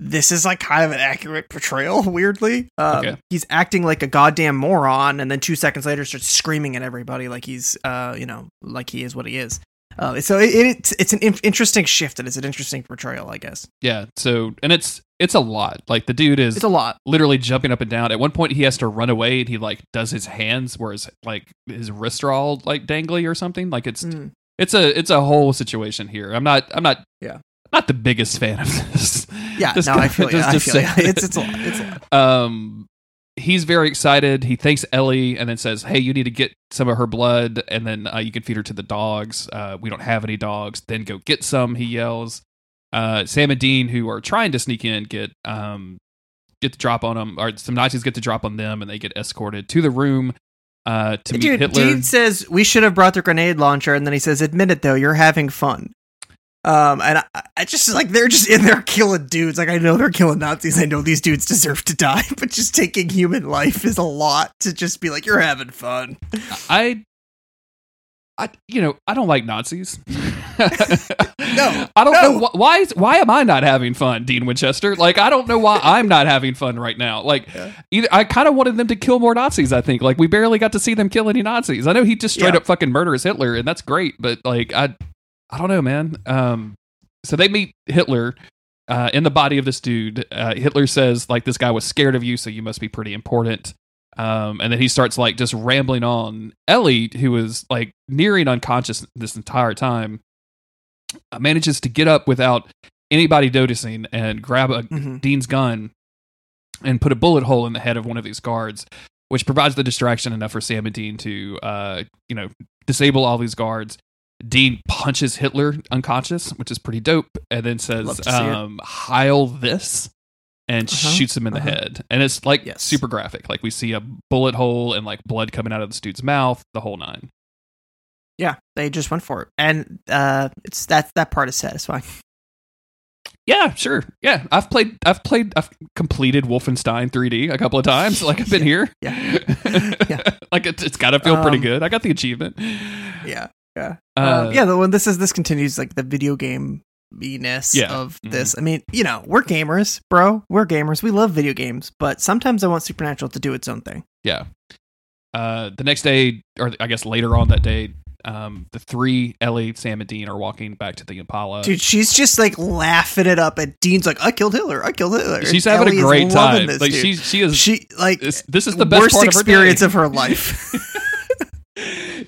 this 0.00 0.30
is 0.32 0.44
like 0.44 0.60
kind 0.60 0.84
of 0.84 0.92
an 0.92 1.00
accurate 1.00 1.48
portrayal. 1.48 2.02
Weirdly, 2.06 2.68
um, 2.78 2.96
Okay. 2.98 3.16
he's 3.30 3.46
acting 3.50 3.82
like 3.82 4.02
a 4.02 4.06
goddamn 4.06 4.56
moron, 4.56 5.20
and 5.20 5.30
then 5.30 5.40
two 5.40 5.56
seconds 5.56 5.86
later 5.86 6.04
starts 6.04 6.26
screaming 6.26 6.76
at 6.76 6.82
everybody 6.82 7.28
like 7.28 7.44
he's, 7.44 7.76
uh, 7.84 8.14
you 8.18 8.26
know, 8.26 8.48
like 8.62 8.90
he 8.90 9.02
is 9.04 9.16
what 9.16 9.26
he 9.26 9.38
is. 9.38 9.60
Uh, 9.98 10.20
so 10.20 10.38
it, 10.38 10.50
it's 10.54 10.92
it's 10.98 11.14
an 11.14 11.18
in- 11.20 11.38
interesting 11.42 11.86
shift 11.86 12.18
and 12.18 12.28
it's 12.28 12.36
an 12.36 12.44
interesting 12.44 12.82
portrayal, 12.82 13.30
I 13.30 13.38
guess. 13.38 13.66
Yeah. 13.80 14.04
So, 14.18 14.54
and 14.62 14.70
it's 14.70 15.00
it's 15.18 15.32
a 15.34 15.40
lot. 15.40 15.80
Like 15.88 16.04
the 16.04 16.12
dude 16.12 16.38
is 16.38 16.56
It's 16.56 16.64
a 16.64 16.68
lot. 16.68 16.98
literally 17.06 17.38
jumping 17.38 17.72
up 17.72 17.80
and 17.80 17.88
down. 17.90 18.12
At 18.12 18.20
one 18.20 18.30
point, 18.32 18.52
he 18.52 18.64
has 18.64 18.76
to 18.78 18.86
run 18.88 19.08
away, 19.08 19.40
and 19.40 19.48
he 19.48 19.56
like 19.56 19.80
does 19.94 20.10
his 20.10 20.26
hands 20.26 20.78
where 20.78 20.92
his 20.92 21.08
like 21.24 21.44
his 21.64 21.90
wrists 21.90 22.22
are 22.22 22.30
all 22.30 22.60
like 22.66 22.84
dangly 22.86 23.26
or 23.26 23.34
something. 23.34 23.70
Like 23.70 23.86
it's 23.86 24.04
Mm. 24.04 24.32
it's 24.58 24.74
a 24.74 24.98
it's 24.98 25.08
a 25.08 25.22
whole 25.22 25.54
situation 25.54 26.08
here. 26.08 26.30
I'm 26.34 26.44
not 26.44 26.70
I'm 26.74 26.82
not 26.82 27.02
Yeah. 27.22 27.38
Not 27.72 27.86
the 27.86 27.94
biggest 27.94 28.38
fan 28.38 28.60
of 28.60 28.68
this. 28.92 29.26
Yeah, 29.58 29.72
Just 29.74 29.88
no, 29.88 29.94
I 29.94 30.08
feel 30.08 30.28
just- 30.30 30.48
I 30.48 30.58
feel 30.58 30.82
you. 30.82 31.08
It's 31.10 31.24
it's 31.24 31.36
a 31.36 31.40
lot. 31.40 31.50
It's 31.54 31.80
a 31.80 32.00
lot. 32.12 32.12
um 32.12 32.86
he's 33.38 33.64
very 33.64 33.86
excited 33.86 34.44
he 34.44 34.56
thanks 34.56 34.82
ellie 34.92 35.36
and 35.38 35.46
then 35.46 35.58
says 35.58 35.82
hey 35.82 35.98
you 35.98 36.14
need 36.14 36.22
to 36.22 36.30
get 36.30 36.54
some 36.70 36.88
of 36.88 36.96
her 36.96 37.06
blood 37.06 37.62
and 37.68 37.86
then 37.86 38.06
uh, 38.06 38.16
you 38.16 38.32
can 38.32 38.42
feed 38.42 38.56
her 38.56 38.62
to 38.62 38.72
the 38.72 38.82
dogs 38.82 39.46
uh, 39.52 39.76
we 39.78 39.90
don't 39.90 40.00
have 40.00 40.24
any 40.24 40.38
dogs 40.38 40.80
then 40.88 41.04
go 41.04 41.18
get 41.26 41.44
some 41.44 41.74
he 41.74 41.84
yells 41.84 42.40
uh, 42.94 43.26
sam 43.26 43.50
and 43.50 43.60
dean 43.60 43.88
who 43.88 44.08
are 44.08 44.22
trying 44.22 44.50
to 44.52 44.58
sneak 44.58 44.86
in 44.86 45.04
get 45.04 45.30
um 45.44 45.98
get 46.62 46.72
the 46.72 46.78
drop 46.78 47.04
on 47.04 47.16
them 47.16 47.36
or 47.38 47.54
some 47.58 47.74
nazis 47.74 48.02
get 48.02 48.14
the 48.14 48.22
drop 48.22 48.42
on 48.42 48.56
them 48.56 48.80
and 48.80 48.90
they 48.90 48.98
get 48.98 49.12
escorted 49.14 49.68
to 49.68 49.82
the 49.82 49.90
room 49.90 50.32
uh, 50.86 51.18
to 51.24 51.34
meet 51.34 51.42
Dude, 51.42 51.60
hitler 51.60 51.84
Dean 51.84 52.02
says 52.02 52.48
we 52.48 52.64
should 52.64 52.84
have 52.84 52.94
brought 52.94 53.12
the 53.14 53.20
grenade 53.20 53.58
launcher, 53.58 53.92
and 53.92 54.06
then 54.06 54.12
he 54.12 54.20
says, 54.20 54.40
"Admit 54.40 54.70
it 54.70 54.82
though, 54.82 54.94
you're 54.94 55.14
having 55.14 55.48
fun." 55.48 55.92
Um, 56.66 57.00
and 57.00 57.18
I, 57.34 57.42
I 57.56 57.64
just 57.64 57.92
like 57.94 58.08
they're 58.08 58.26
just 58.28 58.50
in 58.50 58.62
there 58.62 58.82
killing 58.82 59.26
dudes. 59.26 59.56
Like 59.56 59.68
I 59.68 59.78
know 59.78 59.96
they're 59.96 60.10
killing 60.10 60.40
Nazis. 60.40 60.78
I 60.82 60.84
know 60.84 61.00
these 61.00 61.20
dudes 61.20 61.46
deserve 61.46 61.84
to 61.84 61.94
die, 61.96 62.22
but 62.38 62.50
just 62.50 62.74
taking 62.74 63.08
human 63.08 63.44
life 63.48 63.84
is 63.84 63.98
a 63.98 64.02
lot 64.02 64.52
to 64.60 64.72
just 64.74 65.00
be 65.00 65.08
like 65.08 65.24
you're 65.26 65.38
having 65.38 65.70
fun. 65.70 66.16
I, 66.68 67.04
I, 68.36 68.50
you 68.68 68.82
know, 68.82 68.96
I 69.06 69.14
don't 69.14 69.28
like 69.28 69.44
Nazis. 69.46 69.98
no, 70.58 70.66
I 71.96 72.04
don't 72.04 72.12
no. 72.12 72.22
know 72.22 72.38
wh- 72.48 72.54
why. 72.54 72.78
Is, 72.78 72.92
why 72.96 73.16
am 73.18 73.30
I 73.30 73.44
not 73.44 73.62
having 73.62 73.94
fun, 73.94 74.24
Dean 74.24 74.44
Winchester? 74.44 74.96
Like, 74.96 75.18
I 75.18 75.30
don't 75.30 75.46
know 75.48 75.58
why 75.58 75.80
I'm 75.82 76.08
not 76.08 76.26
having 76.26 76.54
fun 76.54 76.78
right 76.78 76.98
now. 76.98 77.22
Like, 77.22 77.46
Yeah. 77.54 77.72
either 77.90 78.08
I 78.10 78.24
kind 78.24 78.48
of 78.48 78.54
wanted 78.54 78.76
them 78.76 78.88
to 78.88 78.96
kill 78.96 79.20
more 79.20 79.34
Nazis. 79.34 79.72
I 79.72 79.80
think 79.80 80.02
like 80.02 80.18
we 80.18 80.26
barely 80.26 80.58
got 80.58 80.72
to 80.72 80.78
see 80.80 80.94
them 80.94 81.08
kill 81.08 81.30
any 81.30 81.42
Nazis. 81.42 81.86
I 81.86 81.92
know 81.92 82.04
he 82.04 82.16
just 82.16 82.34
straight 82.34 82.54
Yeah. 82.54 82.58
up 82.58 82.66
fucking 82.66 82.90
murders 82.90 83.22
Hitler, 83.22 83.54
and 83.54 83.66
that's 83.66 83.82
great. 83.82 84.14
But 84.18 84.40
like, 84.44 84.72
I, 84.74 84.94
I 85.50 85.58
don't 85.58 85.68
know, 85.68 85.82
man. 85.82 86.16
Um, 86.26 86.74
so 87.24 87.36
they 87.36 87.48
meet 87.48 87.72
Hitler. 87.86 88.34
Uh, 88.88 89.10
in 89.12 89.24
the 89.24 89.30
body 89.32 89.58
of 89.58 89.64
this 89.64 89.80
dude, 89.80 90.24
uh, 90.30 90.54
Hitler 90.54 90.86
says, 90.86 91.28
like, 91.28 91.44
this 91.44 91.58
guy 91.58 91.72
was 91.72 91.84
scared 91.84 92.14
of 92.14 92.22
you, 92.22 92.36
so 92.36 92.48
you 92.50 92.62
must 92.62 92.80
be 92.80 92.88
pretty 92.88 93.12
important. 93.14 93.74
Um, 94.16 94.60
and 94.60 94.72
then 94.72 94.80
he 94.80 94.86
starts 94.88 95.18
like 95.18 95.36
just 95.36 95.52
rambling 95.52 96.04
on. 96.04 96.52
Ellie, 96.68 97.10
who 97.18 97.32
was 97.32 97.66
like 97.68 97.90
nearing 98.08 98.48
unconscious 98.48 99.04
this 99.14 99.36
entire 99.36 99.74
time, 99.74 100.20
uh, 101.32 101.38
manages 101.38 101.80
to 101.82 101.88
get 101.88 102.08
up 102.08 102.26
without 102.26 102.70
anybody 103.10 103.50
noticing 103.50 104.06
and 104.12 104.40
grab 104.40 104.70
a 104.70 104.82
Mhm. 104.84 105.20
Dean's 105.20 105.46
gun 105.46 105.90
and 106.82 107.00
put 107.00 107.12
a 107.12 107.16
bullet 107.16 107.44
hole 107.44 107.66
in 107.66 107.72
the 107.72 107.80
head 107.80 107.96
of 107.96 108.06
one 108.06 108.16
of 108.16 108.24
these 108.24 108.40
guards, 108.40 108.86
which 109.28 109.44
provides 109.44 109.74
the 109.74 109.84
distraction 109.84 110.32
enough 110.32 110.52
for 110.52 110.60
Sam 110.60 110.86
and 110.86 110.94
Dean 110.94 111.16
to, 111.18 111.58
uh, 111.62 112.04
you 112.28 112.36
know, 112.36 112.48
disable 112.86 113.24
all 113.24 113.36
these 113.36 113.54
guards. 113.54 113.98
Dean 114.46 114.80
punches 114.88 115.36
Hitler 115.36 115.76
unconscious, 115.90 116.50
which 116.50 116.70
is 116.70 116.78
pretty 116.78 117.00
dope, 117.00 117.28
and 117.50 117.64
then 117.64 117.78
says, 117.78 118.26
um, 118.26 118.80
"Heil 118.82 119.46
this," 119.46 120.10
and 120.68 120.88
Uh-huh, 120.88 121.10
shoots 121.10 121.36
him 121.36 121.46
in 121.46 121.52
the 121.54 121.60
uh-huh. 121.60 121.68
head. 121.70 122.04
And 122.10 122.22
it's 122.22 122.44
like 122.44 122.66
Yes. 122.66 122.82
super 122.82 123.08
graphic. 123.08 123.48
Like 123.48 123.62
we 123.62 123.70
see 123.70 123.92
a 123.92 124.02
bullet 124.30 124.54
hole 124.54 124.92
and 124.94 125.06
like 125.06 125.22
blood 125.24 125.52
coming 125.52 125.72
out 125.72 125.80
of 125.82 125.88
this 125.88 126.00
dude's 126.00 126.22
mouth, 126.22 126.62
the 126.74 126.80
whole 126.80 126.96
nine. 126.96 127.30
Yeah, 128.38 128.56
they 128.74 128.90
just 128.90 129.10
went 129.10 129.22
for 129.22 129.42
it, 129.42 129.48
and 129.56 129.98
uh, 130.08 130.50
it's 130.64 130.84
that 130.86 131.10
that 131.14 131.30
part 131.30 131.48
is 131.48 131.56
satisfying. 131.56 132.02
Yeah, 133.46 133.72
sure. 133.74 134.04
Yeah, 134.22 134.44
I've 134.52 134.68
played. 134.70 134.96
I've 135.06 135.22
played. 135.24 135.52
I've 135.56 135.70
completed 135.94 136.44
Wolfenstein 136.44 137.10
3D 137.10 137.50
a 137.52 137.56
couple 137.58 137.78
of 137.78 137.84
times. 137.84 138.20
Like 138.22 138.40
I've 138.40 138.50
been 138.50 138.62
here. 138.74 138.90
Yeah. 139.00 139.38
Yeah. 140.08 140.20
like 140.52 140.66
it, 140.66 140.82
it's 140.82 140.96
got 140.96 141.10
to 141.10 141.20
feel 141.20 141.40
pretty 141.40 141.58
Um, 141.58 141.62
good. 141.62 141.82
I 141.82 141.88
got 141.88 142.02
the 142.02 142.10
achievement. 142.10 142.58
Yeah, 143.24 143.48
yeah, 143.76 143.96
Uh, 144.16 144.46
um, 144.48 144.52
yeah. 144.54 144.64
The 144.64 144.76
one 144.76 144.90
this 144.90 145.06
is 145.06 145.18
this 145.18 145.32
continues 145.32 145.78
like 145.78 145.94
the 145.94 146.02
video 146.02 146.34
game 146.36 146.82
ness 147.12 147.74
Yeah. 147.74 147.92
of 147.92 148.18
Mhm. 148.24 148.30
this. 148.32 148.54
I 148.58 148.60
mean, 148.62 148.82
you 148.92 149.04
know, 149.04 149.22
we're 149.26 149.42
gamers, 149.42 150.00
bro. 150.10 150.42
We're 150.48 150.66
gamers. 150.66 151.02
We 151.02 151.10
love 151.10 151.30
video 151.30 151.52
games, 151.52 151.92
but 151.98 152.20
sometimes 152.20 152.64
I 152.64 152.66
want 152.66 152.82
Supernatural 152.82 153.28
to 153.30 153.38
do 153.38 153.54
its 153.54 153.68
own 153.68 153.80
thing. 153.82 154.04
Yeah. 154.24 154.44
Uh, 155.34 155.70
the 155.76 155.84
next 155.84 156.02
day, 156.02 156.42
or 156.58 156.72
I 156.80 156.86
guess 156.86 157.04
later 157.04 157.36
on 157.36 157.48
that 157.48 157.62
day, 157.62 157.92
um, 158.24 158.66
the 158.72 158.78
three 158.80 159.36
Ellie, 159.40 159.72
Sam, 159.76 160.00
and 160.00 160.08
Dean 160.08 160.28
are 160.28 160.36
walking 160.36 160.74
back 160.74 160.96
to 160.96 161.04
the 161.06 161.18
Impala. 161.18 161.62
Dude, 161.62 161.80
she's 161.80 162.12
just 162.12 162.38
like 162.40 162.58
laughing 162.58 163.26
it 163.26 163.38
up, 163.38 163.58
and 163.58 163.74
Dean's 163.80 164.04
like, 164.06 164.16
"I 164.20 164.32
killed 164.32 164.54
Hitler. 164.54 164.84
I 164.84 164.90
killed 164.92 165.12
Hitler." 165.14 165.44
she's 165.44 165.66
And 165.66 165.78
having 165.78 165.88
Ellie 165.88 165.98
a 165.98 166.02
great 166.02 166.30
time. 166.30 166.66
this, 166.66 166.80
like 166.80 166.90
dude. 166.90 167.00
she, 167.02 167.14
she 167.16 167.40
is. 167.42 167.56
she 167.56 167.86
like 167.98 168.18
this, 168.20 168.42
this 168.48 168.66
is 168.66 168.74
the 168.76 168.86
best 168.86 169.00
worst 169.02 169.14
part 169.14 169.28
of 169.28 169.34
her 169.34 169.40
experience 169.40 169.82
of 169.82 169.92
her 169.92 170.08
life. 170.08 170.72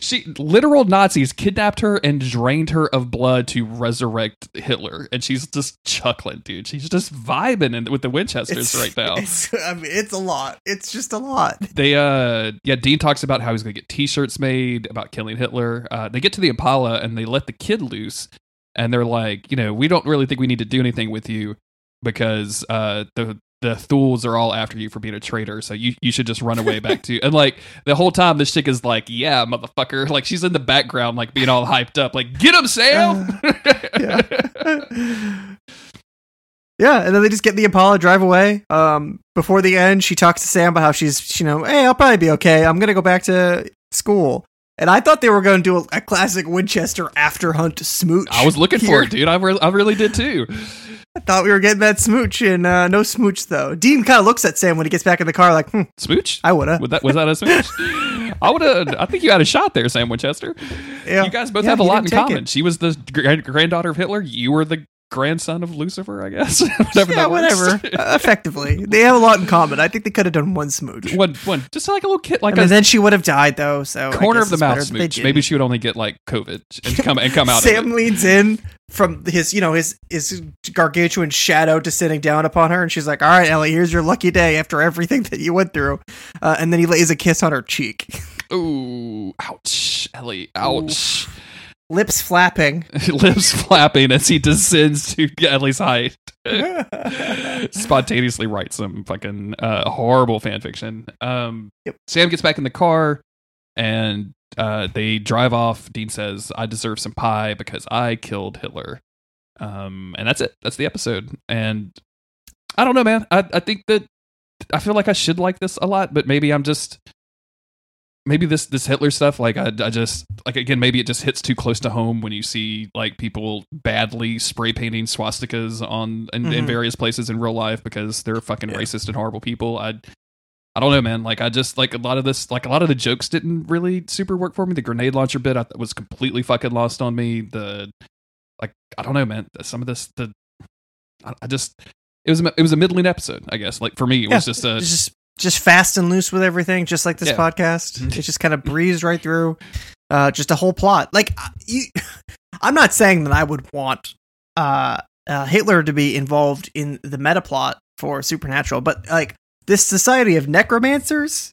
she 0.01 0.25
literal 0.39 0.85
Nazis 0.85 1.33
kidnapped 1.33 1.81
her 1.81 1.97
and 1.97 2.21
drained 2.21 2.71
her 2.71 2.87
of 2.95 3.11
blood 3.11 3.49
to 3.49 3.65
resurrect 3.65 4.49
Hitler, 4.55 5.09
and 5.11 5.25
she's 5.25 5.47
just 5.47 5.83
chuckling, 5.85 6.43
dude. 6.45 6.67
She's 6.67 6.89
just 6.89 7.15
vibing 7.15 7.75
in, 7.75 7.91
with 7.91 8.03
the 8.03 8.11
Winchesters 8.11 8.75
right 8.75 8.97
now. 8.97 9.17
It's, 9.17 9.53
I 9.55 9.75
mean, 9.75 9.87
it's 9.87 10.13
a 10.13 10.19
lot. 10.19 10.59
It's 10.67 10.93
just 10.93 11.13
a 11.13 11.19
lot. 11.19 11.59
They 11.61 11.95
uh 11.95 12.53
yeah, 12.65 12.77
Dean 12.77 12.99
talks 12.99 13.23
about 13.23 13.41
how 13.41 13.53
he's 13.53 13.63
gonna 13.63 13.73
get 13.73 13.89
t-shirts 13.89 14.39
made 14.39 14.89
about 14.91 15.13
killing 15.13 15.37
Hitler. 15.37 15.87
Uh 15.91 16.09
they 16.09 16.21
get 16.21 16.33
to 16.35 16.41
the 16.41 16.49
Impala 16.49 17.01
and 17.01 17.17
they 17.17 17.25
let 17.25 17.47
the 17.47 17.53
kid 17.53 17.81
loose 17.81 18.29
and 18.75 18.93
they're 18.93 19.05
like, 19.05 19.51
you 19.51 19.57
know, 19.57 19.73
we 19.73 19.89
don't 19.89 20.05
really 20.05 20.27
think 20.27 20.41
we 20.41 20.47
need 20.47 20.59
to 20.59 20.65
do 20.65 20.81
anything 20.81 21.11
with 21.11 21.29
you 21.29 21.57
because 22.03 22.65
uh 22.69 23.05
the 23.17 23.39
the 23.61 23.75
Thules 23.75 24.25
are 24.25 24.37
all 24.37 24.55
after 24.55 24.79
you 24.79 24.88
for 24.88 25.01
being 25.01 25.14
a 25.14 25.21
traitor, 25.21 25.61
so 25.61 25.75
you, 25.75 25.94
you 26.01 26.12
should 26.12 26.27
just 26.27 26.40
run 26.42 26.59
away 26.59 26.79
back 26.79 27.03
to 27.05 27.21
and 27.21 27.35
like 27.35 27.57
the 27.85 27.94
whole 27.94 28.11
time 28.11 28.38
this 28.38 28.53
chick 28.53 28.68
is 28.68 28.85
like, 28.85 29.09
Yeah, 29.09 29.44
motherfucker. 29.47 30.09
Like 30.09 30.25
she's 30.25 30.44
in 30.44 30.53
the 30.53 30.59
background, 30.59 31.16
like 31.16 31.35
being 31.35 31.49
all 31.49 31.66
hyped 31.66 31.99
up, 31.99 32.14
like, 32.14 32.38
get 32.38 32.55
him, 32.55 32.66
Sam. 32.66 33.40
yeah. 34.01 34.21
yeah, 36.79 37.03
and 37.03 37.14
then 37.14 37.23
they 37.23 37.29
just 37.29 37.42
get 37.42 37.57
the 37.57 37.64
Impala, 37.64 37.99
drive 37.99 38.23
away. 38.23 38.64
Um, 38.71 39.21
before 39.35 39.61
the 39.62 39.77
end, 39.77 40.05
she 40.05 40.14
talks 40.14 40.42
to 40.42 40.49
Sam 40.49 40.71
about 40.71 40.83
how 40.83 40.92
she's, 40.92 41.40
you 41.40 41.47
know, 41.47 41.64
hey, 41.64 41.85
I'll 41.85 41.94
probably 41.94 42.18
be 42.18 42.31
okay. 42.31 42.64
I'm 42.64 42.79
gonna 42.79 42.94
go 42.94 43.03
back 43.03 43.25
to 43.25 43.68
school. 43.90 44.44
And 44.81 44.88
I 44.88 45.01
thought 45.01 45.21
they 45.21 45.29
were 45.29 45.42
going 45.42 45.61
to 45.61 45.62
do 45.62 45.77
a, 45.79 45.97
a 45.97 46.01
classic 46.01 46.47
Winchester 46.47 47.11
after 47.16 47.53
hunt 47.53 47.81
smooch. 47.81 48.29
I 48.31 48.47
was 48.47 48.57
looking 48.57 48.79
for 48.79 49.03
it, 49.03 49.11
dude. 49.11 49.27
I, 49.27 49.35
re- 49.35 49.59
I 49.61 49.71
really 49.71 49.97
did 49.97 50.14
too. 50.14 50.47
I 51.16 51.21
thought 51.21 51.42
we 51.44 51.51
were 51.51 51.59
getting 51.59 51.81
that 51.81 51.99
smooch, 51.99 52.42
and 52.42 52.64
uh, 52.66 52.87
no 52.88 53.03
smooch 53.03 53.47
though. 53.47 53.75
Dean 53.75 54.05
kind 54.05 54.21
of 54.21 54.25
looks 54.27 54.44
at 54.44 54.57
Sam 54.57 54.77
when 54.77 54.87
he 54.87 54.90
gets 54.90 55.03
back 55.03 55.21
in 55.21 55.27
the 55.27 55.33
car, 55.33 55.53
like, 55.53 55.71
hmm, 55.71 55.83
Smooch? 55.97 56.40
I 56.44 56.53
woulda. 56.53 56.79
Was 56.81 56.90
that 56.90 57.03
was 57.03 57.14
that 57.16 57.29
a 57.29 57.35
smooch? 57.35 57.66
I 58.40 58.51
would 58.51 58.62
have. 58.62 58.88
I 58.99 59.07
think 59.07 59.25
you 59.25 59.31
had 59.33 59.40
a 59.40 59.44
shot 59.44 59.75
there, 59.75 59.88
Sam 59.88 60.09
Winchester. 60.09 60.55
Yeah. 61.07 61.25
You 61.25 61.31
guys 61.31 61.51
both 61.51 61.64
Yeah, 61.64 61.71
have 61.71 61.81
a 61.81 61.85
lot 61.85 62.05
in 62.05 62.11
common. 62.11 62.38
it. 62.44 62.49
She 62.49 62.62
was 62.62 62.79
the 62.79 62.97
grand- 63.12 63.42
granddaughter 63.42 63.90
of 63.90 63.97
Hitler. 63.97 64.21
You 64.21 64.53
were 64.53 64.64
the 64.64 64.87
grandson 65.11 65.62
of 65.64 65.75
Lucifer, 65.75 66.23
I 66.25 66.29
guess. 66.29 66.61
whatever 66.79 67.12
yeah, 67.14 67.27
whatever. 67.27 67.81
Uh, 67.99 68.14
effectively, 68.14 68.85
they 68.87 69.01
have 69.01 69.16
a 69.16 69.18
lot 69.18 69.40
in 69.40 69.47
common. 69.47 69.81
I 69.81 69.88
think 69.88 70.05
they 70.05 70.11
could 70.11 70.27
have 70.27 70.35
done 70.35 70.55
one 70.55 70.71
smooch. 70.71 71.14
one, 71.14 71.35
one, 71.47 71.64
just 71.73 71.88
like 71.88 72.05
a 72.05 72.07
little 72.07 72.21
kid, 72.21 72.42
like 72.42 72.55
I 72.57 72.61
mean, 72.61 72.68
then 72.68 72.85
she 72.85 72.99
would 72.99 73.12
have 73.12 73.23
died 73.25 73.57
though. 73.57 73.83
So 73.83 74.12
corner 74.12 74.42
of 74.42 74.51
the 74.51 74.59
mouth 74.59 74.83
smooch. 74.83 75.21
Maybe 75.21 75.40
she 75.40 75.55
would 75.55 75.62
only 75.62 75.79
get 75.79 75.97
like 75.97 76.18
COVID 76.29 76.62
and 76.87 76.97
come 76.99 77.18
and 77.18 77.33
come 77.33 77.49
out. 77.49 77.62
Sam 77.62 77.87
of 77.87 77.92
it. 77.92 77.97
leans 77.97 78.25
in 78.25 78.61
from 78.90 79.24
his, 79.27 79.53
you 79.53 79.61
know, 79.61 79.74
his 79.74 79.98
his 80.11 80.42
gargantuan 80.72 81.31
shadow 81.31 81.79
descending 81.81 82.20
down 82.20 82.44
upon 82.46 82.70
her, 82.70 82.83
and 82.83 82.90
she's 82.90 83.07
like, 83.07 83.22
"All 83.22 83.29
right, 83.29 83.48
Ellie, 83.48 83.70
here's 83.72 83.92
your 83.92 84.03
lucky 84.03 84.31
day 84.31 84.57
after 84.57 84.81
everything 84.83 85.22
that 85.31 85.40
you 85.40 85.53
went 85.53 85.72
through." 85.72 86.01
Uh, 86.42 86.57
and 86.59 86.72
then 86.72 86.81
he 86.81 86.87
lays 86.87 87.11
a 87.11 87.16
kiss 87.16 87.42
on 87.42 87.53
her 87.53 87.62
cheek, 87.62 88.07
Ooh, 88.53 89.35
ouch, 89.40 90.09
Ellie, 90.14 90.51
ouch. 90.55 91.27
lips 91.90 92.20
flapping. 92.22 92.85
Lips 93.09 93.53
flapping 93.62 94.11
as 94.12 94.29
he 94.29 94.38
descends 94.38 95.14
to 95.16 95.29
Ellie's 95.46 95.79
height. 95.79 96.16
spontaneously 97.72 98.46
writes 98.46 98.77
some 98.77 99.05
fucking 99.05 99.55
uh, 99.59 99.88
horrible 99.90 100.40
fan 100.40 100.61
fiction. 100.61 101.07
Um, 101.20 101.70
Yep. 101.87 101.96
Sam 102.07 102.29
gets 102.29 102.42
back 102.42 102.59
in 102.59 102.64
the 102.64 102.70
car 102.70 103.20
and 103.77 104.33
uh, 104.57 104.89
they 104.93 105.19
drive 105.19 105.53
off. 105.53 105.93
Dean 105.93 106.09
says, 106.09 106.51
"I 106.57 106.67
deserve 106.67 106.99
some 106.99 107.13
pie 107.13 107.55
because 107.55 107.87
I 107.91 108.17
killed 108.17 108.59
Hitler," 108.59 109.01
um, 109.61 110.15
and 110.19 110.27
that's 110.27 110.41
it. 110.41 110.55
That's 110.63 110.77
the 110.77 110.87
episode. 110.87 111.31
And 111.49 111.93
I 112.77 112.85
don't 112.85 112.95
know, 112.95 113.05
man. 113.05 113.27
I 113.31 113.45
I 113.53 113.61
think 113.61 113.83
that 113.89 114.05
I 114.73 114.81
feel 114.81 114.95
like 114.95 115.09
I 115.09 115.13
should 115.13 115.39
like 115.39 115.59
this 115.61 115.77
a 115.83 115.87
lot, 115.87 116.15
but 116.15 116.27
maybe 116.27 116.53
I'm 116.53 116.63
just 116.63 116.99
maybe 118.27 118.45
this 118.47 118.67
this 118.67 118.87
Hitler 118.87 119.11
stuff, 119.11 119.41
like 119.41 119.57
I, 119.57 119.67
I 119.83 119.91
just 119.91 120.27
like 120.45 120.57
again, 120.57 120.79
maybe 120.79 121.01
it 121.01 121.07
just 121.07 121.23
hits 121.23 121.41
too 121.41 121.55
close 121.55 121.81
to 121.81 121.91
home 121.91 122.20
when 122.20 122.33
you 122.33 122.43
see 122.43 122.91
like 122.95 123.16
people 123.16 123.64
badly 123.72 124.39
spray 124.39 124.72
painting 124.72 125.07
swastikas 125.07 125.81
on 125.89 126.29
in, 126.33 126.47
in 126.53 126.64
Mhm. 126.64 126.66
various 126.66 126.95
places 126.95 127.31
in 127.31 127.39
real 127.41 127.55
life 127.55 127.83
because 127.83 128.22
they're 128.25 128.41
fucking 128.41 128.70
Yeah. 128.70 128.77
racist 128.77 129.07
and 129.07 129.16
horrible 129.16 129.41
people. 129.41 129.79
I 129.79 130.01
I 130.79 130.81
don't 130.81 130.93
know, 130.93 131.03
man. 131.03 131.24
Like 131.24 131.41
I 131.41 131.49
just 131.49 131.76
like 131.76 131.93
a 131.93 131.99
lot 131.99 132.18
of 132.18 132.24
this, 132.24 132.53
like 132.53 132.64
a 132.64 132.68
lot 132.68 132.83
of 132.83 132.89
the 132.89 132.95
jokes 132.95 133.29
didn't 133.29 133.64
really 133.64 134.05
super 134.07 134.37
work 134.37 134.55
for 134.55 134.64
me. 134.64 134.74
The 134.74 134.81
grenade 134.81 135.12
launcher 135.12 135.41
bit 135.41 135.57
I, 135.57 135.64
th- 135.64 135.72
was 135.76 135.93
completely 135.93 136.41
fucking 136.45 136.70
lost 136.70 137.03
on 137.03 137.16
me. 137.16 137.41
The 137.41 137.91
like 138.62 138.70
I 138.97 139.03
don't 139.03 139.14
know, 139.14 139.26
man. 139.26 139.49
Some 139.62 139.81
of 139.83 139.89
this, 139.89 140.09
the 140.14 140.31
I, 141.24 141.35
I 141.43 141.49
just 141.49 141.74
it 142.24 142.31
was 142.31 142.41
a, 142.41 142.55
it 142.57 142.62
was 142.62 142.70
a 142.72 142.76
middling 142.76 143.07
episode, 143.07 143.43
I 143.49 143.57
guess. 143.57 143.81
Like 143.81 143.97
for 143.97 144.07
me, 144.07 144.22
it 144.22 144.31
was 144.31 144.45
just 144.45 144.64
a 144.64 144.79
just 144.79 145.11
just 145.37 145.59
fast 145.59 145.97
and 145.99 146.11
loose 146.11 146.31
with 146.31 146.45
everything, 146.45 146.87
just 146.87 147.05
like 147.05 147.18
this 147.18 147.31
Yeah. 147.31 147.37
podcast. 147.37 148.01
It 148.16 148.22
just 148.22 148.39
kind 148.39 148.55
of 148.55 148.62
breezed 148.62 149.03
right 149.03 149.20
through. 149.20 149.59
Uh, 150.11 150.31
just 150.31 150.53
a 150.53 150.55
whole 150.55 150.72
plot. 150.72 151.12
Like 151.12 151.37
you, 151.66 151.87
I'm 152.62 152.74
not 152.74 152.95
saying 152.95 153.24
that 153.24 153.33
I 153.33 153.43
would 153.43 153.66
want 153.72 154.14
uh, 154.57 154.99
uh, 155.29 155.45
Hitler 155.47 155.83
to 155.83 155.93
be 155.93 156.14
involved 156.14 156.70
in 156.72 157.01
the 157.03 157.18
meta 157.18 157.43
plot 157.43 157.79
for 157.97 158.22
Supernatural, 158.22 158.81
but 158.81 159.09
like 159.11 159.35
this 159.69 159.87
society 159.87 160.35
of 160.35 160.49
necromancers, 160.49 161.53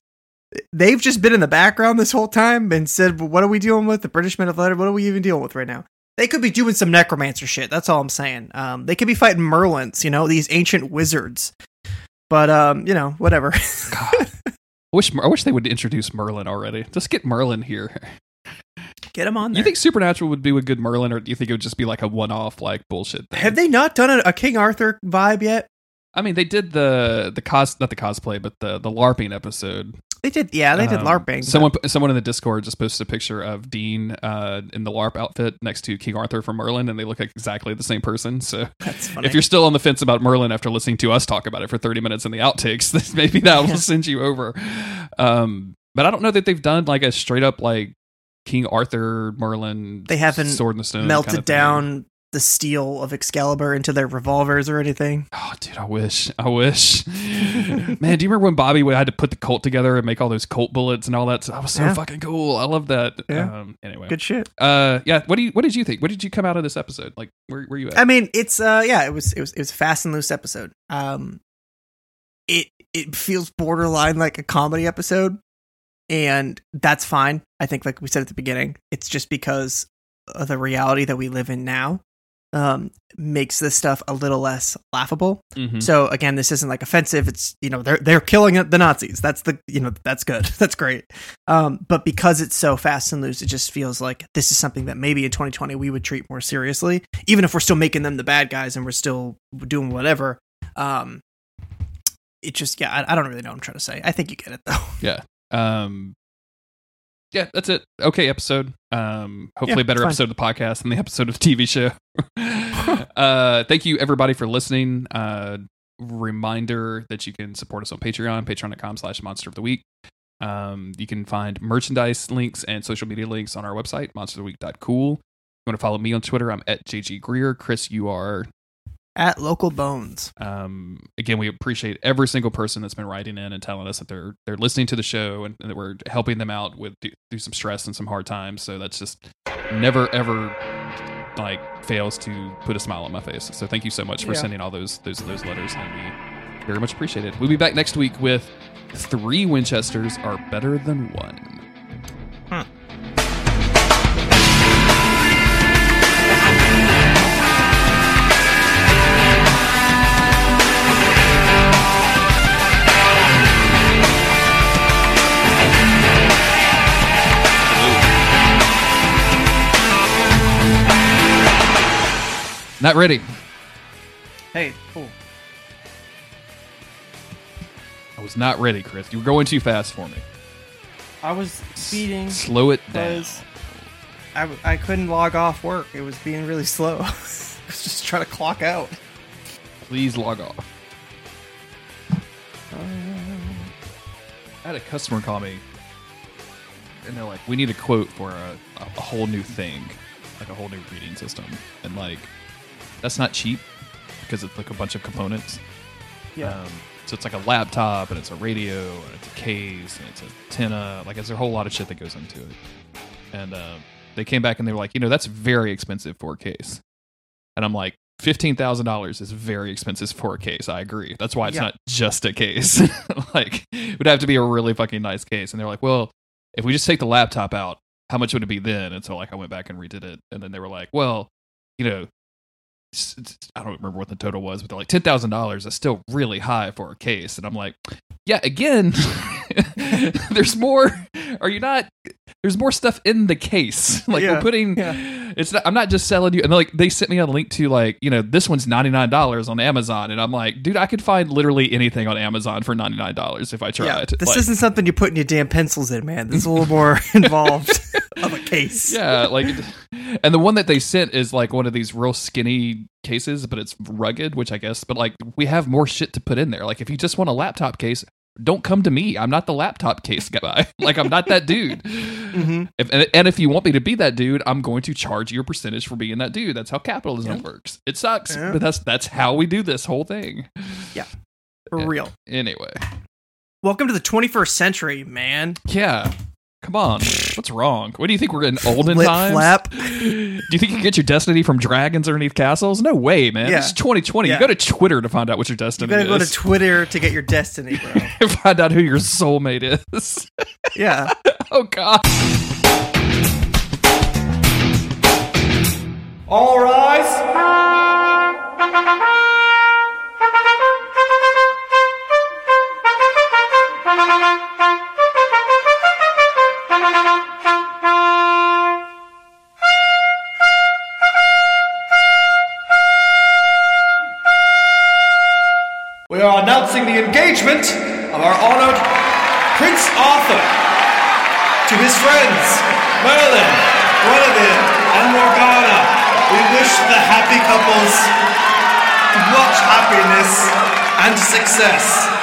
they've 0.74 1.00
just 1.00 1.22
been 1.22 1.34
in 1.34 1.42
the 1.42 1.48
background 1.48 2.00
this 2.00 2.12
whole 2.12 2.28
time 2.28 2.72
and 2.72 2.90
said, 2.90 3.20
well, 3.20 3.30
"What 3.30 3.44
are 3.44 3.48
we 3.48 3.60
dealing 3.60 3.86
with? 3.86 4.02
The 4.02 4.10
British 4.10 4.40
Men 4.40 4.48
of 4.48 4.58
Letter? 4.58 4.76
What 4.76 4.88
are 4.88 4.94
we 4.94 5.06
even 5.06 5.22
dealing 5.22 5.44
with 5.44 5.54
right 5.54 5.68
now?" 5.68 5.84
They 6.18 6.28
could 6.28 6.42
be 6.42 6.50
doing 6.50 6.74
some 6.74 6.92
necromancer 6.92 7.46
shit. 7.46 7.70
That's 7.70 7.90
all 7.90 8.00
I'm 8.00 8.10
saying. 8.10 8.52
Um, 8.54 8.86
they 8.86 8.96
could 8.96 9.08
be 9.08 9.16
fighting 9.16 9.42
Merlins, 9.44 10.04
you 10.04 10.10
know, 10.10 10.28
these 10.28 10.48
ancient 10.50 10.90
wizards. 10.90 11.54
But 12.30 12.50
um, 12.50 12.88
you 12.88 12.94
know, 12.94 13.12
whatever. 13.12 13.52
God. 13.92 14.32
I 14.48 14.52
wish 14.94 15.12
I 15.22 15.28
wish 15.28 15.44
they 15.44 15.52
would 15.52 15.68
introduce 15.68 16.14
Merlin 16.14 16.48
already. 16.48 16.86
Just 16.92 17.10
get 17.10 17.26
Merlin 17.26 17.62
here. 17.62 18.02
Get 19.14 19.28
him 19.28 19.38
on 19.38 19.52
there. 19.52 19.60
You 19.60 19.64
think 19.64 19.78
Supernatural 19.78 20.30
would 20.30 20.42
be 20.42 20.56
a 20.56 20.62
good 20.62 20.80
Merlin, 20.80 21.12
or 21.14 21.20
do 21.20 21.30
you 21.30 21.36
think 21.36 21.50
it 21.50 21.54
would 21.54 21.62
just 21.62 21.78
be 21.78 21.86
like 21.86 22.02
a 22.02 22.08
one-off 22.08 22.62
like 22.62 22.82
bullshit 22.90 23.30
thing? 23.30 23.40
Have 23.40 23.56
they 23.56 23.68
not 23.68 23.96
done 23.96 24.10
a, 24.10 24.22
a 24.26 24.34
King 24.34 24.58
Arthur 24.58 25.00
vibe 25.06 25.42
yet? 25.42 25.68
I 26.16 26.22
mean, 26.22 26.36
they 26.36 26.46
did 26.46 26.72
the 26.72 27.32
the 27.34 27.42
cos 27.42 27.80
not 27.80 27.90
the 27.90 27.96
cosplay, 27.96 28.42
but 28.42 28.54
the 28.60 28.78
the 28.80 28.90
LARPing 28.92 29.34
episode. 29.34 29.96
They 30.24 30.32
did. 30.32 30.56
Yeah, 30.56 30.76
they 30.76 30.88
did 30.88 31.00
Um, 31.02 31.06
LARPing. 31.06 31.42
but- 31.42 31.46
Someone 31.46 31.72
someone 31.86 32.10
in 32.10 32.16
the 32.16 32.22
Discord 32.22 32.64
just 32.64 32.80
posted 32.80 33.08
a 33.08 33.12
picture 33.12 33.42
of 33.44 33.70
Dean 33.70 34.12
uh, 34.24 34.62
in 34.74 34.84
the 34.84 34.92
LARP 34.92 35.16
outfit 35.16 35.54
next 35.62 35.82
to 35.84 35.98
King 36.00 36.16
Arthur 36.18 36.42
from 36.42 36.56
Merlin, 36.58 36.90
and 36.90 36.98
they 36.98 37.04
look 37.04 37.20
like 37.20 37.30
exactly 37.36 37.74
the 37.76 37.84
same 37.84 38.02
person. 38.02 38.42
So 38.42 38.68
That's 38.80 39.08
funny. 39.10 39.28
if 39.28 39.34
you're 39.34 39.44
still 39.44 39.66
on 39.66 39.74
the 39.74 39.80
fence 39.80 40.02
about 40.02 40.24
Merlin 40.24 40.52
after 40.52 40.72
listening 40.72 40.98
to 40.98 41.12
us 41.12 41.28
talk 41.28 41.46
about 41.46 41.62
it 41.62 41.70
for 41.70 41.78
30 41.78 42.02
minutes 42.02 42.26
in 42.26 42.32
the 42.32 42.40
outtakes, 42.40 43.14
maybe 43.16 43.40
that 43.42 43.62
will 43.62 43.70
Yeah. 43.70 43.76
send 43.76 44.08
you 44.08 44.24
over. 44.24 44.54
Um, 45.20 45.76
but 45.94 46.06
I 46.08 46.12
don't 46.12 46.22
know 46.24 46.32
that 46.32 46.46
they've 46.46 46.62
done 46.62 46.86
like 46.86 47.04
a 47.04 47.12
straight 47.12 47.44
up 47.44 47.62
like 47.62 47.94
King 48.46 48.66
Arthur 48.66 49.34
Merlin. 49.38 50.06
They 50.08 50.18
haven't 50.18 50.48
sword 50.48 50.74
in 50.76 50.78
the 50.80 50.84
stone 50.84 51.08
melted 51.08 51.28
kind 51.30 51.40
of 51.40 51.46
down 51.46 52.06
the 52.36 52.40
steel 52.42 53.02
of 53.02 53.14
Excalibur 53.14 53.74
into 53.74 53.94
their 53.94 54.08
revolvers 54.08 54.68
or 54.68 54.78
anything. 54.80 55.26
Oh, 55.32 55.54
dude, 55.62 55.78
I 55.78 55.86
wish. 55.86 56.30
I 56.38 56.50
wish. 56.50 57.08
Man, 57.08 57.98
do 57.98 58.26
you 58.26 58.30
remember 58.30 58.40
when 58.40 58.56
Bobby 58.56 58.84
had 58.84 59.08
to 59.08 59.14
put 59.14 59.30
the 59.30 59.38
Colt 59.38 59.64
together 59.64 59.96
and 59.96 60.06
make 60.06 60.20
all 60.20 60.28
those 60.28 60.46
Colt 60.46 60.74
bullets 60.74 61.08
and 61.08 61.16
all 61.16 61.26
that? 61.28 61.44
That 61.44 61.62
was 61.62 61.72
so 61.72 61.84
Yeah. 61.84 61.94
fucking 61.94 62.20
cool. 62.20 62.58
I 62.58 62.66
love 62.66 62.88
that. 62.88 63.14
Yeah. 63.30 63.62
Um, 63.62 63.78
anyway, 63.82 64.10
Good 64.10 64.22
shit. 64.22 64.50
uh, 64.60 65.00
yeah. 65.06 65.24
What 65.28 65.38
do 65.38 65.44
you? 65.44 65.52
What 65.52 65.62
did 65.62 65.76
you 65.76 65.86
think? 65.86 66.02
What 66.02 66.12
did 66.12 66.24
you 66.26 66.30
come 66.30 66.44
out 66.46 66.58
of 66.58 66.64
this 66.64 66.76
episode? 66.76 67.14
Like, 67.16 67.30
where 67.48 67.64
where 67.64 67.80
you 67.80 67.88
at? 67.88 67.98
I 67.98 68.04
mean, 68.04 68.30
it's 68.34 68.60
uh, 68.60 68.84
yeah, 68.86 69.06
it 69.06 69.14
was 69.14 69.32
it 69.32 69.40
was 69.40 69.54
it 69.54 69.60
was 69.60 69.72
a 69.72 69.74
fast 69.74 70.04
and 70.04 70.14
loose 70.14 70.30
episode. 70.30 70.74
Um, 70.90 71.40
it 72.50 72.68
it 72.94 73.16
feels 73.16 73.50
borderline 73.58 74.18
like 74.18 74.38
a 74.38 74.44
comedy 74.44 74.86
episode, 74.86 75.38
and 76.10 76.62
that's 76.74 77.06
fine. 77.06 77.42
I 77.62 77.66
think, 77.66 77.86
like 77.86 78.02
we 78.02 78.10
said 78.10 78.22
at 78.22 78.28
the 78.28 78.34
beginning, 78.34 78.76
it's 78.92 79.08
just 79.08 79.30
because 79.30 79.88
of 80.28 80.48
the 80.48 80.58
reality 80.58 81.06
that 81.06 81.16
we 81.18 81.30
live 81.30 81.50
in 81.50 81.64
now. 81.64 82.02
Um, 82.56 82.92
makes 83.18 83.60
this 83.60 83.76
stuff 83.76 84.02
a 84.08 84.14
little 84.14 84.40
less 84.40 84.78
laughable. 84.94 85.42
Mhm. 85.56 85.84
So 85.84 86.08
again, 86.08 86.36
this 86.36 86.52
isn't 86.54 86.68
like 86.70 86.82
offensive. 86.82 87.28
It's 87.28 87.54
you 87.62 87.70
know 87.70 87.82
they're 87.82 87.98
they're 87.98 88.22
killing 88.22 88.56
the 88.56 88.78
Nazis. 88.78 89.20
That's 89.20 89.42
the 89.42 89.60
you 89.68 89.82
know 89.82 89.92
that's 90.06 90.24
good. 90.24 90.46
That's 90.58 90.74
great. 90.76 91.04
Um, 91.48 91.86
but 91.88 92.06
because 92.06 92.40
it's 92.40 92.56
so 92.56 92.78
fast 92.78 93.12
and 93.12 93.22
loose, 93.22 93.42
it 93.42 93.48
just 93.48 93.72
feels 93.72 94.00
like 94.00 94.26
this 94.34 94.52
is 94.52 94.58
something 94.58 94.86
that 94.86 94.96
maybe 94.96 95.26
in 95.26 95.32
2020 95.32 95.76
we 95.76 95.90
would 95.90 96.04
treat 96.06 96.30
more 96.30 96.40
seriously, 96.42 97.04
even 97.28 97.44
if 97.44 97.54
we're 97.54 97.60
still 97.60 97.76
making 97.76 98.04
them 98.04 98.16
the 98.16 98.24
bad 98.24 98.50
guys 98.50 98.78
and 98.78 98.86
we're 98.86 98.92
still 98.92 99.36
doing 99.68 99.90
whatever. 99.90 100.40
Um, 100.78 101.20
it 102.42 102.54
just 102.54 102.80
yeah, 102.80 102.90
I, 102.92 103.12
I 103.12 103.16
don't 103.16 103.28
really 103.28 103.42
know 103.42 103.50
what 103.50 103.56
I'm 103.56 103.60
trying 103.62 103.76
to 103.78 103.80
say. 103.84 104.00
I 104.04 104.12
think 104.14 104.30
you 104.32 104.38
get 104.38 104.54
it 104.54 104.62
though. 104.66 104.78
Yeah. 105.02 105.22
Um, 105.52 106.14
yeah, 107.36 107.50
that's 107.54 107.68
it. 107.68 107.84
Okay, 108.02 108.30
episode. 108.30 108.74
Um, 108.94 109.52
hopefully 109.58 109.80
Yeah, 109.80 109.82
a 109.82 109.86
better 109.86 110.04
episode 110.06 110.24
of 110.24 110.30
the 110.30 110.36
podcast 110.36 110.82
than 110.82 110.90
the 110.90 110.98
episode 110.98 111.28
of 111.28 111.38
the 111.38 111.56
TV 111.56 111.68
show. 111.68 111.92
uh, 113.18 113.66
thank 113.66 113.86
you 113.86 113.98
everybody 113.98 114.34
for 114.34 114.48
listening. 114.48 115.06
Uh, 115.12 115.58
reminder 116.00 117.06
that 117.10 117.28
you 117.28 117.34
can 117.34 117.54
support 117.54 117.84
us 117.84 117.92
on 117.92 118.00
Patreon, 118.00 118.46
patreon.com 118.46 118.98
slash 118.98 119.22
monster 119.22 119.50
of 119.50 119.56
the 119.56 119.62
week. 119.62 119.82
Um, 120.40 120.94
you 120.98 121.06
can 121.06 121.26
find 121.26 121.62
merchandise 121.62 122.32
links 122.32 122.64
and 122.64 122.86
social 122.86 123.08
media 123.08 123.28
links 123.28 123.58
on 123.58 123.66
our 123.66 123.74
website, 123.74 124.12
monsteroftheweek.cool. 124.14 125.14
If 125.14 125.20
you 125.20 125.72
want 125.72 125.80
to 125.80 125.82
follow 125.82 125.98
me 125.98 126.14
on 126.14 126.22
Twitter, 126.22 126.52
I'm 126.52 126.64
at 126.68 126.86
JG 126.86 127.20
Greer. 127.20 127.54
Chris, 127.54 127.92
you 127.92 128.08
are 128.08 128.46
At 129.18 129.40
local 129.40 129.72
bones. 129.72 130.34
um, 130.42 131.00
again, 131.18 131.38
we 131.38 131.48
appreciate 131.48 131.98
every 132.04 132.28
single 132.28 132.52
person 132.52 132.82
that's 132.82 132.94
been 132.94 133.06
writing 133.06 133.38
in 133.38 133.54
and 133.54 133.64
telling 133.64 133.88
us 133.88 134.00
that 134.00 134.08
they're 134.10 134.36
they're 134.46 134.58
listening 134.58 134.88
to 134.88 134.96
the 134.98 135.04
show 135.04 135.46
and, 135.46 135.56
and 135.62 135.70
that 135.70 135.78
we're 135.78 135.96
helping 136.08 136.38
them 136.38 136.50
out 136.50 136.78
with 136.78 136.96
through, 137.02 137.40
some 137.40 137.54
stress 137.54 137.86
and 137.86 137.96
some 137.96 138.08
hard 138.08 138.26
times. 138.26 138.62
So 138.62 138.78
that's 138.78 139.00
just 139.00 139.30
never 139.74 140.14
ever 140.14 140.54
like 141.38 141.60
fails 141.86 142.18
to 142.20 142.52
put 142.62 142.76
a 142.76 142.80
smile 142.80 143.04
on 143.06 143.12
my 143.14 143.22
face. 143.22 143.50
So 143.54 143.66
thank 143.68 143.86
you 143.86 143.92
so 143.92 144.04
much 144.04 144.26
for 144.26 144.34
Yeah. 144.34 144.40
sending 144.42 144.60
all 144.60 144.72
those 144.72 144.98
those 145.00 145.20
those 145.20 145.46
letters, 145.46 145.74
and 145.76 145.94
we 146.60 146.66
very 146.66 146.80
much 146.82 146.92
appreciate 146.94 147.24
it. 147.26 147.40
We'll 147.40 147.50
be 147.50 147.56
back 147.58 147.74
next 147.74 147.96
week 147.96 148.20
with 148.20 148.50
three 148.94 149.46
Winchesters 149.46 150.18
are 150.20 150.38
better 150.52 150.78
than 150.78 151.08
one. 151.14 152.66
Not 172.82 172.96
ready. 172.96 173.22
Hey, 174.54 174.74
cool. 174.94 175.10
I 178.18 178.22
was 178.22 178.38
not 178.38 178.60
ready, 178.60 178.82
Chris. 178.82 179.12
You 179.12 179.20
were 179.20 179.26
going 179.26 179.46
too 179.46 179.60
fast 179.60 179.94
for 179.94 180.08
me. 180.08 180.18
I 181.24 181.32
was 181.32 181.62
speeding 181.76 182.30
Slow 182.30 182.72
it 182.72 182.82
down. 182.94 183.24
I, 184.36 184.50
I 184.64 184.78
couldn't 184.78 185.08
log 185.08 185.36
off 185.36 185.64
work. 185.64 185.88
It 185.94 186.02
was 186.02 186.18
being 186.20 186.46
really 186.46 186.66
slow. 186.66 186.98
I 186.98 187.10
was 187.10 187.60
just 187.68 188.06
trying 188.06 188.24
to 188.24 188.30
clock 188.30 188.62
out. 188.62 188.90
Please 189.82 190.18
log 190.18 190.40
off. 190.40 190.72
I 194.64 194.68
had 194.68 194.76
a 194.76 194.80
customer 194.82 195.22
call 195.22 195.40
me, 195.40 195.58
and 197.08 197.16
they're 197.16 197.24
like, 197.24 197.40
"We 197.48 197.56
need 197.56 197.70
a 197.70 197.74
quote 197.74 198.10
for 198.10 198.32
a, 198.32 198.58
a 198.78 198.86
whole 199.00 199.28
new 199.28 199.44
thing, 199.44 199.84
like 200.40 200.50
a 200.50 200.56
whole 200.56 200.70
new 200.70 200.80
reading 200.92 201.16
system." 201.16 201.46
And 201.84 201.96
like, 201.96 202.18
that's 203.06 203.20
not 203.20 203.34
cheap 203.34 203.60
because 204.22 204.44
it's 204.44 204.58
like 204.58 204.72
a 204.72 204.74
bunch 204.74 204.96
of 204.96 205.04
components. 205.04 205.60
Yeah. 206.36 206.50
Um, 206.50 206.68
so 207.06 207.14
it's 207.14 207.24
like 207.24 207.34
a 207.34 207.48
laptop, 207.48 208.10
and 208.10 208.18
it's 208.18 208.32
a 208.32 208.36
radio, 208.36 208.82
and 208.82 209.14
it's 209.14 209.28
a 209.28 209.36
case, 209.36 210.00
and 210.00 210.10
it's 210.10 210.24
a 210.24 210.26
antenna. 210.46 211.04
Like, 211.06 211.16
there's 211.16 211.30
a 211.30 211.36
whole 211.36 211.52
lot 211.52 211.68
of 211.68 211.72
shit 211.74 211.88
that 211.90 212.00
goes 212.00 212.16
into 212.16 212.40
it. 212.42 212.48
And 213.32 213.54
uh, 213.54 213.76
they 214.16 214.26
came 214.26 214.42
back 214.42 214.58
and 214.58 214.68
they 214.68 214.72
were 214.72 214.80
like, 214.80 214.92
"You 214.96 215.00
know, 215.00 215.10
that's 215.10 215.28
very 215.28 215.72
expensive 215.72 216.16
for 216.20 216.34
a 216.34 216.38
case." 216.38 216.82
And 217.56 217.64
I'm 217.64 217.74
like, 217.74 217.94
fifteen 218.20 218.56
thousand 218.56 218.88
dollars 218.88 219.22
is 219.22 219.32
very 219.32 219.72
expensive 219.72 220.12
for 220.14 220.34
a 220.34 220.40
case. 220.40 220.68
I 220.68 220.82
agree. 220.82 221.16
That's 221.20 221.36
why 221.36 221.50
it's 221.50 221.56
Yeah. 221.58 221.62
not 221.66 221.76
just 221.88 222.26
a 222.26 222.34
case. 222.34 222.82
like, 223.36 223.66
it 223.72 224.00
would 224.00 224.08
have 224.08 224.20
to 224.20 224.28
be 224.28 224.36
a 224.36 224.42
really 224.42 224.74
fucking 224.74 225.04
nice 225.04 225.24
case. 225.24 225.54
And 225.54 225.60
they're 225.60 225.68
like, 225.68 225.84
well, 225.84 226.10
if 226.58 226.66
we 226.66 226.74
just 226.74 226.88
take 226.88 227.00
the 227.00 227.06
laptop 227.06 227.54
out, 227.54 227.78
how 228.10 228.18
much 228.18 228.34
would 228.34 228.42
it 228.42 228.48
be 228.48 228.58
then? 228.60 228.94
And 228.94 229.06
so 229.06 229.16
like 229.16 229.32
I 229.32 229.36
went 229.36 229.52
back 229.52 229.70
and 229.70 229.78
redid 229.78 230.04
it, 230.04 230.20
and 230.32 230.42
then 230.42 230.52
they 230.52 230.60
were 230.60 230.70
like, 230.70 230.90
well, 230.92 231.28
you 231.78 231.88
know. 231.88 232.08
I 233.56 233.64
don't 233.64 233.78
remember 233.78 233.98
what 233.98 234.10
the 234.10 234.16
total 234.16 234.42
was, 234.42 234.62
but 234.62 234.70
they're 234.70 234.78
like 234.78 234.88
ten 234.88 235.02
thousand 235.02 235.30
dollars. 235.30 235.66
Is 235.66 235.74
still 235.76 236.02
really 236.10 236.40
high 236.40 236.72
for 236.72 236.92
a 236.92 236.96
case, 236.96 237.38
and 237.38 237.46
I'm 237.46 237.54
like, 237.54 237.76
yeah, 238.26 238.40
again, 238.44 238.94
there's 240.32 240.56
more. 240.56 240.92
Are 241.42 241.50
you 241.50 241.60
not? 241.60 241.86
there's 242.46 242.60
more 242.60 242.72
stuff 242.72 243.02
in 243.04 243.26
the 243.26 243.36
case. 243.36 244.08
like 244.08 244.22
Yeah, 244.22 244.34
we're 244.34 244.42
putting 244.42 244.78
yeah. 244.78 245.34
it's 245.36 245.52
not 245.52 245.64
I'm 245.66 245.74
not 245.74 245.90
just 245.90 246.08
selling 246.08 246.36
you 246.36 246.42
and 246.44 246.52
like 246.52 246.72
they 246.74 246.90
sent 246.90 247.10
me 247.10 247.18
a 247.18 247.26
link 247.26 247.50
to 247.52 247.70
like, 247.70 247.98
you 248.02 248.12
know, 248.12 248.22
this 248.22 248.48
one's 248.48 248.68
$99 248.68 249.50
on 249.50 249.60
Amazon 249.60 250.12
and 250.12 250.22
I'm 250.22 250.32
like, 250.32 250.62
dude, 250.62 250.78
I 250.78 250.86
could 250.86 251.02
find 251.02 251.32
literally 251.32 251.72
anything 251.72 252.08
on 252.08 252.20
Amazon 252.20 252.62
for 252.62 252.76
$99 252.76 253.52
if 253.52 253.64
I 253.64 253.72
tried. 253.72 253.86
Yeah, 253.88 254.06
this 254.06 254.30
Like, 254.30 254.38
isn't 254.38 254.56
something 254.58 254.86
you 254.86 254.94
put 254.94 255.10
in 255.10 255.16
your 255.16 255.26
damn 255.26 255.48
pencils 255.48 255.90
in, 255.90 256.06
man. 256.06 256.28
This 256.28 256.42
is 256.42 256.46
a 256.46 256.52
little 256.52 256.68
more 256.68 257.00
involved 257.16 257.72
of 258.22 258.34
a 258.34 258.40
case. 258.40 258.94
yeah, 258.94 259.26
like 259.26 259.48
and 260.24 260.32
the 260.32 260.38
one 260.38 260.54
that 260.54 260.68
they 260.68 260.78
sent 260.78 261.16
is 261.16 261.34
like 261.34 261.52
one 261.52 261.66
of 261.66 261.74
these 261.74 261.96
real 261.96 262.14
skinny 262.14 262.86
cases, 263.04 263.48
but 263.48 263.58
it's 263.58 263.76
rugged, 263.80 264.36
which 264.36 264.52
I 264.52 264.60
guess, 264.60 264.84
but 264.84 264.98
like 264.98 265.16
we 265.36 265.48
have 265.48 265.68
more 265.68 265.88
shit 265.88 266.14
to 266.14 266.22
put 266.22 266.38
in 266.38 266.52
there. 266.52 266.64
Like 266.64 266.80
if 266.80 266.92
you 266.92 266.98
just 266.98 267.18
want 267.18 267.30
a 267.30 267.34
laptop 267.34 267.80
case, 267.80 268.06
don't 268.44 268.64
come 268.64 268.84
to 268.84 268.92
me. 268.92 269.18
I'm 269.18 269.30
not 269.30 269.46
the 269.46 269.54
laptop 269.54 270.04
case 270.04 270.28
guy. 270.30 270.68
like 270.80 270.98
I'm 270.98 271.08
not 271.10 271.28
that 271.28 271.46
dude. 271.46 271.82
Mhm. 271.84 272.68
If, 272.78 272.90
and, 272.92 273.08
and 273.14 273.28
if 273.28 273.40
you 273.40 273.48
want 273.50 273.66
me 273.66 273.72
to 273.72 273.80
be 273.82 273.96
that 273.96 274.16
dude, 274.16 274.44
I'm 274.46 274.62
going 274.62 274.82
to 274.84 274.94
charge 274.94 275.32
you 275.32 275.40
a 275.40 275.44
percentage 275.44 275.88
for 275.88 275.96
being 275.96 276.18
that 276.18 276.32
dude. 276.34 276.56
That's 276.58 276.70
how 276.70 276.80
capitalism 276.80 277.42
works. 277.44 277.80
It 277.86 277.98
sucks, 277.98 278.36
Yeah. 278.36 278.52
but 278.52 278.62
that's 278.62 278.80
that's 278.80 279.08
how 279.08 279.34
we 279.34 279.46
do 279.46 279.64
this 279.64 279.86
whole 279.86 280.04
thing. 280.04 280.50
Yeah, 280.94 281.06
for 281.70 281.80
Yeah. 281.80 281.86
real. 281.88 282.12
Anyway, 282.28 282.74
Welcome 283.64 283.88
to 283.88 283.94
the 283.94 284.00
21st 284.02 284.50
century, 284.50 285.04
man. 285.04 285.56
yeah. 285.66 286.12
Come 286.66 286.76
on, 286.78 287.00
what's 287.36 287.52
wrong? 287.52 287.94
What 287.98 288.08
do 288.08 288.14
you 288.14 288.18
think 288.18 288.34
we're 288.34 288.46
in 288.46 288.58
olden 288.66 288.96
Flip 288.96 289.06
times? 289.06 289.34
flap. 289.34 289.70
Do 289.70 289.78
you 289.78 290.42
think 290.58 290.64
you 290.64 290.68
can 290.70 290.82
get 290.82 290.98
your 290.98 291.04
destiny 291.04 291.44
from 291.44 291.60
dragons 291.60 292.08
underneath 292.08 292.34
castles? 292.34 292.82
No 292.82 292.96
way, 292.96 293.30
man. 293.30 293.52
Yeah. 293.52 293.60
It's 293.60 293.72
2020. 293.74 294.28
Yeah. 294.28 294.34
You 294.36 294.40
go 294.40 294.48
to 294.48 294.56
Twitter 294.56 295.00
to 295.00 295.08
find 295.08 295.30
out 295.30 295.38
what 295.38 295.48
your 295.48 295.58
destiny 295.58 295.94
is. 295.94 296.00
You 296.02 296.08
gotta 296.08 296.20
go 296.20 296.26
to. 296.26 296.32
Twitter 296.34 296.88
to 296.88 297.00
get 297.00 297.12
your 297.12 297.22
destiny, 297.22 297.78
bro. 297.78 298.28
find 298.30 298.60
out 298.60 298.72
who 298.72 298.82
your 298.82 298.98
soulmate 298.98 299.62
is. 299.94 300.32
Yeah. 300.76 301.14
oh 301.52 301.64
God. 301.66 302.02
All 306.28 306.60
rise. 306.64 307.35
Are 326.26 326.42
announcing 326.42 326.86
the 326.86 326.98
engagement 327.06 327.70
of 328.10 328.20
our 328.20 328.34
honored 328.42 328.78
Prince 329.62 329.86
Arthur 329.94 330.42
to 331.70 331.76
his 331.78 331.94
friends, 332.02 332.46
Merlin, 333.06 333.52
Guinevere, 334.10 334.62
and 334.98 335.08
Morgana. 335.14 335.80
We 336.34 336.42
wish 336.58 336.74
the 336.90 336.98
happy 336.98 337.38
couples 337.46 337.94
much 339.38 339.58
happiness 339.70 340.50
and 341.06 341.14
success. 341.18 342.16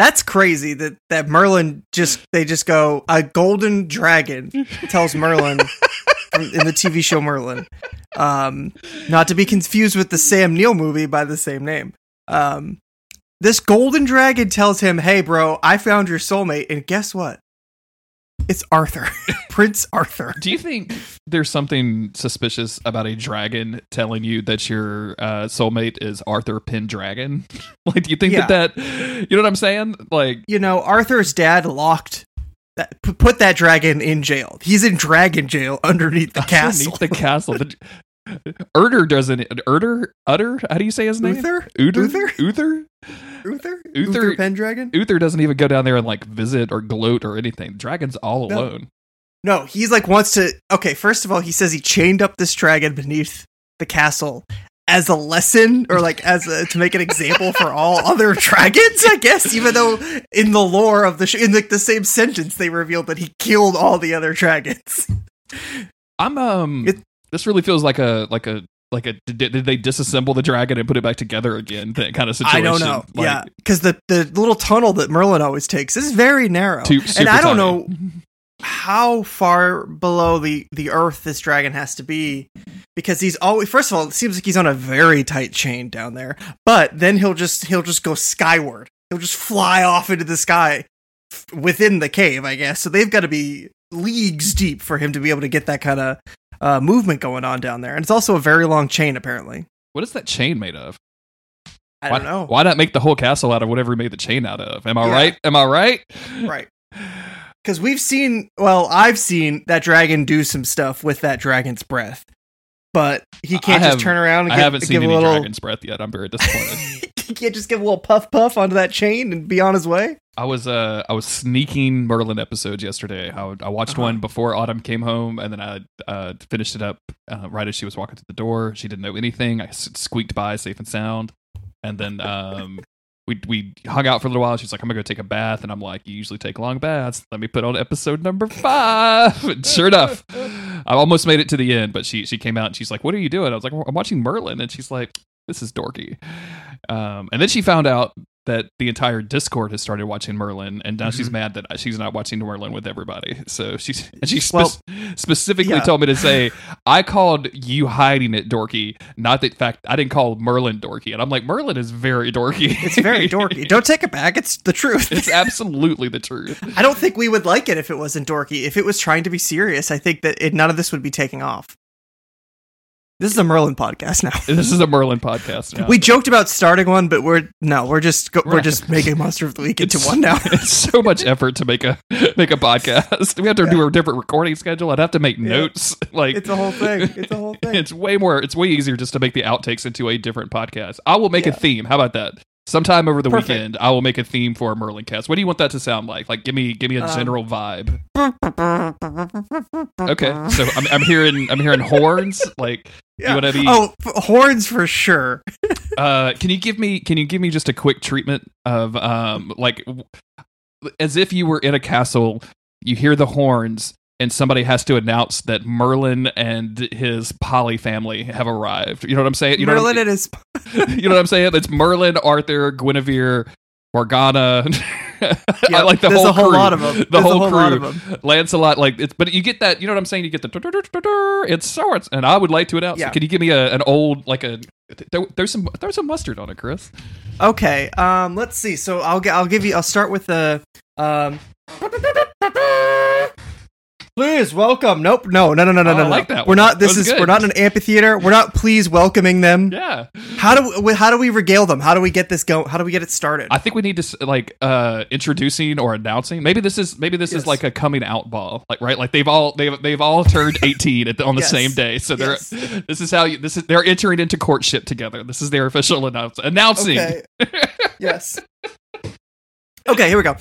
That's 0.00 0.22
crazy 0.22 0.72
that, 0.72 0.96
that 1.10 1.28
Merlin 1.28 1.82
just 1.92 2.20
they 2.32 2.46
just 2.46 2.64
go 2.64 3.04
a 3.06 3.22
golden 3.22 3.86
dragon 3.86 4.50
tells 4.88 5.14
Merlin 5.14 5.60
in 5.60 6.64
the 6.64 6.72
TV 6.72 7.04
show 7.04 7.20
Merlin. 7.20 7.66
Um, 8.16 8.72
not 9.10 9.28
to 9.28 9.34
be 9.34 9.44
confused 9.44 9.96
with 9.96 10.08
the 10.08 10.16
Sam 10.16 10.54
Neill 10.54 10.72
movie 10.72 11.04
by 11.04 11.26
the 11.26 11.36
same 11.36 11.66
name. 11.66 11.92
Um, 12.28 12.78
this 13.42 13.60
golden 13.60 14.06
dragon 14.06 14.48
tells 14.48 14.80
him, 14.80 14.96
"Hey, 14.96 15.20
bro, 15.20 15.58
I 15.62 15.76
found 15.76 16.08
your 16.08 16.18
soulmate, 16.18 16.68
and 16.70 16.86
guess 16.86 17.14
what? 17.14 17.39
It's 18.48 18.64
Arthur, 18.72 19.06
Prince 19.50 19.86
Arthur." 19.92 20.34
Do 20.40 20.50
you 20.50 20.58
think 20.58 20.92
there's 21.26 21.50
something 21.50 22.10
suspicious 22.14 22.80
about 22.84 23.06
a 23.06 23.14
dragon 23.16 23.80
telling 23.90 24.24
you 24.24 24.42
that 24.42 24.68
your 24.68 25.14
uh, 25.18 25.44
soulmate 25.44 25.98
is 26.02 26.22
Arthur 26.26 26.58
Pendragon? 26.60 27.44
like, 27.86 28.04
do 28.04 28.10
you 28.10 28.16
think 28.16 28.32
Yeah. 28.32 28.46
that 28.46 28.74
that 28.74 29.26
you 29.30 29.36
know 29.36 29.42
what 29.42 29.48
I'm 29.48 29.56
saying? 29.56 29.94
Like, 30.10 30.38
You 30.48 30.58
know, 30.58 30.80
Arthur's 30.80 31.32
dad 31.32 31.66
locked 31.66 32.24
that 32.76 33.00
put 33.02 33.38
that 33.40 33.56
dragon 33.56 34.00
in 34.00 34.22
jail. 34.22 34.58
He's 34.62 34.84
in 34.84 34.96
dragon 34.96 35.48
jail 35.48 35.78
underneath 35.84 36.32
the 36.32 36.40
castle. 36.42 36.92
underneath 36.92 36.98
the 37.10 37.16
castle. 37.16 37.54
The, 37.54 37.74
Urder 38.76 39.06
doesn't. 39.06 39.40
Urder, 39.66 40.12
Utter. 40.26 40.60
How 40.70 40.78
do 40.78 40.84
you 40.84 40.90
say 40.90 41.06
his 41.06 41.20
name? 41.20 41.36
Uther? 41.36 41.66
Uther. 41.78 42.00
Uther? 42.02 42.32
Uther. 42.38 42.86
Uther? 43.44 43.44
Uther- 43.44 43.80
Uther 43.94 44.36
Pendragon? 44.36 44.90
Uther 44.92 45.18
doesn't 45.18 45.40
even 45.40 45.56
go 45.56 45.66
down 45.68 45.84
there 45.84 45.96
and 45.96 46.06
like 46.06 46.24
visit 46.24 46.70
or 46.72 46.80
gloat 46.80 47.24
or 47.24 47.36
anything. 47.38 47.74
Dragon's 47.74 48.16
all 48.16 48.48
No. 48.48 48.58
alone. 48.58 48.88
No, 49.42 49.64
he's 49.64 49.90
like 49.90 50.06
wants 50.06 50.32
to. 50.32 50.50
Okay, 50.70 50.92
first 50.94 51.24
of 51.24 51.32
all, 51.32 51.40
he 51.40 51.52
says 51.52 51.72
he 51.72 51.80
chained 51.80 52.20
up 52.20 52.36
this 52.36 52.52
dragon 52.54 52.94
beneath 52.94 53.46
the 53.78 53.86
castle 53.86 54.44
as 54.86 55.08
a 55.08 55.14
lesson, 55.14 55.86
or 55.88 56.00
like 56.00 56.20
as 56.26 56.46
a, 56.46 56.66
to 56.66 56.76
make 56.76 56.94
an 56.94 57.00
example 57.00 57.52
for 57.54 57.72
all 57.72 57.98
other 58.06 58.34
dragons. 58.34 59.02
I 59.08 59.16
guess, 59.16 59.54
even 59.54 59.72
though 59.72 59.98
in 60.32 60.52
the 60.52 60.60
lore 60.60 61.04
of 61.04 61.16
the 61.16 61.26
sh- 61.26 61.36
in 61.36 61.52
like 61.52 61.70
the 61.70 61.78
same 61.78 62.04
sentence 62.04 62.56
they 62.56 62.68
revealed 62.68 63.06
that 63.06 63.16
he 63.16 63.32
killed 63.38 63.76
all 63.76 63.96
the 63.98 64.12
other 64.12 64.34
dragons. 64.34 65.06
I'm 66.18 66.36
um. 66.36 66.86
It- 66.86 67.00
this 67.32 67.46
really 67.46 67.62
feels 67.62 67.82
like 67.84 67.98
a 67.98 68.26
like 68.30 68.46
a 68.46 68.62
like 68.92 69.06
a 69.06 69.12
did, 69.26 69.38
did 69.52 69.64
they 69.64 69.78
disassemble 69.78 70.34
the 70.34 70.42
dragon 70.42 70.76
and 70.78 70.88
put 70.88 70.96
it 70.96 71.02
back 71.02 71.16
together 71.16 71.56
again? 71.56 71.92
That 71.94 72.12
kind 72.14 72.28
of 72.30 72.36
situation. 72.36 72.58
I 72.66 72.70
don't 72.70 72.80
know. 72.80 73.04
Like, 73.14 73.24
yeah, 73.24 73.44
because 73.56 73.80
the 73.80 73.98
the 74.08 74.24
little 74.24 74.54
tunnel 74.56 74.92
that 74.94 75.10
Merlin 75.10 75.42
always 75.42 75.66
takes 75.66 75.96
is 75.96 76.12
very 76.12 76.48
narrow, 76.48 76.84
too- 76.84 77.00
and 77.18 77.28
I 77.28 77.40
don't 77.40 77.56
tiny. 77.56 77.88
know 77.88 77.88
how 78.62 79.22
far 79.22 79.86
below 79.86 80.38
the 80.38 80.66
the 80.72 80.90
earth 80.90 81.24
this 81.24 81.40
dragon 81.40 81.72
has 81.72 81.94
to 81.94 82.02
be 82.02 82.48
because 82.94 83.18
he's 83.20 83.36
always 83.36 83.70
first 83.70 83.90
of 83.90 83.96
all 83.96 84.06
it 84.08 84.12
seems 84.12 84.36
like 84.36 84.44
he's 84.44 84.56
on 84.56 84.66
a 84.66 84.74
very 84.74 85.24
tight 85.24 85.50
chain 85.52 85.88
down 85.88 86.12
there 86.12 86.36
but 86.66 86.90
then 86.98 87.16
he'll 87.16 87.32
just 87.32 87.64
he'll 87.66 87.80
just 87.80 88.02
go 88.02 88.14
skyward 88.14 88.86
he'll 89.08 89.18
just 89.18 89.34
fly 89.34 89.82
off 89.82 90.10
into 90.10 90.24
the 90.26 90.36
sky 90.36 90.84
f- 91.32 91.46
within 91.54 92.00
the 92.00 92.08
cave 92.10 92.44
i 92.44 92.54
guess 92.54 92.80
so 92.80 92.90
they've 92.90 93.08
got 93.10 93.20
to 93.20 93.28
be 93.28 93.70
leagues 93.92 94.52
deep 94.52 94.82
for 94.82 94.98
him 94.98 95.10
to 95.10 95.20
be 95.20 95.30
able 95.30 95.40
to 95.40 95.48
get 95.48 95.64
that 95.64 95.80
kind 95.80 95.98
of 95.98 96.18
uh, 96.60 96.80
movement 96.80 97.20
going 97.20 97.44
on 97.44 97.60
down 97.60 97.80
there 97.80 97.94
and 97.96 98.02
it's 98.02 98.10
also 98.10 98.36
a 98.36 98.40
very 98.40 98.66
long 98.66 98.88
chain 98.88 99.16
apparently 99.16 99.66
What 99.92 100.04
is 100.04 100.12
that 100.12 100.26
chain 100.26 100.58
made 100.58 100.76
of? 100.76 100.96
i 102.02 102.10
why, 102.10 102.18
don't 102.18 102.26
know 102.26 102.46
Why 102.46 102.62
not 102.62 102.76
make 102.76 102.92
the 102.92 103.00
whole 103.00 103.16
castle 103.16 103.52
out 103.52 103.62
of 103.62 103.68
whatever 103.68 103.92
he 103.92 103.96
made 103.96 104.10
the 104.10 104.16
chain 104.16 104.46
out 104.46 104.60
of? 104.60 104.86
Am 104.86 104.96
I 104.98 105.06
Yeah. 105.06 105.12
right? 105.12 105.38
Am 105.44 105.56
I 105.56 105.64
right? 105.64 106.00
right 106.42 106.68
because 107.62 107.78
we've 107.80 108.00
seen 108.00 108.48
well 108.58 108.88
i've 108.90 109.18
seen 109.18 109.62
that 109.66 109.82
dragon 109.82 110.24
do 110.24 110.42
some 110.44 110.64
stuff 110.64 111.04
with 111.04 111.20
that 111.20 111.38
dragon's 111.38 111.82
breath 111.82 112.24
but 112.92 113.24
he 113.42 113.58
can't 113.58 113.82
I 113.82 113.88
just 113.90 114.00
turn 114.00 114.16
around 114.16 114.44
and 114.46 114.52
I 114.52 114.56
give, 114.56 114.64
haven't 114.64 114.80
seen 114.82 114.94
give 114.96 115.02
any 115.02 115.12
a 115.12 115.16
little 115.16 115.32
dragon's 115.32 115.58
breath 115.58 115.84
yet. 115.84 116.00
I'm 116.00 116.10
very 116.10 116.28
disappointed. 116.28 117.10
he 117.26 117.34
can't 117.34 117.54
just 117.54 117.68
give 117.68 117.80
a 117.80 117.84
little 117.84 117.98
puff 117.98 118.30
puff 118.30 118.58
onto 118.58 118.74
that 118.74 118.90
chain 118.90 119.32
and 119.32 119.46
be 119.48 119.60
on 119.60 119.74
his 119.74 119.86
way 119.86 120.16
I 120.36 120.44
was 120.44 120.66
uh 120.66 121.02
I 121.08 121.12
was 121.12 121.26
sneaking 121.26 122.06
Merlin 122.06 122.38
episodes 122.38 122.82
yesterday. 122.82 123.30
I, 123.30 123.54
I 123.60 123.68
watched 123.68 123.92
Uh-huh. 123.92 124.02
one 124.02 124.20
before 124.20 124.54
Autumn 124.54 124.80
came 124.80 125.02
home, 125.02 125.38
and 125.38 125.52
then 125.52 125.60
I 125.60 125.80
uh, 126.08 126.32
finished 126.48 126.74
it 126.74 126.80
up 126.82 126.98
uh, 127.30 127.48
right 127.50 127.68
as 127.68 127.74
she 127.74 127.84
was 127.84 127.96
walking 127.96 128.16
through 128.16 128.24
the 128.28 128.32
door. 128.34 128.72
She 128.74 128.88
didn't 128.88 129.02
know 129.02 129.16
anything. 129.16 129.60
I 129.60 129.68
squeaked 129.70 130.34
by 130.34 130.56
safe 130.56 130.78
and 130.78 130.88
sound, 130.88 131.32
and 131.82 131.98
then 131.98 132.20
um 132.22 132.80
we 133.26 133.40
we 133.48 133.74
hung 133.86 134.06
out 134.06 134.22
for 134.22 134.28
a 134.28 134.30
little 134.30 134.40
while. 134.40 134.56
She's 134.56 134.72
like, 134.72 134.82
"I'm 134.82 134.88
gonna 134.88 134.98
go 134.98 135.02
take 135.02 135.18
a 135.18 135.24
bath," 135.24 135.62
and 135.62 135.70
I'm 135.70 135.80
like, 135.80 136.06
"You 136.06 136.14
usually 136.14 136.38
take 136.38 136.58
long 136.58 136.78
baths. 136.78 137.22
Let 137.30 137.40
me 137.40 137.48
put 137.48 137.64
on 137.64 137.76
episode 137.76 138.22
number 138.22 138.46
five. 138.46 139.44
And 139.44 139.66
sure 139.76 139.88
enough, 139.88 140.24
I 140.86 140.94
almost 140.94 141.26
made 141.26 141.40
it 141.40 141.48
to 141.50 141.56
the 141.56 141.72
end, 141.72 141.92
but 141.92 142.06
she 142.06 142.26
she 142.26 142.38
came 142.38 142.56
out 142.56 142.66
and 142.66 142.76
she's 142.76 142.90
like, 142.90 143.04
"What 143.04 143.14
are 143.14 143.18
you 143.18 143.28
doing?" 143.28 143.52
I 143.52 143.54
was 143.54 143.64
like, 143.64 143.72
"I'm 143.72 143.94
watching 143.94 144.22
Merlin," 144.22 144.60
and 144.60 144.70
she's 144.70 144.90
like, 144.90 145.10
"This 145.48 145.62
is 145.62 145.72
dorky." 145.72 146.16
Um, 146.88 147.28
and 147.32 147.40
then 147.40 147.48
she 147.48 147.62
found 147.62 147.86
out 147.86 148.12
that 148.46 148.66
the 148.78 148.88
entire 148.88 149.22
Discord 149.22 149.70
has 149.72 149.82
started 149.82 150.06
watching 150.06 150.34
Merlin, 150.36 150.80
and 150.84 150.98
now 150.98 151.10
she's 151.10 151.26
Mm-hmm. 151.26 151.32
mad 151.32 151.54
that 151.54 151.78
she's 151.78 151.98
not 151.98 152.14
watching 152.14 152.38
Merlin 152.38 152.72
with 152.72 152.86
everybody. 152.86 153.36
So 153.46 153.76
she's 153.78 154.10
and 154.20 154.28
she 154.28 154.40
spe- 154.40 154.54
Well, 154.54 154.72
specifically 155.16 155.74
yeah. 155.74 155.80
told 155.80 156.00
me 156.00 156.06
to 156.06 156.16
say, 156.16 156.50
"I 156.86 157.02
called 157.02 157.48
you 157.52 157.86
hiding 157.86 158.34
it 158.34 158.48
dorky, 158.48 159.00
not 159.16 159.40
that 159.42 159.54
fact 159.54 159.80
I 159.88 159.96
didn't 159.96 160.10
call 160.10 160.36
Merlin 160.36 160.80
dorky." 160.80 161.12
And 161.12 161.20
I'm 161.22 161.28
like, 161.28 161.44
Merlin 161.44 161.76
is 161.76 161.90
very 161.90 162.32
dorky. 162.32 162.76
it's 162.82 162.98
very 163.00 163.28
dorky 163.28 163.66
don't 163.68 163.84
take 163.84 164.02
it 164.02 164.10
back 164.10 164.36
it's 164.36 164.56
the 164.58 164.72
truth 164.72 165.12
it's 165.12 165.30
absolutely 165.30 166.08
the 166.08 166.18
truth. 166.18 166.58
i 166.78 166.82
don't 166.82 166.96
think 166.96 167.16
we 167.16 167.28
would 167.28 167.44
like 167.44 167.68
it 167.68 167.76
if 167.78 167.90
it 167.90 167.96
wasn't 167.96 168.26
dorky 168.26 168.64
if 168.64 168.76
it 168.76 168.84
was 168.84 168.98
trying 168.98 169.22
to 169.22 169.30
be 169.30 169.38
serious 169.38 169.90
i 169.90 169.98
think 169.98 170.22
that 170.22 170.40
it, 170.40 170.54
none 170.54 170.70
of 170.70 170.76
this 170.76 170.90
would 170.92 171.02
be 171.02 171.10
taking 171.10 171.42
off 171.42 171.76
This 173.20 173.32
is 173.32 173.36
a 173.38 173.44
Merlin 173.44 173.76
podcast 173.76 174.22
now. 174.24 174.30
This 174.46 174.72
is 174.72 174.80
a 174.80 174.86
Merlin 174.86 175.20
podcast. 175.20 175.76
Now. 175.76 175.86
We 175.86 175.98
joked 175.98 176.26
about 176.26 176.48
starting 176.48 176.88
one, 176.88 177.08
but 177.08 177.22
we're 177.22 177.50
no, 177.60 177.84
we're 177.84 178.00
just 178.00 178.32
go, 178.32 178.40
we're 178.46 178.62
just 178.62 178.88
making 178.88 179.18
Monster 179.18 179.44
of 179.44 179.56
the 179.56 179.60
Week 179.60 179.78
into 179.78 179.98
It's- 179.98 180.08
one 180.08 180.22
now. 180.22 180.38
it's 180.46 180.72
so 180.72 181.02
much 181.02 181.22
effort 181.26 181.54
to 181.56 181.66
make 181.66 181.84
a 181.84 181.98
make 182.38 182.50
a 182.50 182.56
podcast. 182.56 183.38
We 183.38 183.46
have 183.48 183.58
to 183.58 183.66
do 183.68 183.86
a 183.86 183.90
different 183.90 184.16
recording 184.16 184.54
schedule. 184.54 184.88
I'd 184.88 184.98
have 185.00 185.10
to 185.10 185.18
make 185.18 185.38
notes. 185.38 185.94
Like 186.12 186.34
It's 186.34 186.48
a 186.48 186.56
whole 186.56 186.72
thing. 186.72 187.02
It's 187.14 187.30
a 187.30 187.36
whole 187.36 187.54
thing. 187.62 187.74
it's 187.74 187.92
way 187.92 188.16
more. 188.16 188.42
It's 188.42 188.56
way 188.56 188.68
easier 188.68 188.96
just 188.96 189.12
to 189.12 189.18
make 189.20 189.34
the 189.34 189.42
outtakes 189.42 189.84
into 189.84 190.08
a 190.08 190.16
different 190.16 190.50
podcast. 190.50 190.98
I 191.04 191.16
will 191.16 191.28
make 191.28 191.46
a 191.46 191.52
theme. 191.52 191.84
How 191.84 191.96
about 191.96 192.14
that? 192.14 192.42
Sometime 192.70 193.08
over 193.08 193.20
the 193.20 193.30
Perfect. 193.30 193.48
weekend, 193.48 193.76
I 193.80 193.90
will 193.90 194.00
make 194.00 194.16
a 194.16 194.22
theme 194.22 194.54
for 194.54 194.70
a 194.70 194.76
Merlin 194.76 195.04
cast. 195.04 195.28
What 195.28 195.34
do 195.34 195.40
you 195.40 195.46
want 195.46 195.58
that 195.58 195.72
to 195.72 195.80
sound 195.80 196.06
like? 196.06 196.28
Like, 196.28 196.44
give 196.44 196.54
me, 196.54 196.72
give 196.72 196.88
me 196.88 196.98
a 196.98 197.04
Um, 197.04 197.10
general 197.18 197.44
vibe. 197.44 197.98
Okay, 200.00 200.32
so 200.50 200.64
I'm, 200.76 200.86
I'm 200.92 201.02
hearing, 201.02 201.48
I'm 201.50 201.58
hearing 201.58 201.80
horns. 201.80 202.40
Like, 202.58 202.88
Yeah. 203.18 203.30
you 203.30 203.34
want 203.42 203.46
to 203.46 203.52
be? 203.52 203.64
Oh, 203.66 203.92
f- 204.06 204.24
horns 204.24 204.66
for 204.68 204.86
sure. 204.86 205.42
Uh, 205.98 206.32
can 206.34 206.48
you 206.50 206.56
give 206.56 206.78
me, 206.78 207.00
can 207.00 207.18
you 207.18 207.26
give 207.26 207.42
me 207.42 207.50
just 207.50 207.68
a 207.68 207.72
quick 207.72 208.00
treatment 208.00 208.48
of, 208.64 208.94
um, 208.96 209.52
like, 209.58 209.84
w- 209.84 210.04
as 211.00 211.16
if 211.16 211.32
you 211.32 211.44
were 211.46 211.58
in 211.58 211.74
a 211.74 211.80
castle, 211.80 212.40
you 212.80 212.94
hear 212.94 213.16
the 213.16 213.26
horns. 213.26 213.92
And 214.20 214.30
somebody 214.30 214.62
has 214.64 214.84
to 214.84 214.96
announce 214.96 215.40
that 215.42 215.64
Merlin 215.64 216.26
and 216.36 216.78
his 216.92 217.32
Polly 217.40 217.78
family 217.78 218.24
have 218.24 218.46
arrived. 218.46 219.04
You 219.04 219.16
know 219.16 219.22
what 219.22 219.26
I'm 219.28 219.34
saying? 219.34 219.58
You 219.60 219.66
know 219.66 219.74
Merlin 219.74 219.96
and 219.96 220.08
his 220.10 220.28
you 220.74 221.08
know 221.08 221.14
what 221.14 221.20
I'm 221.20 221.26
saying? 221.26 221.52
It's 221.54 221.70
Merlin, 221.70 222.18
Arthur, 222.18 222.70
Guinevere, 222.70 223.46
Morgana. 223.94 224.66
I 225.22 225.36
Yeah, 225.70 225.82
like 225.82 226.00
the 226.00 226.08
there's 226.10 226.20
whole 226.20 226.28
a 226.28 226.32
whole 226.32 226.48
crew. 226.50 226.58
lot 226.58 226.78
them. 226.78 226.80
The 226.98 227.04
There's 227.10 227.24
a 227.24 227.28
whole, 227.28 227.48
whole 227.50 227.78
crew. 227.78 227.86
of. 227.86 228.22
Lancelot, 228.24 228.76
like 228.78 228.98
it's, 229.00 229.12
but 229.14 229.32
you 229.32 229.42
get 229.42 229.60
that. 229.60 229.80
You 229.80 229.86
know 229.86 229.94
what 229.94 229.98
I'm 229.98 230.04
saying? 230.04 230.24
You 230.24 230.30
get 230.30 230.42
the. 230.42 231.44
It's 231.48 231.66
so. 231.66 231.94
It's, 231.94 232.08
and 232.12 232.24
I 232.26 232.36
would 232.36 232.50
like 232.50 232.68
to 232.68 232.76
announce. 232.76 233.00
Yeah. 233.00 233.08
Can 233.10 233.22
you 233.22 233.28
give 233.28 233.40
me 233.40 233.50
a, 233.50 233.74
an 233.74 233.82
old 233.86 234.26
like 234.26 234.44
a? 234.44 234.60
There, 235.12 235.26
there's 235.36 235.50
some 235.50 235.66
there's 235.80 235.94
some 235.94 236.06
mustard 236.06 236.38
on 236.38 236.50
it, 236.50 236.56
Chris. 236.58 236.90
Okay, 237.40 237.88
um, 237.96 238.34
let's 238.36 238.56
see. 238.58 238.76
So 238.76 239.00
I'll 239.00 239.20
gi- 239.20 239.30
I'll 239.30 239.46
give 239.46 239.64
you. 239.64 239.74
I'll 239.74 239.82
start 239.82 240.10
with 240.10 240.26
the 240.26 240.62
um. 240.98 241.38
Please 244.16 244.52
welcome. 244.52 245.02
Nope. 245.02 245.26
No. 245.26 245.54
No. 245.54 245.64
No. 245.64 245.72
No. 245.72 245.82
No. 245.82 245.92
Oh, 245.92 245.96
no. 245.96 246.04
I 246.04 246.08
like 246.08 246.28
that 246.28 246.46
We're 246.46 246.50
one. 246.52 246.56
not. 246.58 246.78
This 246.78 246.96
is. 246.96 247.08
good. 247.08 247.20
We're 247.20 247.26
not 247.26 247.42
in 247.42 247.50
an 247.50 247.56
amphitheater. 247.56 248.18
We're 248.18 248.30
not. 248.32 248.54
Please 248.54 248.88
welcoming 248.88 249.40
them. 249.40 249.72
Yeah, 249.72 250.06
How 250.36 250.54
do 250.54 250.80
we? 250.82 250.92
How 250.94 251.10
do 251.10 251.18
we 251.18 251.30
regale 251.30 251.64
them? 251.64 251.80
How 251.80 251.94
do 251.94 252.00
we 252.00 252.10
get 252.10 252.28
this 252.28 252.44
going? 252.44 252.68
How 252.68 252.76
do 252.78 252.84
we 252.84 252.92
get 252.92 253.02
it 253.02 253.10
started? 253.10 253.48
I 253.50 253.58
think 253.58 253.74
we 253.74 253.82
need 253.82 253.96
to 253.96 254.16
like 254.26 254.56
uh 254.60 255.04
introducing 255.10 255.78
or 255.80 255.94
announcing. 255.94 256.42
Maybe 256.42 256.60
this 256.60 256.76
is 256.76 256.98
maybe 256.98 257.16
this 257.16 257.32
Yes. 257.32 257.42
is 257.42 257.46
like 257.46 257.62
a 257.64 257.70
coming 257.70 258.02
out 258.04 258.28
ball, 258.30 258.64
like 258.68 258.80
right? 258.80 258.98
Like 258.98 259.12
they've 259.12 259.28
all 259.28 259.52
they've 259.56 259.80
they've 259.80 260.00
all 260.00 260.24
turned 260.24 260.58
18 260.62 261.08
at 261.08 261.16
the, 261.16 261.24
on 261.24 261.34
the 261.36 261.40
Yes. 261.42 261.50
same 261.50 261.70
day. 261.72 261.98
So 261.98 262.16
they're 262.16 262.32
Yes. 262.32 262.50
this 262.88 263.00
is 263.00 263.10
how 263.10 263.24
you 263.24 263.38
this 263.38 263.56
is 263.56 263.62
they're 263.64 263.84
entering 263.84 264.18
into 264.18 264.36
courtship 264.36 264.84
together. 264.84 265.22
This 265.24 265.40
is 265.40 265.50
their 265.50 265.66
official 265.66 266.06
announce 266.06 266.38
announcing. 266.38 266.98
Okay. 266.98 267.22
yes. 267.98 268.38
Okay, 269.88 270.08
here 270.08 270.16
we 270.18 270.22
go. 270.22 270.36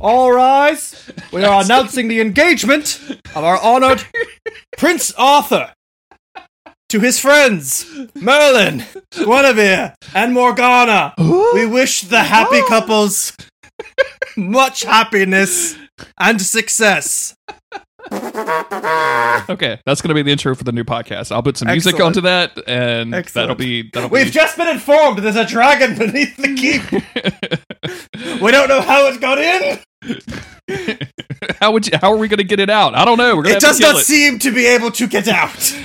All 0.00 0.32
rise. 0.32 1.10
We 1.32 1.44
are 1.44 1.62
announcing 1.62 2.08
the 2.08 2.20
engagement 2.20 3.00
of 3.34 3.44
our 3.44 3.58
honored 3.60 4.04
Prince 4.76 5.12
Arthur 5.16 5.72
to 6.88 7.00
his 7.00 7.20
friends 7.20 7.86
Merlin, 8.14 8.84
Guinevere, 9.12 9.94
and 10.14 10.34
Morgana. 10.34 11.14
We 11.54 11.64
wish 11.66 12.02
the 12.02 12.24
happy 12.24 12.60
couples 12.68 13.36
much 14.36 14.82
happiness 14.82 15.76
and 16.18 16.42
success. 16.42 17.36
Okay, 19.50 19.78
that's 19.84 20.00
going 20.00 20.08
to 20.08 20.14
be 20.14 20.22
the 20.22 20.30
intro 20.32 20.54
for 20.54 20.64
the 20.64 20.72
new 20.72 20.84
podcast. 20.84 21.30
I'll 21.30 21.42
put 21.42 21.58
some 21.58 21.68
music 21.68 21.94
Excellent. 21.94 22.16
onto 22.16 22.20
that, 22.22 22.66
and 22.68 23.14
Excellent. 23.14 23.34
that'll 23.48 23.56
be 23.56 23.90
that'll 23.92 24.08
We've 24.08 24.26
be. 24.26 24.30
just 24.30 24.56
been 24.56 24.68
informed 24.68 25.18
there's 25.18 25.36
a 25.36 25.44
dragon 25.44 25.98
beneath 25.98 26.36
the 26.36 26.54
keep. 26.54 26.82
We 28.40 28.50
don't 28.52 28.68
know 28.68 28.80
how 28.80 29.06
it 29.08 29.20
got 29.20 29.38
in. 29.38 29.78
how 31.60 31.72
would 31.72 31.86
you? 31.86 31.98
How 32.00 32.12
are 32.12 32.16
we 32.16 32.28
going 32.28 32.38
to 32.38 32.44
get 32.44 32.58
it 32.60 32.70
out? 32.70 32.94
I 32.94 33.04
don't 33.04 33.18
know. 33.18 33.36
We're 33.36 33.42
gonna 33.42 33.56
It 33.56 33.62
have 33.62 33.72
does 33.72 33.80
not 33.80 33.96
it. 33.96 34.04
seem 34.04 34.38
to 34.40 34.50
be 34.54 34.66
able 34.66 34.90
to 34.92 35.06
get 35.06 35.28
out. 35.28 35.76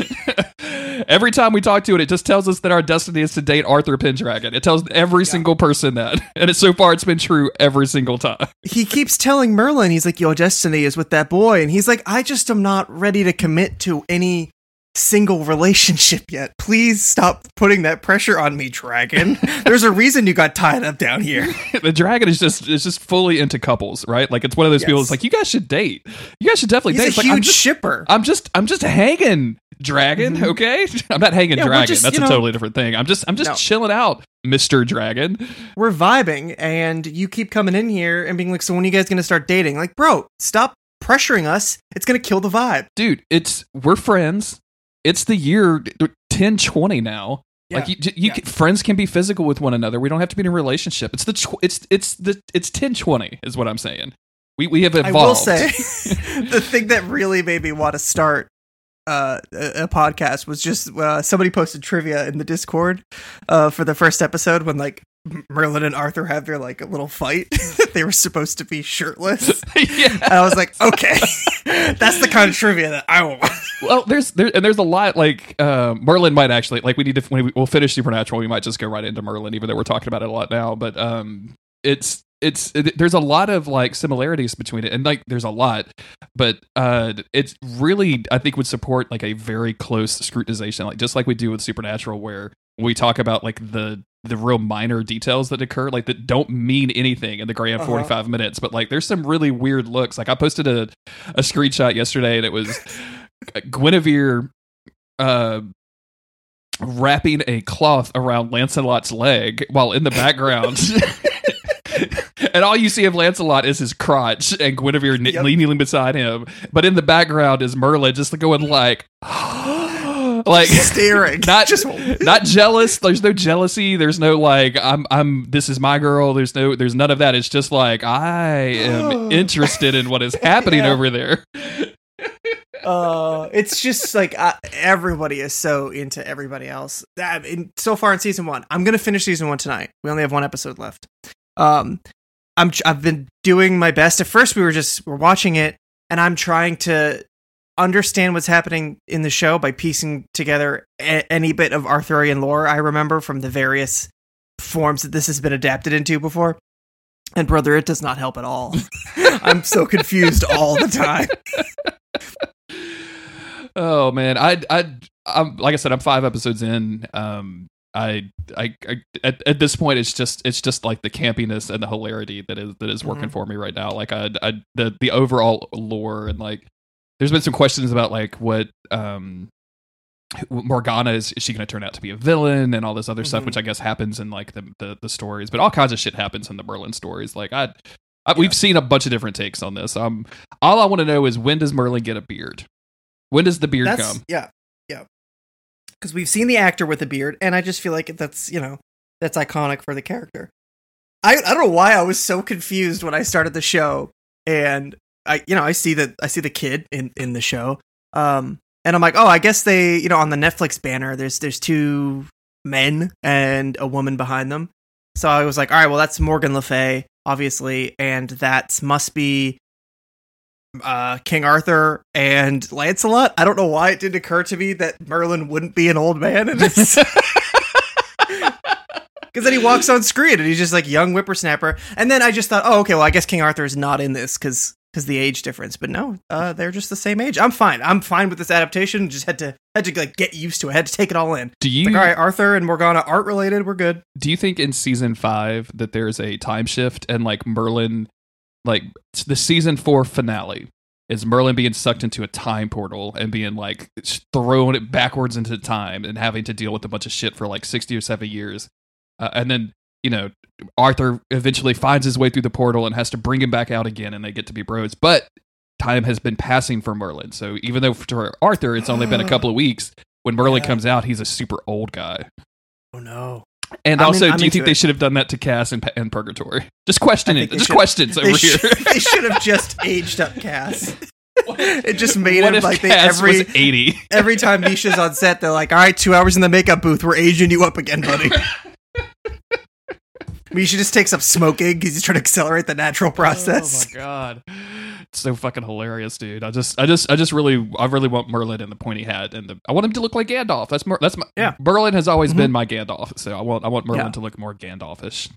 Every 1.08 1.32
time 1.32 1.54
we 1.54 1.62
talk 1.62 1.84
to 1.86 1.96
it, 1.96 2.02
it 2.02 2.10
just 2.10 2.26
tells 2.26 2.48
us 2.48 2.60
that 2.62 2.72
our 2.72 2.82
destiny 2.82 3.22
is 3.22 3.34
to 3.34 3.42
date 3.42 3.66
Arthur 3.66 3.98
Pendragon. 3.98 4.54
It 4.54 4.64
tells 4.64 4.84
every 4.90 5.26
single 5.26 5.56
person 5.56 5.96
that, 5.96 6.22
and 6.36 6.50
it's 6.50 6.60
so 6.60 6.74
far 6.74 6.94
it's 6.94 7.04
been 7.04 7.18
true 7.18 7.52
every 7.60 7.88
single 7.88 8.18
time. 8.18 8.48
he 8.64 8.86
keeps 8.86 9.18
telling 9.18 9.54
Merlin, 9.54 9.92
he's 9.92 10.06
like, 10.06 10.20
Your 10.20 10.36
destiny 10.36 10.84
is 10.84 10.98
with 10.98 11.10
that 11.12 11.30
boy. 11.30 11.62
And 11.62 11.72
he's 11.72 11.88
like, 11.88 12.04
I 12.06 12.24
just 12.24 12.50
am 12.50 12.62
not 12.62 12.90
ready 12.90 13.24
to 13.24 13.34
commit 13.34 13.80
to 13.80 14.04
any 14.10 14.52
single 15.00 15.44
relationship 15.46 16.24
yet. 16.32 16.54
Please 16.58 17.04
stop 17.04 17.48
putting 17.56 17.82
that 17.84 18.02
pressure 18.02 18.38
on 18.40 18.56
me, 18.58 18.70
dragon. 18.70 19.38
There's 19.66 19.84
a 19.84 19.92
reason 19.92 20.28
you 20.28 20.34
got 20.34 20.56
tied 20.56 20.84
up 20.84 20.98
down 20.98 21.22
here. 21.22 21.48
the 21.82 21.92
dragon 21.92 22.30
is 22.30 22.40
just 22.40 22.68
is 22.68 22.84
just 22.84 23.00
fully 23.00 23.40
into 23.40 23.58
couples, 23.60 24.08
right? 24.08 24.30
Like 24.30 24.44
it's 24.44 24.56
one 24.58 24.66
of 24.66 24.72
those 24.72 24.84
people. 24.84 25.00
Yes. 25.00 25.06
It's 25.06 25.12
like 25.12 25.24
you 25.24 25.30
guys 25.30 25.48
should 25.50 25.68
date. 25.68 26.06
You 26.40 26.50
guys 26.50 26.60
should 26.60 26.70
definitely 26.70 26.94
He's 26.94 27.02
date. 27.02 27.06
a 27.06 27.10
It's 27.10 27.18
like, 27.18 27.26
huge 27.26 27.36
I'm 27.36 27.42
just, 27.42 27.58
shipper. 27.58 28.06
I'm 28.10 28.24
just 28.24 28.50
I'm 28.56 28.66
just 28.68 28.82
hanging 28.82 29.58
dragon, 29.82 30.44
okay? 30.44 30.86
I'm 31.10 31.22
not 31.22 31.34
hanging 31.34 31.52
Mm-hmm. 31.52 31.60
Yeah, 31.60 31.66
dragon. 31.66 31.88
just, 31.88 32.04
That's 32.04 32.18
a 32.18 32.22
know- 32.22 32.28
totally 32.28 32.52
different 32.52 32.76
thing. 32.76 32.96
I'm 32.96 33.06
just 33.06 33.24
I'm 33.28 33.36
just 33.36 33.50
No. 33.50 33.56
chilling 33.56 33.92
out, 33.92 34.24
Mr. 34.46 34.86
Dragon. 34.86 35.38
We're 35.78 35.92
vibing, 35.92 36.56
and 36.58 37.06
you 37.08 37.28
keep 37.28 37.50
coming 37.52 37.76
in 37.76 37.90
here 37.90 38.26
and 38.26 38.38
being 38.38 38.52
like, 38.52 38.62
So 38.62 38.74
when 38.74 38.84
are 38.84 38.86
you 38.86 38.92
guys 38.92 39.06
going 39.08 39.18
to 39.18 39.24
start 39.24 39.48
dating? 39.48 39.78
Like, 39.78 39.96
bro, 39.96 40.28
stop 40.40 40.74
pressuring 41.02 41.46
us. 41.46 41.78
It's 41.96 42.06
going 42.06 42.22
to 42.22 42.28
kill 42.28 42.42
the 42.42 42.50
vibe. 42.50 42.88
Dude, 42.96 43.24
it's 43.30 43.64
we're 43.74 43.96
friends. 43.96 44.60
It's 45.04 45.24
the 45.24 45.36
year 45.36 45.84
1020 46.00 47.02
now. 47.02 47.42
Like 47.72 47.88
you, 47.88 47.96
you 48.00 48.12
yeah. 48.16 48.34
can, 48.34 48.46
friends 48.46 48.82
can 48.82 48.96
be 48.96 49.06
physical 49.06 49.46
with 49.46 49.62
one 49.62 49.76
another. 49.76 50.00
We 50.00 50.10
don't 50.10 50.20
have 50.20 50.30
to 50.30 50.36
be 50.36 50.40
in 50.40 50.48
a 50.48 50.52
relationship. 50.52 51.14
It's 51.14 51.24
the 51.24 51.34
tw- 51.34 51.60
it's 51.62 51.86
it's 51.92 52.16
the 52.16 52.42
it's 52.52 52.70
1020 52.70 53.40
is 53.44 53.56
what 53.56 53.68
I'm 53.68 53.78
saying. 53.78 54.14
We 54.58 54.66
we 54.66 54.84
have 54.84 54.96
evolved. 54.96 55.16
I 55.16 55.26
will 55.26 55.36
say 55.36 55.68
the 56.50 56.62
thing 56.62 56.88
that 56.88 57.04
really 57.04 57.44
made 57.44 57.62
me 57.62 57.72
want 57.72 57.94
to 57.94 58.00
start 58.00 58.48
uh, 59.06 59.40
a, 59.54 59.84
a 59.84 59.88
podcast 59.88 60.48
was 60.48 60.62
just 60.64 60.90
uh, 60.98 61.22
somebody 61.22 61.52
posted 61.52 61.84
trivia 61.84 62.28
in 62.28 62.40
the 62.40 62.44
Discord 62.44 63.04
uh, 63.48 63.70
for 63.70 63.84
the 63.84 63.96
first 63.96 64.22
episode 64.22 64.64
when 64.64 64.78
like 64.78 65.04
Merlin 65.50 65.84
and 65.84 65.96
Arthur 65.96 66.26
have 66.26 66.46
their 66.46 66.58
like 66.58 66.82
a 66.82 66.86
little 66.86 67.08
fight. 67.08 67.48
they 67.94 68.04
were 68.04 68.12
supposed 68.12 68.58
to 68.60 68.66
be 68.66 68.82
shirtless. 68.82 69.62
yeah. 69.76 70.14
And 70.14 70.24
I 70.24 70.42
was 70.42 70.56
like, 70.56 70.80
okay, 70.80 71.20
that's 71.66 72.20
the 72.20 72.30
kind 72.32 72.50
of 72.50 72.56
trivia 72.56 72.90
that 72.90 73.06
I 73.08 73.24
want. 73.24 73.44
Well, 73.82 74.04
there's 74.06 74.32
there 74.32 74.52
and 74.54 74.64
there's 74.64 74.78
a 74.78 74.84
lot 74.84 75.16
like 75.16 75.56
uh, 75.60 75.96
Merlin 76.00 76.34
might 76.34 76.52
actually 76.52 76.82
like 76.82 76.98
we 76.98 77.04
need 77.04 77.16
to 77.16 77.22
when 77.30 77.46
we, 77.46 77.52
we'll 77.56 77.66
finish 77.66 77.94
Supernatural. 77.94 78.40
We 78.40 78.48
might 78.48 78.64
just 78.64 78.80
go 78.80 78.88
right 78.88 79.04
into 79.04 79.22
Merlin, 79.22 79.54
even 79.54 79.68
though 79.68 79.76
we're 79.76 79.84
talking 79.84 80.08
about 80.08 80.22
it 80.22 80.30
a 80.30 80.32
lot 80.32 80.50
now. 80.50 80.76
But 80.76 80.98
um, 80.98 81.56
it's 81.84 82.24
it's 82.42 82.72
it, 82.76 82.98
there's 82.98 83.14
a 83.14 83.20
lot 83.20 83.50
of 83.50 83.68
like 83.68 83.96
similarities 83.96 84.56
between 84.56 84.86
it, 84.86 84.94
and 84.94 85.06
like 85.06 85.24
there's 85.28 85.44
a 85.44 85.50
lot, 85.50 85.88
but 86.36 86.60
uh, 86.76 87.14
it's 87.34 87.56
really 87.64 88.24
I 88.32 88.38
think 88.38 88.56
would 88.58 88.68
support 88.68 89.12
like 89.12 89.24
a 89.24 89.34
very 89.34 89.74
close 89.74 90.20
scrutinization, 90.20 90.86
like 90.86 90.98
just 90.98 91.16
like 91.16 91.28
we 91.28 91.36
do 91.36 91.52
with 91.52 91.62
Supernatural, 91.62 92.20
where 92.20 92.54
we 92.80 92.94
talk 92.94 93.20
about 93.20 93.44
like 93.44 93.60
the 93.72 94.04
the 94.24 94.38
real 94.38 94.58
minor 94.60 95.02
details 95.04 95.50
that 95.50 95.62
occur, 95.62 95.90
like 95.90 96.06
that 96.06 96.28
don't 96.28 96.50
mean 96.50 96.92
anything 96.92 97.40
in 97.40 97.48
the 97.48 97.54
grand 97.54 97.82
Uh-huh. 97.82 97.92
45 97.92 98.28
minutes, 98.28 98.60
but 98.60 98.74
like 98.74 98.90
there's 98.90 99.06
some 99.06 99.26
really 99.26 99.52
weird 99.52 99.88
looks. 99.88 100.18
Like 100.18 100.30
I 100.30 100.36
posted 100.36 100.68
a 100.68 100.84
a 101.36 101.42
screenshot 101.42 101.96
yesterday, 101.96 102.38
and 102.38 102.46
it 102.46 102.52
was. 102.54 102.80
Guinevere 103.72 104.50
uh, 105.18 105.62
wrapping 106.82 107.42
a 107.48 107.62
cloth 107.62 108.12
around 108.16 108.52
Lancelot's 108.52 109.12
leg 109.12 109.66
while 109.70 109.92
in 109.94 110.04
the 110.04 110.12
background. 110.12 110.78
and 112.54 112.64
all 112.64 112.76
you 112.76 112.90
see 112.90 113.06
of 113.06 113.16
Lancelot 113.16 113.66
is 113.66 113.80
his 113.80 113.94
crotch 113.94 114.52
and 114.60 114.78
Guinevere 114.78 115.16
Yep. 115.16 115.44
kneeling 115.44 115.78
beside 115.78 116.16
him. 116.16 116.46
But 116.72 116.86
in 116.86 116.96
the 116.96 117.02
background 117.02 117.62
is 117.62 117.76
Merlin 117.76 118.14
just 118.16 118.38
going 118.40 118.62
like, 118.62 119.06
like 120.46 120.68
Staring. 120.70 121.42
not 121.48 121.68
Just- 121.68 121.86
not 122.22 122.44
jealous. 122.44 122.98
There's 123.00 123.22
no 123.24 123.34
jealousy. 123.34 123.96
There's 123.96 124.20
no 124.20 124.40
like 124.40 124.78
I'm 124.82 125.06
I'm 125.12 125.46
this 125.50 125.70
is 125.70 125.80
my 125.80 126.00
girl. 126.00 126.34
There's 126.34 126.56
no 126.56 126.76
there's 126.76 126.96
none 126.96 127.12
of 127.12 127.20
that. 127.20 127.36
It's 127.36 127.50
just 127.50 127.72
like 127.72 128.04
I 128.04 128.56
am 128.58 129.32
interested 129.32 129.96
in 129.96 130.10
what 130.10 130.22
is 130.22 130.36
happening 130.36 130.80
Yeah. 130.80 130.92
over 130.92 131.10
there. 131.10 131.44
uh, 132.84 133.50
it's 133.52 133.82
just 133.82 134.16
like 134.16 134.38
uh, 134.38 134.54
everybody 134.74 135.42
is 135.42 135.54
so 135.54 135.90
into 135.90 136.26
everybody 136.26 136.68
else. 136.68 137.04
That 137.18 137.46
in, 137.46 137.72
so 137.78 137.96
far 137.96 138.14
in 138.14 138.20
season 138.20 138.46
one, 138.46 138.66
I'm 138.72 138.84
gonna 138.84 138.98
finish 138.98 139.26
season 139.26 139.48
one 139.50 139.58
tonight. 139.58 139.90
We 140.04 140.10
only 140.10 140.22
have 140.24 140.32
one 140.32 140.44
episode 140.44 140.80
left. 140.80 141.06
Um, 141.58 142.00
I'm 142.60 142.72
I've 142.86 143.02
been 143.02 143.28
doing 143.44 143.80
my 143.80 143.92
best. 143.92 144.20
At 144.22 144.28
first, 144.28 144.56
we 144.56 144.62
were 144.62 144.72
just 144.72 145.08
we're 145.08 145.16
watching 145.16 145.56
it, 145.56 145.78
and 146.10 146.20
I'm 146.20 146.36
trying 146.36 146.78
to 146.78 147.24
understand 147.78 148.34
what's 148.34 148.48
happening 148.48 148.98
in 149.08 149.22
the 149.22 149.30
show 149.30 149.58
by 149.58 149.72
piecing 149.72 150.26
together 150.34 150.86
a- 151.00 151.32
any 151.32 151.54
bit 151.54 151.72
of 151.72 151.86
Arthurian 151.86 152.42
lore 152.42 152.68
I 152.68 152.76
remember 152.76 153.22
from 153.22 153.40
the 153.40 153.50
various 153.50 154.10
forms 154.60 155.04
that 155.04 155.14
this 155.14 155.28
has 155.28 155.40
been 155.40 155.54
adapted 155.54 155.94
into 155.94 156.20
before. 156.20 156.60
And 157.36 157.48
brother, 157.48 157.78
it 157.78 157.86
does 157.86 158.02
not 158.02 158.18
help 158.18 158.38
at 158.38 158.44
all. 158.44 158.76
I'm 159.16 159.64
so 159.64 159.86
confused 159.86 160.44
all 160.44 160.76
the 160.76 160.88
time. 160.88 161.28
Oh 163.76 164.12
man, 164.12 164.38
I 164.38 164.62
I 164.70 164.96
I'm 165.26 165.56
like 165.58 165.74
I 165.74 165.78
said, 165.78 165.92
I'm 165.92 166.00
five 166.00 166.26
episodes 166.26 166.64
in. 166.64 167.06
Um, 167.14 167.68
I, 168.00 168.32
I, 168.58 168.76
I 168.88 168.96
at, 169.24 169.44
at 169.48 169.60
this 169.60 169.76
point, 169.76 170.00
it's 170.00 170.14
just 170.14 170.42
it's 170.46 170.62
just 170.62 170.86
like 170.86 171.02
the 171.02 171.10
campiness 171.10 171.70
and 171.70 171.84
the 171.84 171.88
hilarity 171.88 172.44
that 172.48 172.58
is 172.58 172.74
that 172.80 172.90
is 172.90 173.04
working 173.04 173.30
Mhm. 173.30 173.32
for 173.32 173.46
me 173.46 173.56
right 173.58 173.74
now. 173.76 173.92
Like 173.92 174.12
I, 174.12 174.30
I 174.42 174.54
the 174.76 174.96
the 175.02 175.12
overall 175.12 175.68
lore 175.74 176.28
and 176.30 176.40
like 176.40 176.66
there's 177.20 177.32
been 177.32 177.42
some 177.42 177.54
questions 177.54 177.92
about 177.92 178.12
like 178.12 178.36
what 178.36 178.70
um 178.92 179.50
Morgana 180.50 181.12
is, 181.12 181.32
is 181.34 181.42
she 181.44 181.54
going 181.54 181.66
to 181.66 181.72
turn 181.72 181.84
out 181.84 181.94
to 181.94 182.02
be 182.02 182.12
a 182.12 182.16
villain 182.16 182.74
and 182.76 182.86
all 182.86 182.94
this 182.94 183.10
other 183.10 183.24
stuff, 183.24 183.42
Mhm. 183.44 183.48
which 183.48 183.58
I 183.58 183.62
guess 183.62 183.80
happens 183.80 184.20
in 184.20 184.30
like 184.30 184.52
the, 184.54 184.64
the 184.80 184.98
the 185.02 185.10
stories, 185.10 185.50
but 185.50 185.60
all 185.60 185.72
kinds 185.72 185.92
of 185.92 186.00
shit 186.00 186.14
happens 186.16 186.50
in 186.50 186.58
the 186.58 186.64
Merlin 186.64 186.94
stories. 186.94 187.36
Like 187.36 187.52
I, 187.52 187.74
I 188.28 188.34
we've 188.38 188.54
seen 188.54 188.78
a 188.78 188.82
bunch 188.82 189.06
of 189.08 189.12
different 189.12 189.36
takes 189.36 189.64
on 189.64 189.74
this. 189.74 189.98
Um, 189.98 190.26
all 190.62 190.80
I 190.80 190.86
want 190.86 191.00
to 191.00 191.06
know 191.06 191.26
is 191.26 191.38
when 191.40 191.58
does 191.58 191.74
Merlin 191.74 192.04
get 192.04 192.16
a 192.16 192.22
beard? 192.22 192.66
When 193.32 193.46
does 193.46 193.60
the 193.60 193.68
beard 193.68 193.88
That's 193.88 194.02
come? 194.14 194.24
yeah, 194.28 194.36
yeah. 194.38 194.50
Because 196.00 196.14
we've 196.14 196.30
seen 196.30 196.48
the 196.48 196.58
actor 196.58 196.86
with 196.86 197.02
a 197.02 197.06
beard, 197.06 197.38
and 197.42 197.56
I 197.56 197.62
just 197.62 197.82
feel 197.82 197.92
like 197.92 198.16
that's 198.18 198.52
you 198.52 198.60
know 198.60 198.78
that's 199.22 199.38
iconic 199.38 199.84
for 199.84 199.94
the 199.94 200.02
character. 200.02 200.50
I 201.24 201.38
I 201.38 201.54
don't 201.54 201.66
know 201.66 201.74
why 201.74 201.94
I 201.94 202.02
was 202.04 202.20
so 202.20 202.42
confused 202.42 203.04
when 203.04 203.14
I 203.14 203.24
started 203.24 203.54
the 203.54 203.62
show, 203.62 204.12
and 204.46 204.96
I 205.26 205.44
you 205.48 205.56
know 205.56 205.64
I 205.64 205.74
see 205.74 205.94
the 205.94 206.16
I 206.22 206.28
see 206.28 206.42
the 206.42 206.50
kid 206.50 206.86
in 206.92 207.12
in 207.18 207.34
the 207.34 207.42
show, 207.42 207.80
um, 208.14 208.60
and 208.86 208.96
I'm 208.96 209.02
like, 209.02 209.16
oh, 209.18 209.28
I 209.28 209.40
guess 209.40 209.64
they 209.64 209.98
you 209.98 210.10
know 210.10 210.18
on 210.18 210.30
the 210.30 210.38
Netflix 210.38 210.82
banner 210.82 211.16
there's 211.16 211.40
there's 211.40 211.60
two 211.60 212.26
men 212.66 213.12
and 213.24 213.78
a 213.80 213.88
woman 213.88 214.18
behind 214.18 214.52
them, 214.52 214.70
so 215.16 215.28
I 215.30 215.46
was 215.46 215.58
like, 215.58 215.72
all 215.72 215.78
right, 215.78 215.88
well 215.88 215.98
that's 215.98 216.20
Morgan 216.20 216.54
Le 216.54 216.62
Fay 216.62 217.06
obviously, 217.30 217.96
and 218.00 218.30
that 218.30 218.82
must 218.82 219.14
be 219.14 219.60
uh, 220.84 221.18
King 221.20 221.46
Arthur 221.46 222.04
and 222.14 222.70
Lancelot. 222.72 223.34
I 223.38 223.46
don't 223.46 223.56
know 223.56 223.68
why 223.68 223.92
it 223.92 224.00
didn't 224.00 224.16
occur 224.16 224.44
to 224.44 224.58
me 224.58 224.74
that 224.74 225.08
Merlin 225.08 225.48
wouldn't 225.48 225.76
be 225.76 225.90
an 225.90 225.98
old 225.98 226.20
man 226.20 226.50
in 226.50 226.58
this. 226.58 226.98
Because 229.32 229.44
then 229.44 229.54
he 229.54 229.64
walks 229.64 229.90
on 229.90 230.02
screen 230.02 230.40
and 230.40 230.48
he's 230.48 230.58
just 230.58 230.74
like 230.74 230.88
young 230.90 231.12
whippersnapper. 231.14 231.78
And 231.96 232.10
then 232.10 232.24
I 232.24 232.32
just 232.32 232.50
thought, 232.50 232.64
oh, 232.66 232.80
okay, 232.80 232.96
well, 232.96 233.04
I 233.04 233.12
guess 233.12 233.28
King 233.28 233.42
Arthur 233.42 233.64
is 233.64 233.78
not 233.78 234.02
in 234.02 234.14
this 234.14 234.38
because 234.40 234.74
because 234.92 235.06
the 235.06 235.18
age 235.20 235.44
difference. 235.44 235.78
But 235.78 235.92
no, 235.92 236.18
uh, 236.32 236.54
they're 236.54 236.72
just 236.72 236.90
the 236.90 236.96
same 236.96 237.22
age. 237.22 237.38
I'm 237.38 237.52
fine. 237.52 237.80
I'm 237.84 238.02
fine 238.02 238.30
with 238.30 238.40
this 238.40 238.50
adaptation. 238.50 239.10
Just 239.10 239.28
had 239.28 239.38
to 239.40 239.56
had 239.76 239.86
to 239.86 239.98
like 240.00 240.16
get 240.16 240.34
used 240.34 240.62
to 240.62 240.70
it. 240.70 240.74
Had 240.74 240.88
to 240.88 240.94
take 240.94 241.12
it 241.12 241.16
all 241.16 241.36
in. 241.36 241.52
Do 241.60 241.70
you 241.70 241.86
Like, 241.86 241.96
all 241.96 242.02
right, 242.02 242.18
Arthur 242.18 242.56
and 242.56 242.66
Morgana 242.66 243.04
art 243.06 243.28
related. 243.28 243.68
We're 243.68 243.76
good. 243.76 244.02
do 244.18 244.32
you 244.32 244.38
think 244.38 244.60
in 244.60 244.74
season 244.74 245.14
five 245.14 245.72
that 245.76 245.92
there's 245.92 246.20
a 246.20 246.38
time 246.38 246.66
shift 246.66 247.06
and 247.08 247.24
like 247.24 247.46
Merlin, 247.46 248.10
like 248.70 248.84
the 249.28 249.36
season 249.36 249.76
four 249.78 250.06
finale 250.06 250.68
is 251.10 251.26
Merlin 251.26 251.56
being 251.56 251.74
sucked 251.74 252.04
into 252.04 252.22
a 252.24 252.28
time 252.28 252.70
portal 252.70 253.16
and 253.20 253.32
being 253.32 253.56
like 253.56 253.90
thrown 254.32 254.76
it 254.76 254.92
backwards 254.92 255.36
into 255.36 255.58
time 255.58 256.06
and 256.06 256.18
having 256.18 256.44
to 256.44 256.54
deal 256.54 256.72
with 256.72 256.86
a 256.86 256.88
bunch 256.88 257.06
of 257.06 257.12
shit 257.12 257.36
for 257.36 257.48
like 257.48 257.66
60 257.66 257.98
or 257.98 258.02
70 258.02 258.30
years. 258.30 258.70
Uh, 259.18 259.30
and 259.34 259.50
then, 259.50 259.74
you 260.04 260.10
know, 260.12 260.30
Arthur 260.78 261.20
eventually 261.32 261.74
finds 261.74 262.06
his 262.06 262.18
way 262.18 262.30
through 262.30 262.44
the 262.44 262.50
portal 262.52 262.86
and 262.86 262.94
has 262.96 263.10
to 263.10 263.18
bring 263.18 263.42
him 263.42 263.50
back 263.50 263.72
out 263.72 263.88
again 263.88 264.14
and 264.14 264.24
they 264.24 264.32
get 264.32 264.46
to 264.48 264.54
be 264.54 264.62
bros. 264.62 264.94
But 264.94 265.28
time 265.80 266.04
has 266.04 266.20
been 266.20 266.36
passing 266.36 266.80
for 266.82 266.94
Merlin. 266.94 267.32
So 267.32 267.58
even 267.64 267.82
though 267.82 267.94
for 267.96 268.32
Arthur 268.42 268.76
it's 268.76 268.90
only 268.90 269.08
been 269.08 269.22
a 269.22 269.28
couple 269.28 269.50
of 269.50 269.56
weeks, 269.56 269.92
when 270.24 270.36
Merlin 270.36 270.62
Yeah. 270.62 270.68
comes 270.68 270.86
out, 270.86 271.06
he's 271.06 271.20
a 271.20 271.26
super 271.26 271.58
old 271.66 271.92
guy. 271.92 272.30
Oh 272.94 273.00
no. 273.00 273.44
And 273.86 274.02
I'm 274.02 274.08
in- 274.10 274.14
also, 274.14 274.36
do 274.38 274.46
you 274.46 274.52
think 274.52 274.66
they 274.66 274.74
should 274.74 274.90
have 274.90 275.00
done 275.00 275.14
that 275.14 275.30
to 275.30 275.38
Cass 275.38 275.72
and, 275.72 275.90
and 275.96 276.12
Purgatory? 276.12 276.66
Just 276.86 277.00
question 277.00 277.38
it. 277.38 277.52
Just 277.52 277.68
should- 277.68 277.76
questions 277.76 278.16
They 278.16 278.22
over 278.30 278.38
should, 278.38 278.60
here. 278.62 278.72
they 278.94 279.00
should 279.00 279.24
have 279.32 279.42
just 279.42 279.78
aged 279.86 280.20
up 280.22 280.36
Cass. 280.36 280.96
it 281.48 281.94
just 281.94 282.18
made 282.18 282.44
what 282.44 282.54
him 282.56 282.64
like 282.64 282.82
they 282.82 282.92
every 282.92 283.40
was 283.40 283.56
eighty? 283.56 283.98
every 284.12 284.36
time 284.36 284.62
Misha's 284.62 284.98
on 285.00 285.14
set, 285.16 285.40
they're 285.40 285.52
like, 285.52 285.72
"All 285.72 285.78
right, 285.78 285.96
two 285.96 286.14
hours 286.14 286.36
in 286.36 286.42
the 286.42 286.50
makeup 286.50 286.82
booth, 286.82 287.04
we're 287.04 287.16
aging 287.16 287.50
you 287.50 287.64
up 287.64 287.78
again, 287.78 288.02
buddy." 288.02 288.30
Misha 290.52 290.78
just 290.78 290.94
takes 290.94 291.14
up 291.14 291.22
smoking 291.22 291.78
because 291.80 291.94
he's 291.94 292.02
trying 292.04 292.16
to 292.16 292.20
accelerate 292.20 292.66
the 292.68 292.74
natural 292.76 293.12
process. 293.12 293.86
Oh 293.86 293.90
my 293.94 294.04
god, 294.04 294.44
so 295.14 295.36
fucking 295.36 295.64
hilarious, 295.64 296.18
dude. 296.18 296.44
I 296.44 296.52
just, 296.52 296.80
I 296.80 296.86
just, 296.86 297.12
I 297.12 297.16
just 297.16 297.32
really, 297.34 297.70
I 297.78 297.86
really 297.86 298.08
want 298.08 298.30
Merlin 298.30 298.62
in 298.62 298.70
the 298.70 298.76
pointy 298.76 299.04
hat, 299.04 299.34
and 299.34 299.50
the, 299.50 299.60
I 299.68 299.72
want 299.72 299.86
him 299.86 299.94
to 299.94 300.02
look 300.02 300.16
like 300.16 300.28
Gandalf. 300.28 300.70
That's 300.70 300.86
Mer, 300.86 300.98
that's 301.02 301.18
my 301.18 301.26
Yeah. 301.36 301.56
Merlin 301.60 301.94
has 301.94 302.08
always 302.08 302.34
Mhm. 302.34 302.38
been 302.38 302.52
my 302.52 302.66
Gandalf, 302.66 303.18
so 303.18 303.38
I 303.38 303.42
want, 303.42 303.66
I 303.66 303.68
want 303.70 303.86
Merlin 303.88 304.08
Yeah. 304.08 304.12
to 304.12 304.20
look 304.20 304.38
more 304.38 304.54
Gandalfish. 304.54 305.32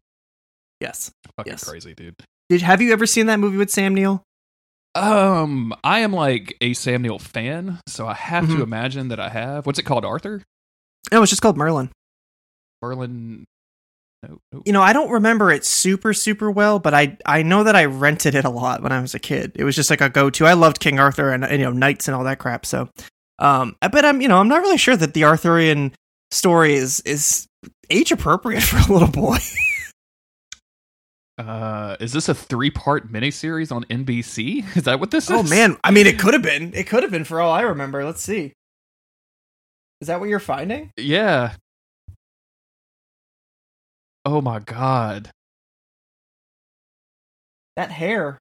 yes. 0.80 1.10
Fucking 1.36 1.52
Yes. 1.54 1.64
crazy, 1.64 1.94
dude. 1.94 2.16
Did 2.48 2.60
have 2.62 2.82
you 2.82 2.92
ever 2.92 3.06
seen 3.06 3.26
that 3.26 3.38
movie 3.40 3.56
with 3.56 3.70
Sam 3.70 3.94
Neill? 3.94 4.22
Um, 4.94 5.72
I 5.82 6.00
am 6.00 6.12
like 6.12 6.54
a 6.60 6.74
Sam 6.74 7.00
Neill 7.02 7.18
fan, 7.18 7.80
so 7.88 8.06
I 8.06 8.12
have 8.14 8.46
to 8.48 8.56
Mhm. 8.56 8.62
imagine 8.62 9.08
that 9.08 9.18
I 9.20 9.30
have. 9.30 9.64
What's 9.64 9.78
it 9.78 9.84
called? 9.84 10.04
Arthur 10.04 10.42
No, 11.10 11.22
it's 11.22 11.30
just 11.30 11.40
called 11.42 11.56
Merlin. 11.56 11.90
Merlin. 12.82 13.44
No, 14.22 14.38
no. 14.52 14.62
You 14.64 14.72
know, 14.72 14.82
I 14.82 14.92
don't 14.92 15.10
remember 15.10 15.50
it 15.50 15.64
super 15.64 16.12
super 16.14 16.50
well, 16.50 16.78
but 16.78 16.94
I 16.94 17.16
I 17.26 17.42
know 17.42 17.64
that 17.64 17.74
I 17.74 17.86
rented 17.86 18.34
it 18.34 18.44
a 18.44 18.50
lot 18.50 18.82
when 18.82 18.92
I 18.92 19.00
was 19.00 19.14
a 19.14 19.18
kid. 19.18 19.52
It 19.56 19.64
was 19.64 19.74
just 19.74 19.90
like 19.90 20.00
a 20.00 20.08
go 20.08 20.30
to. 20.30 20.46
I 20.46 20.52
loved 20.52 20.78
King 20.80 20.98
Arthur 21.00 21.30
and, 21.30 21.44
and 21.44 21.58
you 21.58 21.64
know 21.64 21.72
knights 21.72 22.06
and 22.08 22.14
all 22.14 22.24
that 22.24 22.38
crap. 22.38 22.64
So, 22.64 22.88
um, 23.40 23.76
but 23.80 24.04
I'm 24.04 24.20
you 24.20 24.28
know 24.28 24.38
I'm 24.38 24.48
not 24.48 24.60
really 24.62 24.78
sure 24.78 24.96
that 24.96 25.14
the 25.14 25.24
Arthurian 25.24 25.92
story 26.30 26.74
is 26.74 27.00
is 27.00 27.46
age 27.90 28.12
appropriate 28.12 28.62
for 28.62 28.76
a 28.78 28.92
little 28.92 29.08
boy. 29.10 29.38
Uh, 31.38 31.96
is 31.98 32.12
this 32.12 32.28
a 32.28 32.34
three-part 32.34 33.10
miniseries 33.10 33.72
on 33.74 33.84
NBC? 33.84 34.64
Is 34.76 34.84
that 34.84 35.00
what 35.00 35.10
this 35.10 35.30
Oh 35.30 35.40
is? 35.42 35.50
man, 35.50 35.76
I 35.82 35.90
mean, 35.90 36.06
it 36.06 36.18
could 36.18 36.34
have 36.34 36.42
been. 36.42 36.72
It 36.74 36.86
could 36.86 37.02
have 37.02 37.10
been 37.10 37.24
for 37.24 37.40
all 37.40 37.50
I 37.50 37.62
remember. 37.62 38.04
Let's 38.04 38.22
see. 38.22 38.52
Is 40.02 40.08
that 40.08 40.20
what 40.20 40.28
you're 40.28 40.38
finding? 40.38 40.90
Yeah. 40.98 41.54
Oh 44.24 44.40
my 44.40 44.60
god. 44.60 45.30
That 47.76 47.90
hair. 47.90 48.38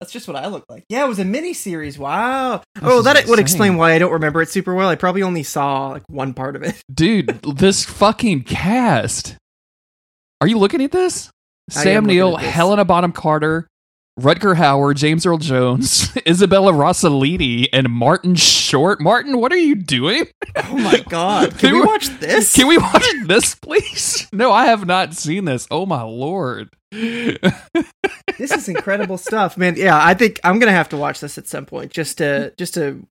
That's 0.00 0.12
just 0.12 0.28
what 0.28 0.36
I 0.36 0.46
look 0.48 0.64
like. 0.68 0.84
Yeah, 0.90 1.04
it 1.04 1.08
was 1.08 1.18
a 1.18 1.24
mini 1.24 1.54
series. 1.54 1.98
Wow. 1.98 2.62
oh, 2.82 2.98
is 2.98 3.04
that 3.04 3.26
would 3.26 3.38
explain 3.38 3.76
why 3.76 3.92
I 3.92 3.98
don't 3.98 4.12
remember 4.12 4.42
it 4.42 4.50
super 4.50 4.74
well. 4.74 4.90
I 4.90 4.94
probably 4.94 5.22
only 5.22 5.42
saw 5.42 5.88
like 5.88 6.02
one 6.08 6.34
part 6.34 6.54
of 6.54 6.62
it. 6.62 6.80
Dude, 6.92 7.28
this 7.56 7.84
fucking 7.84 8.42
cast. 8.42 9.36
Are 10.40 10.46
you 10.46 10.58
looking 10.58 10.82
at 10.82 10.92
this? 10.92 11.30
I 11.74 11.82
Sam 11.82 12.04
Neill, 12.04 12.36
at 12.36 12.42
this. 12.42 12.52
Helena 12.52 12.84
Bonham 12.84 13.12
Carter, 13.12 13.66
Rutger 14.18 14.56
Hauer, 14.56 14.94
James 14.94 15.26
Earl 15.26 15.36
Jones, 15.36 16.10
Isabella 16.26 16.72
Rossellini, 16.72 17.66
and 17.72 17.90
Martin 17.90 18.34
Short. 18.34 18.98
Martin, 19.00 19.38
what 19.38 19.52
are 19.52 19.58
you 19.58 19.74
doing? 19.74 20.26
Oh 20.56 20.78
my 20.78 21.00
god. 21.08 21.58
Can 21.58 21.74
we 21.74 21.82
watch 21.84 22.08
this? 22.18 22.54
Can 22.54 22.66
we 22.66 22.78
watch 22.78 23.04
this, 23.26 23.54
please? 23.54 24.26
No, 24.32 24.52
I 24.52 24.66
have 24.66 24.86
not 24.86 25.14
seen 25.14 25.44
this. 25.44 25.68
Oh 25.70 25.84
my 25.84 26.02
lord. 26.02 26.70
this 26.92 27.38
is 28.38 28.68
incredible 28.70 29.18
stuff, 29.18 29.58
man. 29.58 29.74
Yeah, 29.76 29.98
I 30.02 30.14
think 30.14 30.40
I'm 30.42 30.58
gonna 30.58 30.72
have 30.72 30.88
to 30.90 30.96
watch 30.96 31.20
this 31.20 31.36
at 31.36 31.46
some 31.46 31.66
point 31.66 31.92
just 31.92 32.16
to 32.18 32.54
just 32.56 32.74
to 32.74 33.06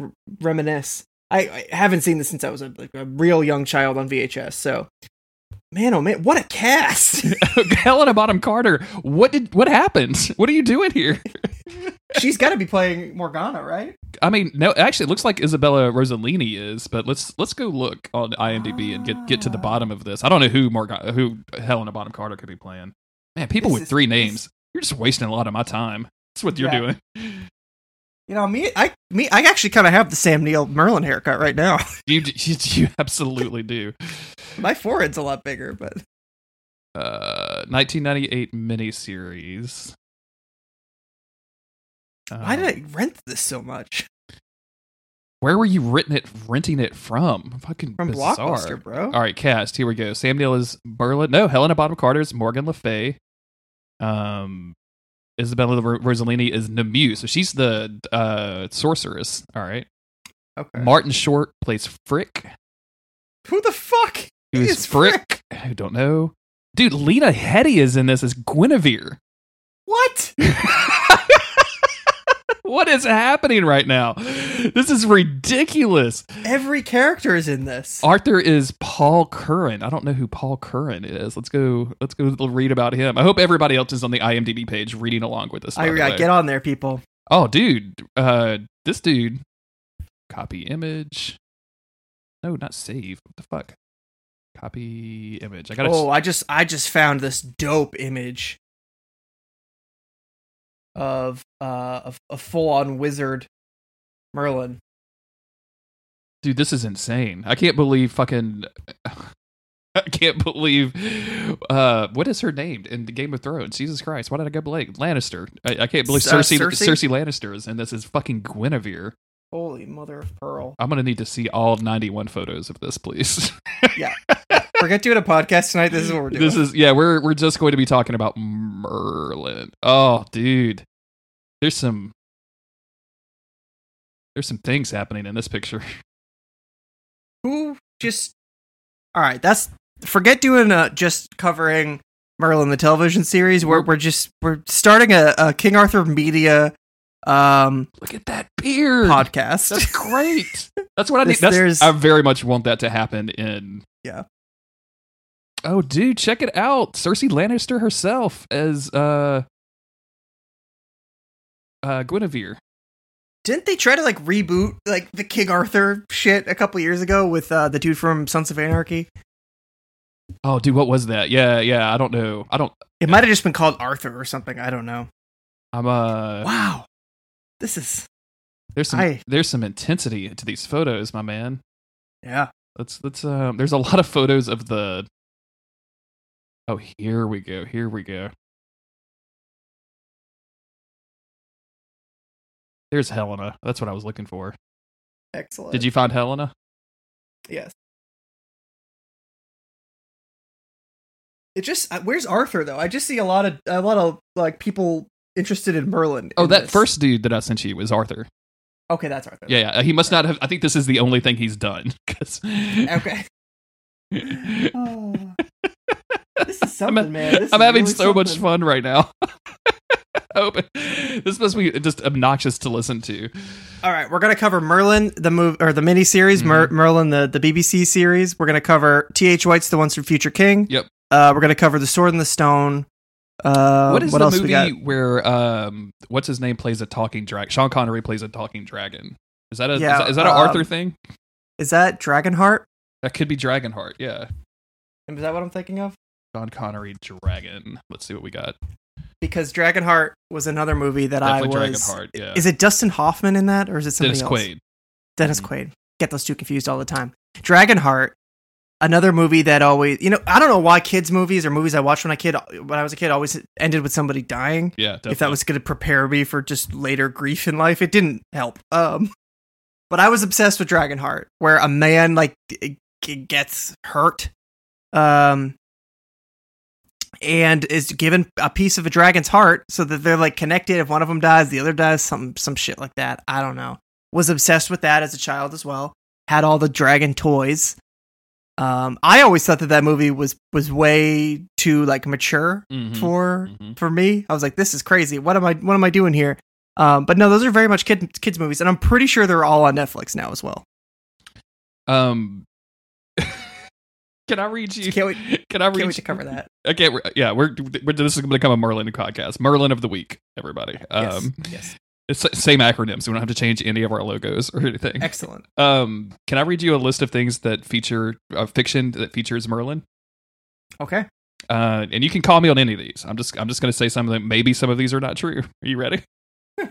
r- 0.00 0.12
reminisce. 0.40 1.04
I, 1.32 1.66
I 1.72 1.76
haven't 1.76 2.02
seen 2.02 2.18
this 2.18 2.28
since 2.28 2.44
I 2.44 2.50
was 2.50 2.62
a, 2.62 2.72
like 2.76 2.90
a 2.94 3.04
real 3.04 3.42
young 3.42 3.64
child 3.64 3.98
on 3.98 4.08
VHS. 4.08 4.52
So, 4.52 4.88
man, 5.72 5.94
oh 5.94 6.00
man, 6.02 6.22
what 6.22 6.38
a 6.38 6.44
cast! 6.44 7.22
Helena 7.72 8.14
Bottom 8.14 8.40
Carter, 8.40 8.84
what 9.02 9.32
did 9.32 9.54
what 9.54 9.68
happened? 9.68 10.16
What 10.36 10.48
are 10.48 10.52
you 10.52 10.62
doing 10.62 10.90
here? 10.92 11.20
She's 12.18 12.36
got 12.36 12.50
to 12.50 12.56
be 12.56 12.66
playing 12.66 13.16
Morgana, 13.16 13.62
right? 13.62 13.94
I 14.20 14.30
mean, 14.30 14.50
no, 14.54 14.72
actually, 14.72 15.04
it 15.04 15.08
looks 15.10 15.24
like 15.24 15.40
Isabella 15.40 15.92
Rossellini 15.92 16.58
is, 16.58 16.86
but 16.88 17.06
let's 17.06 17.32
let's 17.38 17.54
go 17.54 17.66
look 17.68 18.08
on 18.12 18.32
IMDb 18.32 18.94
and 18.94 19.04
get 19.04 19.26
get 19.26 19.40
to 19.42 19.48
the 19.48 19.58
bottom 19.58 19.90
of 19.90 20.04
this. 20.04 20.24
I 20.24 20.28
don't 20.28 20.40
know 20.40 20.48
who 20.48 20.70
Morgan, 20.70 21.14
who 21.14 21.38
Helena 21.56 21.92
Bottom 21.92 22.12
Carter 22.12 22.36
could 22.36 22.48
be 22.48 22.56
playing. 22.56 22.92
Man, 23.36 23.48
people 23.48 23.70
This 23.70 23.74
with 23.74 23.82
is- 23.84 23.88
three 23.88 24.06
this- 24.06 24.10
names, 24.10 24.48
you're 24.74 24.80
just 24.82 24.94
wasting 24.94 25.28
a 25.28 25.32
lot 25.32 25.46
of 25.46 25.52
my 25.52 25.62
time. 25.62 26.08
That's 26.34 26.44
what 26.44 26.58
you're 26.58 26.72
Yeah. 26.72 26.78
doing. 26.80 26.96
You 28.30 28.36
know, 28.36 28.46
me, 28.46 28.70
I, 28.76 28.92
me, 29.10 29.28
I 29.30 29.40
actually 29.40 29.70
kind 29.70 29.88
of 29.88 29.92
have 29.92 30.08
the 30.08 30.14
Sam 30.14 30.44
Neill 30.44 30.64
Merlin 30.64 31.02
haircut 31.02 31.40
right 31.40 31.56
now. 31.56 31.78
You 32.06 32.20
you, 32.24 32.54
you 32.60 32.88
absolutely 32.96 33.64
do. 33.64 33.92
My 34.56 34.72
forehead's 34.74 35.16
a 35.16 35.22
lot 35.22 35.42
bigger, 35.42 35.72
but 35.72 35.94
Uh, 36.94 37.64
1998 37.68 38.52
miniseries. 38.52 39.94
why 42.30 42.54
Um, 42.54 42.60
did 42.60 42.66
I 42.68 42.84
rent 42.92 43.16
this 43.26 43.40
so 43.40 43.62
much 43.62 44.06
Where 45.40 45.58
were 45.58 45.64
you 45.66 45.80
renting 45.80 46.16
it? 46.16 46.26
Renting 46.46 46.78
it 46.78 46.94
from? 46.94 47.58
Fucking 47.60 47.96
from 47.96 48.12
bizarre. 48.12 48.36
Blockbuster, 48.36 48.80
bro? 48.80 49.10
All 49.10 49.20
right, 49.20 49.34
cast. 49.34 49.76
Here 49.76 49.86
we 49.88 49.96
go. 49.96 50.12
Sam 50.12 50.38
Neill 50.38 50.54
is 50.54 50.78
Merlin. 50.84 51.32
No, 51.32 51.48
Helena 51.48 51.74
Bonham 51.74 51.96
Carter 51.96 52.20
is 52.20 52.32
Morgan 52.32 52.64
Le 52.64 52.74
Fay. 52.74 53.16
Um, 53.98 54.74
Isabella 55.40 55.80
Ro- 55.80 55.98
Rossellini 55.98 56.50
is 56.50 56.68
Nimue. 56.68 57.16
So 57.16 57.26
she's 57.26 57.52
the 57.52 57.98
uh, 58.12 58.68
sorceress. 58.70 59.44
All 59.54 59.62
right. 59.62 59.86
Okay. 60.58 60.80
Martin 60.82 61.10
Short 61.10 61.52
plays 61.62 61.88
Frick. 62.06 62.46
Who 63.48 63.60
the 63.62 63.72
fuck? 63.72 64.28
Who's 64.52 64.70
is 64.70 64.86
Frick? 64.86 65.40
I 65.50 65.72
don't 65.72 65.92
know. 65.92 66.34
Dude, 66.76 66.92
Lena 66.92 67.32
Headey 67.32 67.76
is 67.78 67.96
in 67.96 68.06
this 68.06 68.22
as 68.22 68.34
Guinevere. 68.34 69.18
What? 69.86 70.34
what 72.70 72.88
is 72.88 73.04
happening 73.04 73.64
right 73.64 73.86
now? 73.86 74.14
This 74.14 74.90
is 74.90 75.04
ridiculous. 75.04 76.24
Every 76.44 76.82
character 76.82 77.34
is 77.34 77.48
in 77.48 77.64
this. 77.64 78.02
Arthur 78.04 78.38
is 78.38 78.72
Paul 78.78 79.26
Curran. 79.26 79.82
I 79.82 79.90
don't 79.90 80.04
know 80.04 80.12
who 80.12 80.28
Paul 80.28 80.56
Curran 80.56 81.04
is. 81.04 81.36
Let's 81.36 81.48
go. 81.48 81.92
Let's 82.00 82.14
go 82.14 82.30
read 82.46 82.70
about 82.70 82.94
him. 82.94 83.18
I 83.18 83.22
hope 83.22 83.38
everybody 83.38 83.74
else 83.74 83.92
is 83.92 84.04
on 84.04 84.10
the 84.10 84.20
IMDb 84.20 84.66
page 84.68 84.94
reading 84.94 85.22
along 85.22 85.50
with 85.52 85.64
us. 85.64 85.76
I, 85.76 85.88
I 85.88 86.16
get 86.16 86.30
on 86.30 86.46
there, 86.46 86.60
people. 86.60 87.02
Oh, 87.30 87.46
dude. 87.46 87.94
Uh, 88.16 88.58
this 88.84 89.00
dude. 89.00 89.40
Copy 90.28 90.62
image. 90.62 91.36
No, 92.42 92.56
not 92.56 92.74
save. 92.74 93.18
What 93.24 93.36
the 93.36 93.42
fuck? 93.42 93.74
Copy 94.56 95.36
image. 95.38 95.70
I 95.70 95.74
gotta. 95.74 95.90
Oh, 95.90 96.08
I 96.08 96.20
just 96.20 96.44
I 96.48 96.64
just 96.64 96.88
found 96.90 97.20
this 97.20 97.40
dope 97.40 97.96
image 97.98 98.58
of 100.94 101.42
uh 101.60 102.12
a 102.30 102.36
full 102.36 102.68
on 102.70 102.98
wizard 102.98 103.46
Merlin. 104.34 104.78
dude, 106.42 106.56
this 106.56 106.72
is 106.72 106.84
insane. 106.84 107.44
I 107.46 107.54
can't 107.54 107.76
believe 107.76 108.12
fucking. 108.12 108.64
I 109.96 110.02
can't 110.02 110.42
believe. 110.42 110.92
Uh, 111.68 112.06
what 112.12 112.28
is 112.28 112.40
her 112.42 112.52
name 112.52 112.84
in 112.88 113.06
the 113.06 113.12
Game 113.12 113.34
of 113.34 113.40
Thrones? 113.40 113.76
Jesus 113.76 114.00
Christ! 114.00 114.30
Why 114.30 114.38
did 114.38 114.46
I 114.46 114.50
go 114.50 114.60
blank? 114.60 114.96
Lannister. 114.98 115.48
I, 115.64 115.82
I 115.82 115.86
can't 115.88 116.06
believe 116.06 116.24
Uh, 116.26 116.30
Cersei. 116.38 116.58
Cersei? 116.58 116.86
Cersei 116.88 117.08
Lannister 117.08 117.54
is, 117.54 117.66
and 117.66 117.78
this 117.78 117.92
is 117.92 118.04
fucking 118.04 118.42
Guinevere. 118.42 119.14
Holy 119.52 119.84
mother 119.86 120.20
of 120.20 120.36
pearl. 120.36 120.76
I'm 120.78 120.88
gonna 120.88 121.02
need 121.02 121.18
to 121.18 121.26
see 121.26 121.48
all 121.48 121.76
91 121.76 122.28
photos 122.28 122.70
of 122.70 122.78
this, 122.78 122.98
please. 122.98 123.50
Forget 124.80 125.02
doing 125.02 125.18
a 125.18 125.22
podcast 125.22 125.72
tonight. 125.72 125.90
This 125.90 126.04
is 126.04 126.12
what 126.12 126.22
we're 126.22 126.30
doing. 126.30 126.42
this 126.42 126.56
is 126.56 126.74
yeah. 126.74 126.92
We're 126.92 127.20
we're 127.22 127.34
just 127.34 127.58
going 127.58 127.70
to 127.72 127.76
be 127.76 127.84
talking 127.86 128.14
about 128.14 128.36
Merlin. 128.36 129.70
Oh, 129.82 130.24
dude, 130.32 130.82
there's 131.60 131.76
some 131.76 132.12
there's 134.34 134.46
some 134.48 134.58
things 134.58 134.90
happening 134.90 135.26
in 135.26 135.34
this 135.34 135.48
picture. 135.48 135.82
who 137.42 137.76
just 138.00 138.32
all 139.14 139.22
right 139.22 139.40
that's 139.40 139.70
forget 140.02 140.40
doing 140.42 140.70
uh 140.70 140.90
just 140.90 141.38
covering 141.38 141.98
merlin 142.38 142.68
the 142.68 142.76
television 142.76 143.24
series 143.24 143.64
we're, 143.64 143.80
we're 143.80 143.96
just 143.96 144.28
we're 144.42 144.60
starting 144.66 145.10
a, 145.12 145.34
a 145.38 145.52
king 145.54 145.74
arthur 145.74 146.04
media 146.04 146.72
um 147.26 147.88
Look 148.00 148.12
at 148.12 148.26
that 148.26 148.48
beard. 148.58 149.06
podcast 149.08 149.70
That's 149.70 149.90
great. 149.90 150.70
That's 150.98 151.10
what 151.10 151.20
I 151.20 151.24
need. 151.24 151.38
This- 151.38 151.80
That's, 151.80 151.82
I 151.82 151.92
very 151.92 152.22
much 152.22 152.44
want 152.44 152.64
that 152.64 152.80
to 152.80 152.90
happen 152.90 153.30
in. 153.30 153.84
Yeah. 154.04 154.24
Oh, 155.64 155.82
dude, 155.82 156.16
check 156.16 156.40
it 156.42 156.56
out. 156.56 156.94
Cersei 156.94 157.28
Lannister 157.28 157.80
herself 157.80 158.46
as 158.50 158.88
uh, 158.94 159.42
uh, 161.82 162.02
Guinevere. 162.04 162.56
didn't 163.44 163.66
they 163.66 163.76
try 163.76 163.96
to 163.96 164.02
like 164.02 164.18
reboot 164.24 164.76
like 164.86 165.10
the 165.12 165.24
king 165.24 165.50
arthur 165.50 166.04
shit 166.10 166.46
a 166.46 166.54
couple 166.54 166.78
years 166.80 167.00
ago 167.00 167.26
with 167.26 167.50
uh 167.50 167.68
the 167.70 167.78
dude 167.78 167.96
from 167.98 168.26
sons 168.26 168.50
of 168.50 168.58
anarchy 168.58 169.08
Oh, 170.44 170.60
dude, 170.60 170.76
what 170.76 170.86
was 170.86 171.06
that? 171.06 171.28
Yeah, 171.28 171.58
yeah. 171.58 171.92
I 171.92 171.98
don't 171.98 172.12
know. 172.12 172.46
I 172.50 172.56
don't. 172.56 172.72
it 173.00 173.08
might 173.08 173.24
have 173.24 173.28
just 173.28 173.42
been 173.42 173.52
called 173.52 173.74
arthur 173.80 174.16
or 174.18 174.24
something 174.24 174.58
i 174.60 174.70
don't 174.70 174.86
know 174.86 175.08
I'm 175.72 175.86
uh. 175.86 176.44
wow 176.44 176.84
this 177.60 177.76
is 177.76 178.06
There's 178.74 178.88
some. 178.90 179.00
I- 179.00 179.20
There's 179.26 179.48
some 179.48 179.62
intensity 179.64 180.28
to 180.28 180.44
these 180.46 180.66
photos, 180.66 181.12
my 181.12 181.22
man. 181.22 181.60
yeah 182.22 182.48
Let's 182.78 183.02
let's 183.02 183.24
um. 183.24 183.56
There's 183.56 183.72
a 183.72 183.78
lot 183.78 183.98
of 183.98 184.06
photos 184.06 184.46
of 184.48 184.66
the. 184.68 185.04
Oh, 186.70 186.78
here 186.98 187.26
we 187.26 187.40
go. 187.40 187.64
Here 187.64 187.88
we 187.88 188.04
go. 188.04 188.30
There's 192.92 193.10
Helena. 193.10 193.56
That's 193.64 193.80
what 193.80 193.88
I 193.88 193.92
was 193.92 194.04
looking 194.04 194.26
for. 194.26 194.54
excellent 195.34 195.72
Did 195.72 195.82
you 195.82 195.90
find 195.90 196.12
Helena? 196.12 196.52
yes 197.48 197.72
it 201.56 201.62
just 201.62 201.92
uh, 201.92 202.00
where's 202.04 202.26
arthur 202.26 202.62
though 202.62 202.76
i 202.78 202.86
just 202.86 203.06
see 203.06 203.16
a 203.18 203.24
lot 203.24 203.46
of 203.46 203.58
a 203.66 203.80
lot 203.80 203.96
of 203.96 204.18
like 204.36 204.58
people 204.60 205.06
interested 205.34 205.74
in 205.74 205.88
merlin 205.88 206.30
Oh, 206.36 206.44
in 206.44 206.50
that 206.50 206.62
this. 206.64 206.70
first 206.70 207.00
dude 207.00 207.22
that 207.24 207.32
I 207.32 207.40
sent 207.40 207.64
you 207.64 207.74
was 207.74 207.90
Arthur. 207.90 208.28
okay 208.90 209.08
that's 209.08 209.26
arthur 209.26 209.46
Yeah, 209.48 209.58
yeah. 209.76 209.82
He 209.82 209.92
must 209.94 210.12
not 210.12 210.26
have. 210.26 210.38
I 210.42 210.46
think 210.46 210.60
this 210.62 210.76
is 210.76 210.84
the 210.86 211.00
only 211.00 211.18
thing 211.20 211.36
he's 211.38 211.56
done. 211.56 211.94
okay 212.44 213.24
Oh. 214.74 215.29
This 216.46 216.62
is 216.62 216.72
something 216.76 217.06
I'm, 217.06 217.12
man 217.12 217.34
this 217.34 217.52
I'm 217.52 217.60
having 217.60 217.84
really 217.84 217.94
so 217.94 218.12
much 218.14 218.38
fun 218.38 218.62
right 218.64 218.82
now. 218.82 219.10
Hope 220.34 220.56
this 220.74 221.38
must 221.40 221.56
be 221.56 221.70
just 221.80 222.02
obnoxious 222.02 222.58
to 222.58 222.68
listen 222.68 223.00
to. 223.02 223.28
all 223.82 223.90
right 223.92 224.08
we're 224.10 224.18
gonna 224.20 224.36
cover 224.36 224.60
merlin 224.60 225.12
the 225.16 225.30
move 225.30 225.56
or 225.60 225.72
the 225.72 225.82
mini 225.82 226.04
series 226.04 226.42
Mm-hmm. 226.42 226.74
merlin 226.74 227.10
the, 227.10 227.26
the 227.26 227.40
bbc 227.40 227.84
series 227.86 228.38
we're 228.38 228.46
gonna 228.46 228.60
cover 228.60 229.10
T.H. 229.14 229.44
White's 229.46 229.68
the 229.70 229.76
ones 229.78 229.94
from 229.94 230.04
future 230.04 230.30
king 230.30 230.66
Yep. 230.70 230.86
uh 231.10 231.32
we're 231.34 231.40
gonna 231.40 231.54
cover 231.56 231.78
the 231.78 231.86
sword 231.86 232.12
and 232.12 232.20
the 232.20 232.24
stone 232.24 232.86
uh 233.44 233.90
what 233.90 234.02
is 234.02 234.12
what 234.12 234.18
the 234.20 234.24
else 234.24 234.40
movie 234.40 234.72
where 234.84 235.26
um 235.26 235.90
what's 236.08 236.26
his 236.28 236.40
name 236.40 236.56
plays 236.56 236.80
a 236.80 236.86
talking 236.86 237.24
dragon? 237.24 237.50
Sean 237.50 237.70
Connery 237.70 238.02
plays 238.02 238.22
a 238.22 238.28
talking 238.28 238.64
dragon. 238.64 239.16
Is 239.50 239.58
that 239.58 239.70
a 239.70 239.74
is 239.74 239.80
that, 239.80 240.10
is 240.10 240.16
that 240.16 240.26
an 240.26 240.32
um, 240.32 240.38
Arthur 240.38 240.62
thing? 240.64 240.94
is 241.58 241.70
that 241.70 242.00
dragonheart 242.00 242.64
That 243.02 243.14
could 243.14 243.28
be 243.28 243.36
Dragonheart. 243.36 243.94
Yeah, 243.98 244.26
is 245.08 245.20
that 245.20 245.32
what 245.34 245.42
i'm 245.42 245.50
thinking 245.50 245.80
of 245.80 245.94
Sean 246.34 246.48
Connery 246.48 246.94
dragon. 247.00 247.80
Let's 247.90 248.06
see 248.06 248.14
what 248.14 248.22
we 248.22 248.30
got. 248.30 248.56
because 249.20 249.52
dragonheart 249.52 250.12
was 250.30 250.46
another 250.46 250.74
movie 250.74 251.06
that 251.08 251.20
Definitely 251.20 251.56
i 251.66 251.70
was 251.70 251.80
Dragonheart. 251.82 252.08
Yeah, 252.14 252.32
is 252.36 252.46
it 252.46 252.58
dustin 252.58 252.88
hoffman 252.88 253.36
in 253.36 253.46
that 253.46 253.68
or 253.68 253.78
is 253.78 253.86
it 253.86 253.92
somebody 253.92 254.18
Dennis 254.18 254.30
else 254.32 254.40
Quaid. 254.42 254.58
Dennis 255.16 255.40
Mhm. 255.40 255.46
Quaid. 255.48 255.72
Get 255.98 256.10
those 256.10 256.24
two 256.24 256.34
confused 256.34 256.68
all 256.68 256.78
the 256.78 256.84
time. 256.86 257.12
Dragonheart, 257.36 258.12
another 258.80 259.12
movie 259.12 259.42
that 259.42 259.60
always, 259.60 260.00
you 260.00 260.08
know, 260.08 260.18
I 260.26 260.38
don't 260.38 260.48
know 260.48 260.58
why 260.58 260.80
kids' 260.80 261.12
movies 261.12 261.44
or 261.44 261.50
movies 261.50 261.74
I 261.74 261.80
watched 261.80 262.04
when 262.04 262.10
I 262.12 262.16
kid 262.16 262.34
when 262.64 262.78
I 262.78 262.82
was 262.82 262.92
a 262.94 262.96
kid 262.96 263.10
always 263.10 263.38
ended 263.58 263.82
with 263.82 263.92
somebody 263.92 264.22
dying. 264.22 264.72
Yeah, 264.78 264.92
definitely. 264.92 265.12
If 265.12 265.18
that 265.18 265.30
was 265.30 265.44
going 265.44 265.60
to 265.60 265.64
prepare 265.64 266.08
me 266.08 266.24
for 266.24 266.40
just 266.40 266.72
later 266.72 267.08
grief 267.10 267.46
in 267.46 267.58
life, 267.58 267.82
it 267.82 267.92
didn't 267.92 268.22
help. 268.32 268.58
Um, 268.72 269.12
but 269.90 270.00
I 270.00 270.08
was 270.08 270.22
obsessed 270.22 270.58
with 270.58 270.68
Dragonheart, 270.68 271.26
where 271.40 271.58
a 271.58 271.68
man 271.68 272.14
like 272.14 272.32
gets 273.02 273.74
hurt, 273.84 274.30
um, 274.94 275.54
and 277.22 277.64
is 277.66 277.92
given 277.92 278.30
a 278.38 278.48
piece 278.50 278.78
of 278.78 278.86
a 278.86 278.90
dragon's 278.90 279.28
heart 279.28 279.64
so 279.68 279.84
that 279.84 279.98
they're 279.98 280.16
like 280.16 280.36
connected. 280.36 280.78
If 280.78 280.88
one 280.88 281.02
of 281.02 281.08
them 281.08 281.20
dies, 281.20 281.48
the 281.48 281.60
other 281.60 281.72
dies. 281.72 282.02
Some 282.02 282.36
some 282.36 282.54
shit 282.54 282.78
like 282.78 282.94
that. 282.96 283.22
I 283.28 283.40
don't 283.40 283.56
know. 283.56 283.78
Was 284.12 284.28
obsessed 284.30 284.70
with 284.70 284.80
that 284.82 285.02
as 285.02 285.14
a 285.14 285.18
child 285.18 285.54
as 285.54 285.64
well. 285.64 285.92
Had 286.28 286.44
all 286.44 286.58
the 286.58 286.68
dragon 286.68 287.14
toys. 287.14 287.76
Um, 288.58 288.98
I 289.02 289.22
always 289.22 289.44
thought 289.46 289.60
that 289.60 289.68
that 289.68 289.84
movie 289.84 290.10
was 290.10 290.36
was 290.52 290.70
way 290.70 291.44
too 291.56 291.84
like 291.86 292.06
mature 292.06 292.64
Mhm. 292.70 292.96
for 292.96 293.48
Mhm. 293.60 293.78
for 293.78 293.88
me. 293.90 294.26
I 294.28 294.34
was 294.34 294.42
like, 294.42 294.56
this 294.56 294.74
is 294.74 294.82
crazy. 294.82 295.18
What 295.18 295.36
am 295.36 295.44
I 295.44 295.54
what 295.54 295.74
am 295.74 295.84
I 295.84 295.90
doing 295.90 296.12
here? 296.12 296.38
Um, 296.76 297.04
but 297.04 297.18
no, 297.18 297.28
those 297.30 297.44
are 297.44 297.50
very 297.50 297.68
much 297.68 297.84
kid, 297.84 298.20
kids 298.20 298.38
movies, 298.38 298.60
and 298.60 298.68
I'm 298.68 298.76
pretty 298.76 299.06
sure 299.06 299.26
they're 299.26 299.44
all 299.44 299.64
on 299.64 299.76
Netflix 299.76 300.14
now 300.14 300.30
as 300.30 300.42
well. 300.42 300.62
Um, 301.88 302.44
can 304.30 304.38
I 304.38 304.46
read 304.46 304.74
you? 304.76 304.90
Can't 304.92 305.06
wait, 305.08 305.16
Can 305.50 305.60
I 305.62 305.66
read? 305.66 305.76
can't 305.76 305.86
wait 305.88 305.96
to 305.96 306.02
cover 306.02 306.24
that. 306.24 306.46
Okay, 306.66 306.88
yeah, 307.16 307.32
we're, 307.32 307.54
we're 307.84 307.92
this 307.92 308.16
is 308.16 308.20
going 308.22 308.30
to 308.30 308.34
become 308.38 308.52
a 308.52 308.56
Merlin 308.56 308.86
podcast. 308.92 309.40
Merlin 309.40 309.72
of 309.72 309.80
the 309.80 309.88
week, 309.88 310.18
everybody. 310.38 310.78
Um, 310.90 311.34
yes, 311.50 311.76
yes, 312.08 312.24
it's 312.26 312.38
same 312.38 312.60
acronym, 312.60 313.02
so 313.02 313.10
we 313.10 313.14
don't 313.16 313.22
have 313.22 313.28
to 313.28 313.34
change 313.34 313.60
any 313.66 313.82
of 313.82 313.92
our 313.92 314.02
logos 314.02 314.50
or 314.54 314.60
anything. 314.66 315.02
excellent. 315.02 315.44
Um, 315.56 316.12
can 316.26 316.38
I 316.38 316.42
read 316.42 316.62
you 316.62 316.74
a 316.74 316.78
list 316.78 317.02
of 317.02 317.10
things 317.10 317.40
that 317.40 317.64
feature 317.64 318.14
uh, 318.34 318.46
fiction 318.46 318.92
that 318.92 319.12
features 319.12 319.46
Merlin? 319.48 319.82
Okay, 320.80 321.06
Uh, 321.48 321.86
and 321.90 322.02
you 322.04 322.10
can 322.10 322.22
call 322.22 322.40
me 322.40 322.48
on 322.48 322.56
any 322.58 322.72
of 322.74 322.78
these. 322.78 323.04
I'm 323.06 323.16
just 323.16 323.36
I'm 323.38 323.48
just 323.48 323.60
going 323.60 323.70
to 323.72 323.76
say 323.76 323.88
some 323.88 324.06
of 324.06 324.12
them. 324.12 324.28
Maybe 324.28 324.52
some 324.54 324.70
of 324.70 324.78
these 324.78 324.94
are 324.94 325.00
not 325.00 325.16
true. 325.16 325.40
Are 325.40 325.68
you 325.68 325.76
ready? 325.76 326.02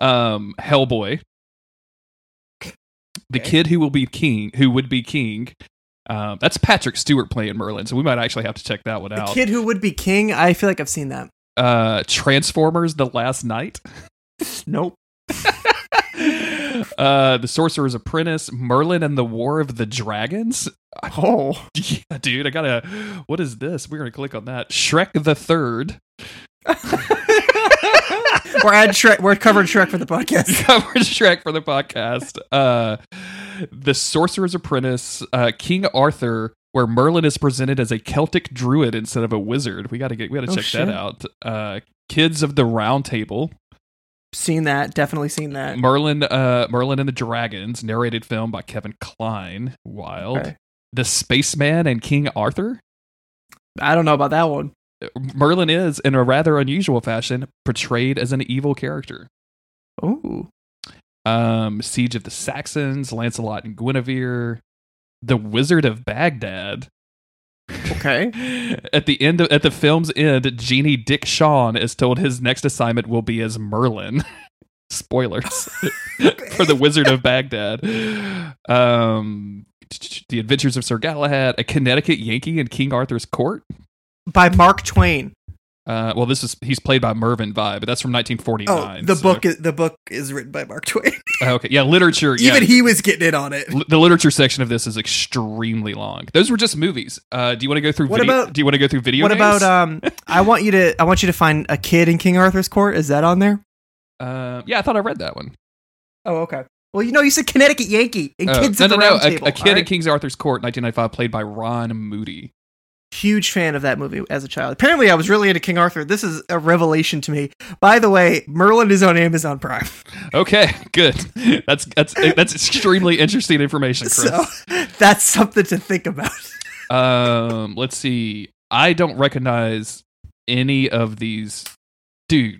um, 0.00 0.54
Hellboy, 0.60 1.20
the 3.30 3.40
Okay. 3.40 3.50
kid 3.50 3.66
who 3.68 3.78
will 3.80 3.90
be 3.90 4.06
king, 4.06 4.50
who 4.56 4.70
would 4.70 4.88
be 4.88 5.02
king. 5.02 5.48
Um, 6.08 6.38
that's 6.40 6.56
Patrick 6.58 6.96
Stewart 6.96 7.30
playing 7.30 7.56
Merlin, 7.56 7.86
so 7.86 7.96
we 7.96 8.02
might 8.02 8.18
actually 8.18 8.44
have 8.44 8.54
to 8.56 8.64
check 8.64 8.82
that 8.84 9.00
one 9.02 9.12
out. 9.12 9.28
the 9.28 9.34
kid 9.34 9.48
who 9.48 9.62
would 9.62 9.80
be 9.80 9.90
king. 9.90 10.32
I 10.32 10.52
feel 10.52 10.68
like 10.68 10.80
I've 10.80 10.88
seen 10.88 11.08
that. 11.08 11.30
uh, 11.56 12.02
Transformers: 12.06 12.94
The 12.96 13.06
Last 13.06 13.44
Knight. 13.44 13.80
Nope. 14.66 14.94
uh, 16.98 17.36
the 17.38 17.46
Sorcerer's 17.48 17.94
Apprentice, 17.94 18.50
Merlin 18.52 19.02
and 19.02 19.16
the 19.16 19.24
War 19.24 19.60
of 19.60 19.76
the 19.76 19.86
Dragons. 19.86 20.68
Oh, 21.16 21.68
Yeah, 21.74 22.18
dude, 22.20 22.46
I 22.46 22.50
gotta. 22.50 22.82
What 23.26 23.40
is 23.40 23.58
this? 23.58 23.88
We're 23.88 23.98
gonna 23.98 24.10
click 24.10 24.34
on 24.34 24.44
that. 24.46 24.70
Shrek 24.70 25.12
the 25.22 25.34
Third. 25.34 25.98
We're 28.62 28.74
at 28.74 28.90
Shrek. 28.90 29.20
We're 29.20 29.36
covering 29.36 29.66
Shrek 29.66 29.88
for 29.88 29.98
the 29.98 30.06
podcast. 30.06 30.64
Covered 30.64 31.02
Shrek 31.02 31.42
for 31.42 31.52
the 31.52 31.62
podcast. 31.62 32.38
Uh, 32.52 32.98
the 33.72 33.94
Sorcerer's 33.94 34.54
Apprentice, 34.54 35.22
uh, 35.32 35.52
King 35.58 35.86
Arthur, 35.86 36.52
where 36.72 36.86
Merlin 36.86 37.24
is 37.24 37.38
presented 37.38 37.78
as 37.80 37.90
a 37.92 37.98
Celtic 37.98 38.50
druid 38.54 38.94
instead 38.94 39.24
of 39.24 39.32
a 39.32 39.38
wizard. 39.38 39.90
We 39.90 39.98
gotta 39.98 40.16
get. 40.16 40.30
We 40.30 40.38
gotta 40.40 40.52
Oh, 40.52 40.54
check 40.54 40.64
shit. 40.64 40.86
that 40.86 40.94
out. 40.94 41.24
Uh, 41.42 41.80
Kids 42.08 42.42
of 42.42 42.54
the 42.56 42.64
Round 42.64 43.04
Table. 43.04 43.50
seen 44.32 44.64
that. 44.64 44.94
Definitely 44.94 45.28
seen 45.28 45.52
that. 45.52 45.78
Merlin, 45.78 46.22
uh, 46.24 46.66
Merlin 46.70 46.98
and 46.98 47.08
the 47.08 47.12
Dragons, 47.12 47.84
narrated 47.84 48.24
film 48.24 48.50
by 48.50 48.62
Kevin 48.62 48.94
Kline. 49.00 49.76
Wild. 49.84 50.38
Okay. 50.38 50.56
The 50.92 51.04
Spaceman 51.04 51.86
and 51.86 52.02
King 52.02 52.28
Arthur. 52.36 52.80
I 53.80 53.94
don't 53.94 54.04
know 54.04 54.14
about 54.14 54.30
that 54.30 54.44
one. 54.48 54.72
Merlin 55.34 55.70
is, 55.70 55.98
in 56.00 56.14
a 56.14 56.22
rather 56.22 56.58
unusual 56.58 57.00
fashion, 57.00 57.46
portrayed 57.64 58.18
as 58.18 58.32
an 58.32 58.42
evil 58.42 58.74
character. 58.74 59.28
Oh. 60.02 60.48
Um, 61.24 61.80
Siege 61.82 62.14
of 62.14 62.24
the 62.24 62.30
Saxons, 62.30 63.12
Lancelot 63.12 63.64
and 63.64 63.76
Guinevere, 63.76 64.60
The 65.22 65.36
Wizard 65.36 65.84
of 65.84 66.04
Baghdad. 66.04 66.88
Okay. 67.70 68.78
At 68.92 69.06
the 69.06 69.20
end 69.22 69.40
of, 69.40 69.48
at 69.50 69.62
the 69.62 69.70
film's 69.70 70.12
end, 70.14 70.58
genie 70.58 70.96
Dick 70.96 71.24
Shawn 71.24 71.76
is 71.76 71.94
told 71.94 72.18
his 72.18 72.40
next 72.40 72.64
assignment 72.64 73.06
will 73.06 73.22
be 73.22 73.40
as 73.40 73.58
Merlin. 73.58 74.22
Spoilers 74.90 75.68
for 76.52 76.64
the 76.66 76.76
Wizard 76.78 77.08
of 77.08 77.22
Baghdad. 77.22 77.82
Um, 78.68 79.64
the 80.28 80.38
Adventures 80.38 80.76
of 80.76 80.84
Sir 80.84 80.98
Galahad, 80.98 81.54
a 81.58 81.64
Connecticut 81.64 82.18
Yankee 82.18 82.60
in 82.60 82.68
King 82.68 82.92
Arthur's 82.92 83.24
court. 83.24 83.64
By 84.26 84.48
Mark 84.50 84.82
Twain. 84.82 85.32
Uh, 85.86 86.14
well, 86.16 86.24
this 86.24 86.42
is 86.42 86.56
he's 86.62 86.80
played 86.80 87.02
by 87.02 87.12
Mervyn 87.12 87.52
Vi, 87.52 87.78
but 87.78 87.86
that's 87.86 88.00
from 88.00 88.10
1949. 88.10 89.02
Oh, 89.02 89.06
the 89.06 89.16
so- 89.16 89.22
book 89.22 89.44
is 89.44 89.58
the 89.58 89.72
book 89.72 89.96
is 90.10 90.32
written 90.32 90.50
by 90.50 90.64
Mark 90.64 90.86
Twain. 90.86 91.12
Oh, 91.42 91.54
okay, 91.54 91.66
yeah, 91.70 91.82
literature. 91.82 92.36
yeah. 92.38 92.52
Even 92.54 92.62
he 92.62 92.80
was 92.80 93.00
getting 93.00 93.26
in 93.26 93.34
on 93.34 93.52
it. 93.52 93.64
L- 93.74 93.82
the 93.88 93.98
literature 93.98 94.30
section 94.30 94.62
of 94.62 94.68
this 94.68 94.86
is 94.86 94.96
extremely 94.96 95.92
long. 95.92 96.26
Those 96.32 96.48
were 96.48 96.56
just 96.56 96.76
movies. 96.76 97.18
Uh, 97.32 97.56
do 97.56 97.64
you 97.64 97.68
want 97.68 97.76
to 97.78 97.80
go 97.82 97.90
through? 97.90 98.06
What 98.06 98.20
video, 98.20 98.40
about- 98.42 98.52
Do 98.54 98.60
you 98.60 98.64
want 98.64 98.74
to 98.74 98.78
go 98.78 98.86
through 98.86 99.00
video? 99.00 99.24
What 99.24 99.32
about 99.32 99.60
um? 99.62 100.00
I 100.28 100.42
want 100.42 100.62
you 100.62 100.70
to. 100.70 100.94
I 100.98 101.04
want 101.04 101.22
you 101.22 101.26
to 101.26 101.32
find 101.32 101.66
a 101.68 101.76
kid 101.76 102.08
in 102.08 102.18
King 102.18 102.38
Arthur's 102.38 102.68
court. 102.68 102.96
Is 102.96 103.08
that 103.08 103.24
on 103.24 103.40
there? 103.40 103.60
Uh, 104.20 104.62
yeah, 104.64 104.78
I 104.78 104.82
thought 104.82 104.96
I 104.96 105.00
read 105.00 105.18
that 105.18 105.34
one. 105.36 105.54
Oh, 106.24 106.36
okay. 106.42 106.62
Well, 106.94 107.02
you 107.02 107.10
know, 107.12 107.20
you 107.20 107.30
said 107.32 107.48
Connecticut 107.48 107.88
Yankee 107.88 108.32
and 108.38 108.48
Oh, 108.48 108.60
kids 108.60 108.78
no, 108.78 108.84
at 108.86 108.90
no, 108.90 108.96
the 108.96 109.00
no. 109.02 109.10
round 109.10 109.22
A, 109.22 109.30
table. 109.30 109.46
a 109.48 109.52
kid 109.52 109.72
all 109.72 109.78
in? 109.78 109.84
King 109.84 110.08
Arthur's 110.08 110.36
Court, 110.36 110.62
1995, 110.62 111.10
played 111.12 111.30
by 111.32 111.42
Ron 111.42 111.90
Moody. 111.94 112.52
Huge 113.20 113.52
fan 113.52 113.74
of 113.74 113.82
that 113.82 113.98
movie 113.98 114.22
as 114.28 114.42
a 114.42 114.48
child. 114.48 114.72
Apparently, 114.72 115.08
I 115.08 115.14
was 115.14 115.30
really 115.30 115.48
into 115.48 115.60
King 115.60 115.78
Arthur. 115.78 116.04
This 116.04 116.24
is 116.24 116.42
a 116.48 116.58
revelation 116.58 117.20
to 117.22 117.30
me. 117.30 117.50
By 117.78 118.00
the 118.00 118.10
way, 118.10 118.44
Merlin 118.48 118.90
is 118.90 119.02
on 119.02 119.16
Amazon 119.16 119.58
Prime. 119.60 119.86
Okay, 120.34 120.72
good. 120.92 121.14
That's 121.66 121.84
that's 121.94 122.14
that's 122.14 122.54
extremely 122.54 123.20
interesting 123.20 123.60
information, 123.60 124.08
Chris. 124.08 124.28
So 124.68 124.86
that's 124.98 125.22
something 125.22 125.64
to 125.64 125.78
think 125.78 126.06
about. 126.06 126.32
Um, 126.90 127.76
let's 127.76 127.96
see. 127.96 128.50
I 128.70 128.92
don't 128.94 129.16
recognize 129.16 130.02
any 130.48 130.90
of 130.90 131.16
these, 131.16 131.64
dude. 132.28 132.58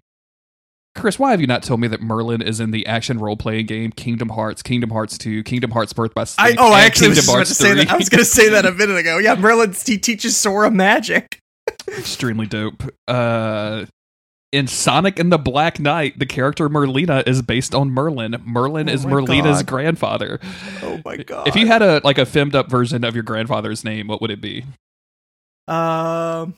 Chris, 0.94 1.18
why 1.18 1.32
have 1.32 1.40
you 1.40 1.46
not 1.48 1.62
told 1.64 1.80
me 1.80 1.88
that 1.88 2.00
Merlin 2.00 2.40
is 2.40 2.60
in 2.60 2.70
the 2.70 2.86
action 2.86 3.18
role 3.18 3.36
playing 3.36 3.66
game 3.66 3.90
Kingdom 3.90 4.28
Hearts, 4.28 4.62
Kingdom 4.62 4.90
Hearts 4.90 5.18
2, 5.18 5.42
Kingdom 5.42 5.72
Hearts 5.72 5.92
Birth 5.92 6.14
by 6.14 6.22
I, 6.22 6.24
Sleep, 6.24 6.56
oh, 6.60 6.72
I 6.72 6.82
actually 6.82 7.08
was 7.08 7.18
Kingdom 7.18 7.24
just 7.24 7.28
about 7.34 7.46
to 7.46 7.54
say 7.54 7.74
that. 7.84 7.90
I 7.92 7.96
was 7.96 8.08
going 8.08 8.20
to 8.20 8.24
say 8.24 8.48
that 8.50 8.64
a 8.64 8.70
minute 8.72 8.96
ago. 8.98 9.18
Yeah, 9.18 9.34
Merlin 9.34 9.74
he 9.84 9.98
teaches 9.98 10.36
Sora 10.36 10.70
magic. 10.70 11.40
extremely 11.88 12.46
dope. 12.46 12.84
Uh, 13.08 13.86
in 14.52 14.68
Sonic 14.68 15.18
and 15.18 15.32
the 15.32 15.38
Black 15.38 15.80
Knight, 15.80 16.16
the 16.20 16.26
character 16.26 16.68
Merlina 16.68 17.26
is 17.26 17.42
based 17.42 17.74
on 17.74 17.90
Merlin. 17.90 18.36
Merlin 18.44 18.88
Oh 18.88 18.92
is 18.92 19.04
Merlina's 19.04 19.58
God. 19.62 19.66
grandfather. 19.66 20.38
Oh 20.80 21.00
my 21.04 21.16
god! 21.16 21.48
If 21.48 21.56
you 21.56 21.66
had 21.66 21.82
a 21.82 22.00
like 22.04 22.18
a 22.18 22.24
femmed 22.26 22.54
up 22.54 22.70
version 22.70 23.02
of 23.02 23.14
your 23.16 23.24
grandfather's 23.24 23.82
name, 23.82 24.06
what 24.06 24.20
would 24.20 24.30
it 24.30 24.40
be? 24.40 24.64
um, 25.66 26.54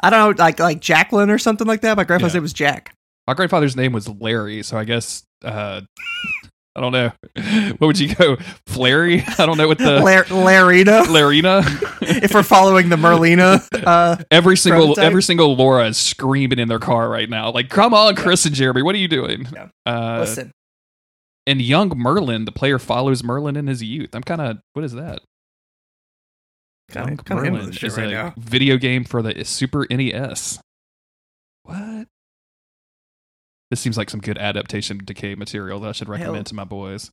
I 0.00 0.08
don't 0.08 0.38
know, 0.38 0.42
like 0.42 0.58
like 0.60 0.80
Jacqueline 0.80 1.28
or 1.28 1.36
something 1.36 1.66
like 1.66 1.82
that. 1.82 1.96
My 1.98 2.04
grandpa's 2.04 2.32
Yeah. 2.32 2.38
name 2.38 2.42
was 2.44 2.52
Jack. 2.54 2.94
My 3.28 3.34
grandfather's 3.34 3.76
name 3.76 3.92
was 3.92 4.08
Larry, 4.08 4.62
so 4.62 4.78
I 4.78 4.84
guess 4.84 5.22
uh, 5.44 5.82
I 6.74 6.80
don't 6.80 6.92
know. 6.92 7.12
What 7.78 7.86
would 7.86 7.98
you 8.00 8.14
go, 8.14 8.36
Flary? 8.66 9.22
I 9.38 9.44
don't 9.44 9.58
know 9.58 9.68
what 9.68 9.76
the 9.76 10.00
Lar- 10.00 10.24
Larina. 10.24 11.04
Larina. 11.04 11.62
if 12.24 12.32
we're 12.32 12.42
following 12.42 12.88
the 12.88 12.96
Merlina, 12.96 13.62
uh, 13.86 14.16
every 14.30 14.56
single 14.56 14.86
Prototype? 14.86 15.04
every 15.04 15.22
single 15.22 15.54
Laura 15.56 15.88
is 15.88 15.98
screaming 15.98 16.58
in 16.58 16.68
their 16.68 16.78
car 16.78 17.10
right 17.10 17.28
now. 17.28 17.50
Like, 17.52 17.68
come 17.68 17.92
on, 17.92 18.16
Chris 18.16 18.46
and 18.46 18.54
Jeremy, 18.54 18.80
what 18.80 18.94
are 18.94 18.98
you 18.98 19.08
doing? 19.08 19.46
Yeah. 19.52 19.68
Uh, 19.84 20.20
listen, 20.20 20.50
and 21.46 21.60
young 21.60 21.90
Merlin, 21.94 22.46
the 22.46 22.52
player 22.52 22.78
follows 22.78 23.22
Merlin 23.22 23.56
in 23.56 23.66
his 23.66 23.82
youth. 23.82 24.14
I'm 24.14 24.22
kind 24.22 24.40
of 24.40 24.58
what 24.72 24.86
is 24.86 24.92
that? 24.92 25.20
kind 26.90 27.08
Young 27.10 27.18
of 27.18 27.24
kind 27.26 27.46
of 27.46 27.52
Merlin 27.52 27.70
is 27.70 27.98
right 27.98 28.08
a 28.08 28.10
now. 28.10 28.34
video 28.38 28.78
game 28.78 29.04
for 29.04 29.20
the 29.20 29.44
Super 29.44 29.86
NES. 29.90 30.60
This 33.70 33.80
seems 33.80 33.96
like 33.98 34.08
some 34.10 34.20
good 34.20 34.38
adaptation 34.38 35.00
decay 35.04 35.34
material 35.34 35.78
that 35.80 35.88
I 35.88 35.92
should 35.92 36.08
recommend 36.08 36.36
Hell. 36.36 36.44
to 36.44 36.54
my 36.54 36.64
boys. 36.64 37.10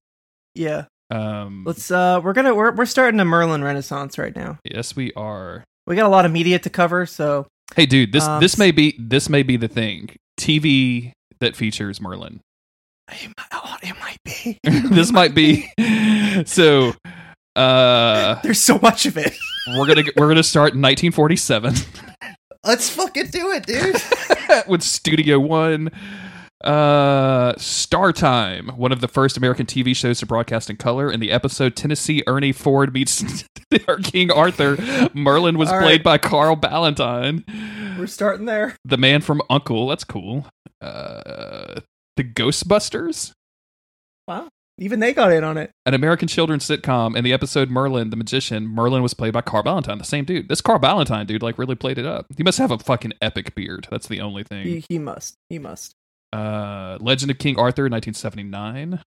Yeah, 0.54 0.86
Um, 1.10 1.64
let's. 1.66 1.92
Uh, 1.92 2.22
we're 2.24 2.34
gonna 2.34 2.56
we're 2.56 2.72
we're 2.74 2.86
starting 2.86 3.20
a 3.20 3.26
Merlin 3.26 3.64
renaissance 3.64 4.18
right 4.18 4.36
now. 4.36 4.58
yes, 4.64 4.96
we 4.96 5.12
are. 5.14 5.64
We 5.88 5.96
got 5.96 6.06
a 6.06 6.10
lot 6.10 6.26
of 6.26 6.32
media 6.32 6.58
to 6.60 6.70
cover, 6.70 7.06
so 7.06 7.46
Hey, 7.76 7.86
dude, 7.86 8.12
this 8.14 8.24
Um, 8.24 8.40
this 8.40 8.58
may 8.58 8.72
be 8.72 8.96
this 8.98 9.28
may 9.30 9.44
be 9.44 9.58
the 9.58 9.68
thing. 9.68 10.16
TV 10.40 11.12
that 11.40 11.56
features 11.56 12.00
Merlin. 12.00 12.40
it 13.12 13.28
might, 13.38 13.48
oh, 13.52 13.76
it 13.84 13.96
might 14.00 14.18
be. 14.24 14.58
this 14.96 15.12
might 15.12 15.36
be. 15.36 15.70
So, 16.46 16.94
uh, 17.56 18.42
There's 18.42 18.60
so 18.60 18.78
much 18.82 19.06
of 19.06 19.18
it. 19.18 19.34
we're 19.78 19.88
gonna 19.88 20.04
we're 20.18 20.28
gonna 20.28 20.44
start 20.44 20.74
in 20.74 20.82
1947 20.82 21.74
Let's 22.66 22.90
fucking 22.90 23.28
do 23.28 23.52
it, 23.52 23.66
dude. 23.66 23.96
with 24.68 24.82
Studio 24.82 25.40
One. 25.40 25.92
Uh, 26.64 27.54
Star 27.58 28.12
Time, 28.14 28.70
one 28.70 28.92
of 28.92 29.02
the 29.02 29.08
first 29.08 29.38
American 29.38 29.66
TV 29.66 29.96
shows 29.96 30.20
to 30.20 30.26
broadcast 30.26 30.70
in 30.70 30.78
color. 30.78 31.12
In 31.12 31.20
the 31.20 31.32
episode 31.32 31.76
Tennessee 31.76 32.24
Ernie 32.28 32.52
Ford 32.54 32.94
meets 32.94 33.44
King 34.04 34.32
Arthur, 34.32 34.78
Merlin 35.14 35.58
was 35.58 35.70
All 35.70 35.80
played 35.82 36.00
right. 36.00 36.04
by 36.04 36.18
Carl 36.18 36.56
Ballantine. 36.56 37.44
We're 38.00 38.08
starting 38.08 38.46
there. 38.46 38.76
The 38.86 38.98
Man 38.98 39.22
from 39.22 39.42
Uncle. 39.50 39.88
That's 39.88 40.04
cool. 40.04 40.48
Uh, 40.82 41.82
the 42.16 42.24
Ghostbusters, 42.24 43.32
Wow. 44.28 44.48
Even 44.78 45.00
they 45.00 45.14
got 45.14 45.32
in 45.32 45.44
on 45.46 45.58
it. 45.58 45.72
an 45.86 45.94
American 45.94 46.28
children's 46.28 46.66
sitcom. 46.68 47.16
In 47.16 47.24
the 47.24 47.32
episode 47.32 47.70
Merlin, 47.70 48.10
the 48.10 48.18
Magician, 48.18 48.68
Merlin 48.68 49.02
was 49.02 49.14
played 49.14 49.32
by 49.34 49.40
Carl 49.42 49.64
Ballantine, 49.64 49.98
the 50.00 50.04
same 50.04 50.26
dude. 50.26 50.50
This 50.50 50.60
Carl 50.62 50.80
Ballantine 50.80 51.26
dude, 51.26 51.42
like, 51.42 51.58
really 51.58 51.76
played 51.76 51.98
it 51.98 52.06
up. 52.06 52.26
He 52.36 52.44
must 52.44 52.58
have 52.58 52.72
a 52.72 52.80
fucking 52.80 53.14
epic 53.22 53.56
beard. 53.56 53.88
That's 53.90 54.08
the 54.10 54.20
only 54.20 54.44
thing. 54.44 54.66
He, 54.66 54.84
he 54.90 55.00
must. 55.00 55.36
He 55.50 55.60
must. 55.60 55.94
Uh, 56.36 56.98
Legend 57.00 57.32
of 57.32 57.38
King 57.38 57.58
Arthur, 57.58 57.84
1979. 57.84 59.02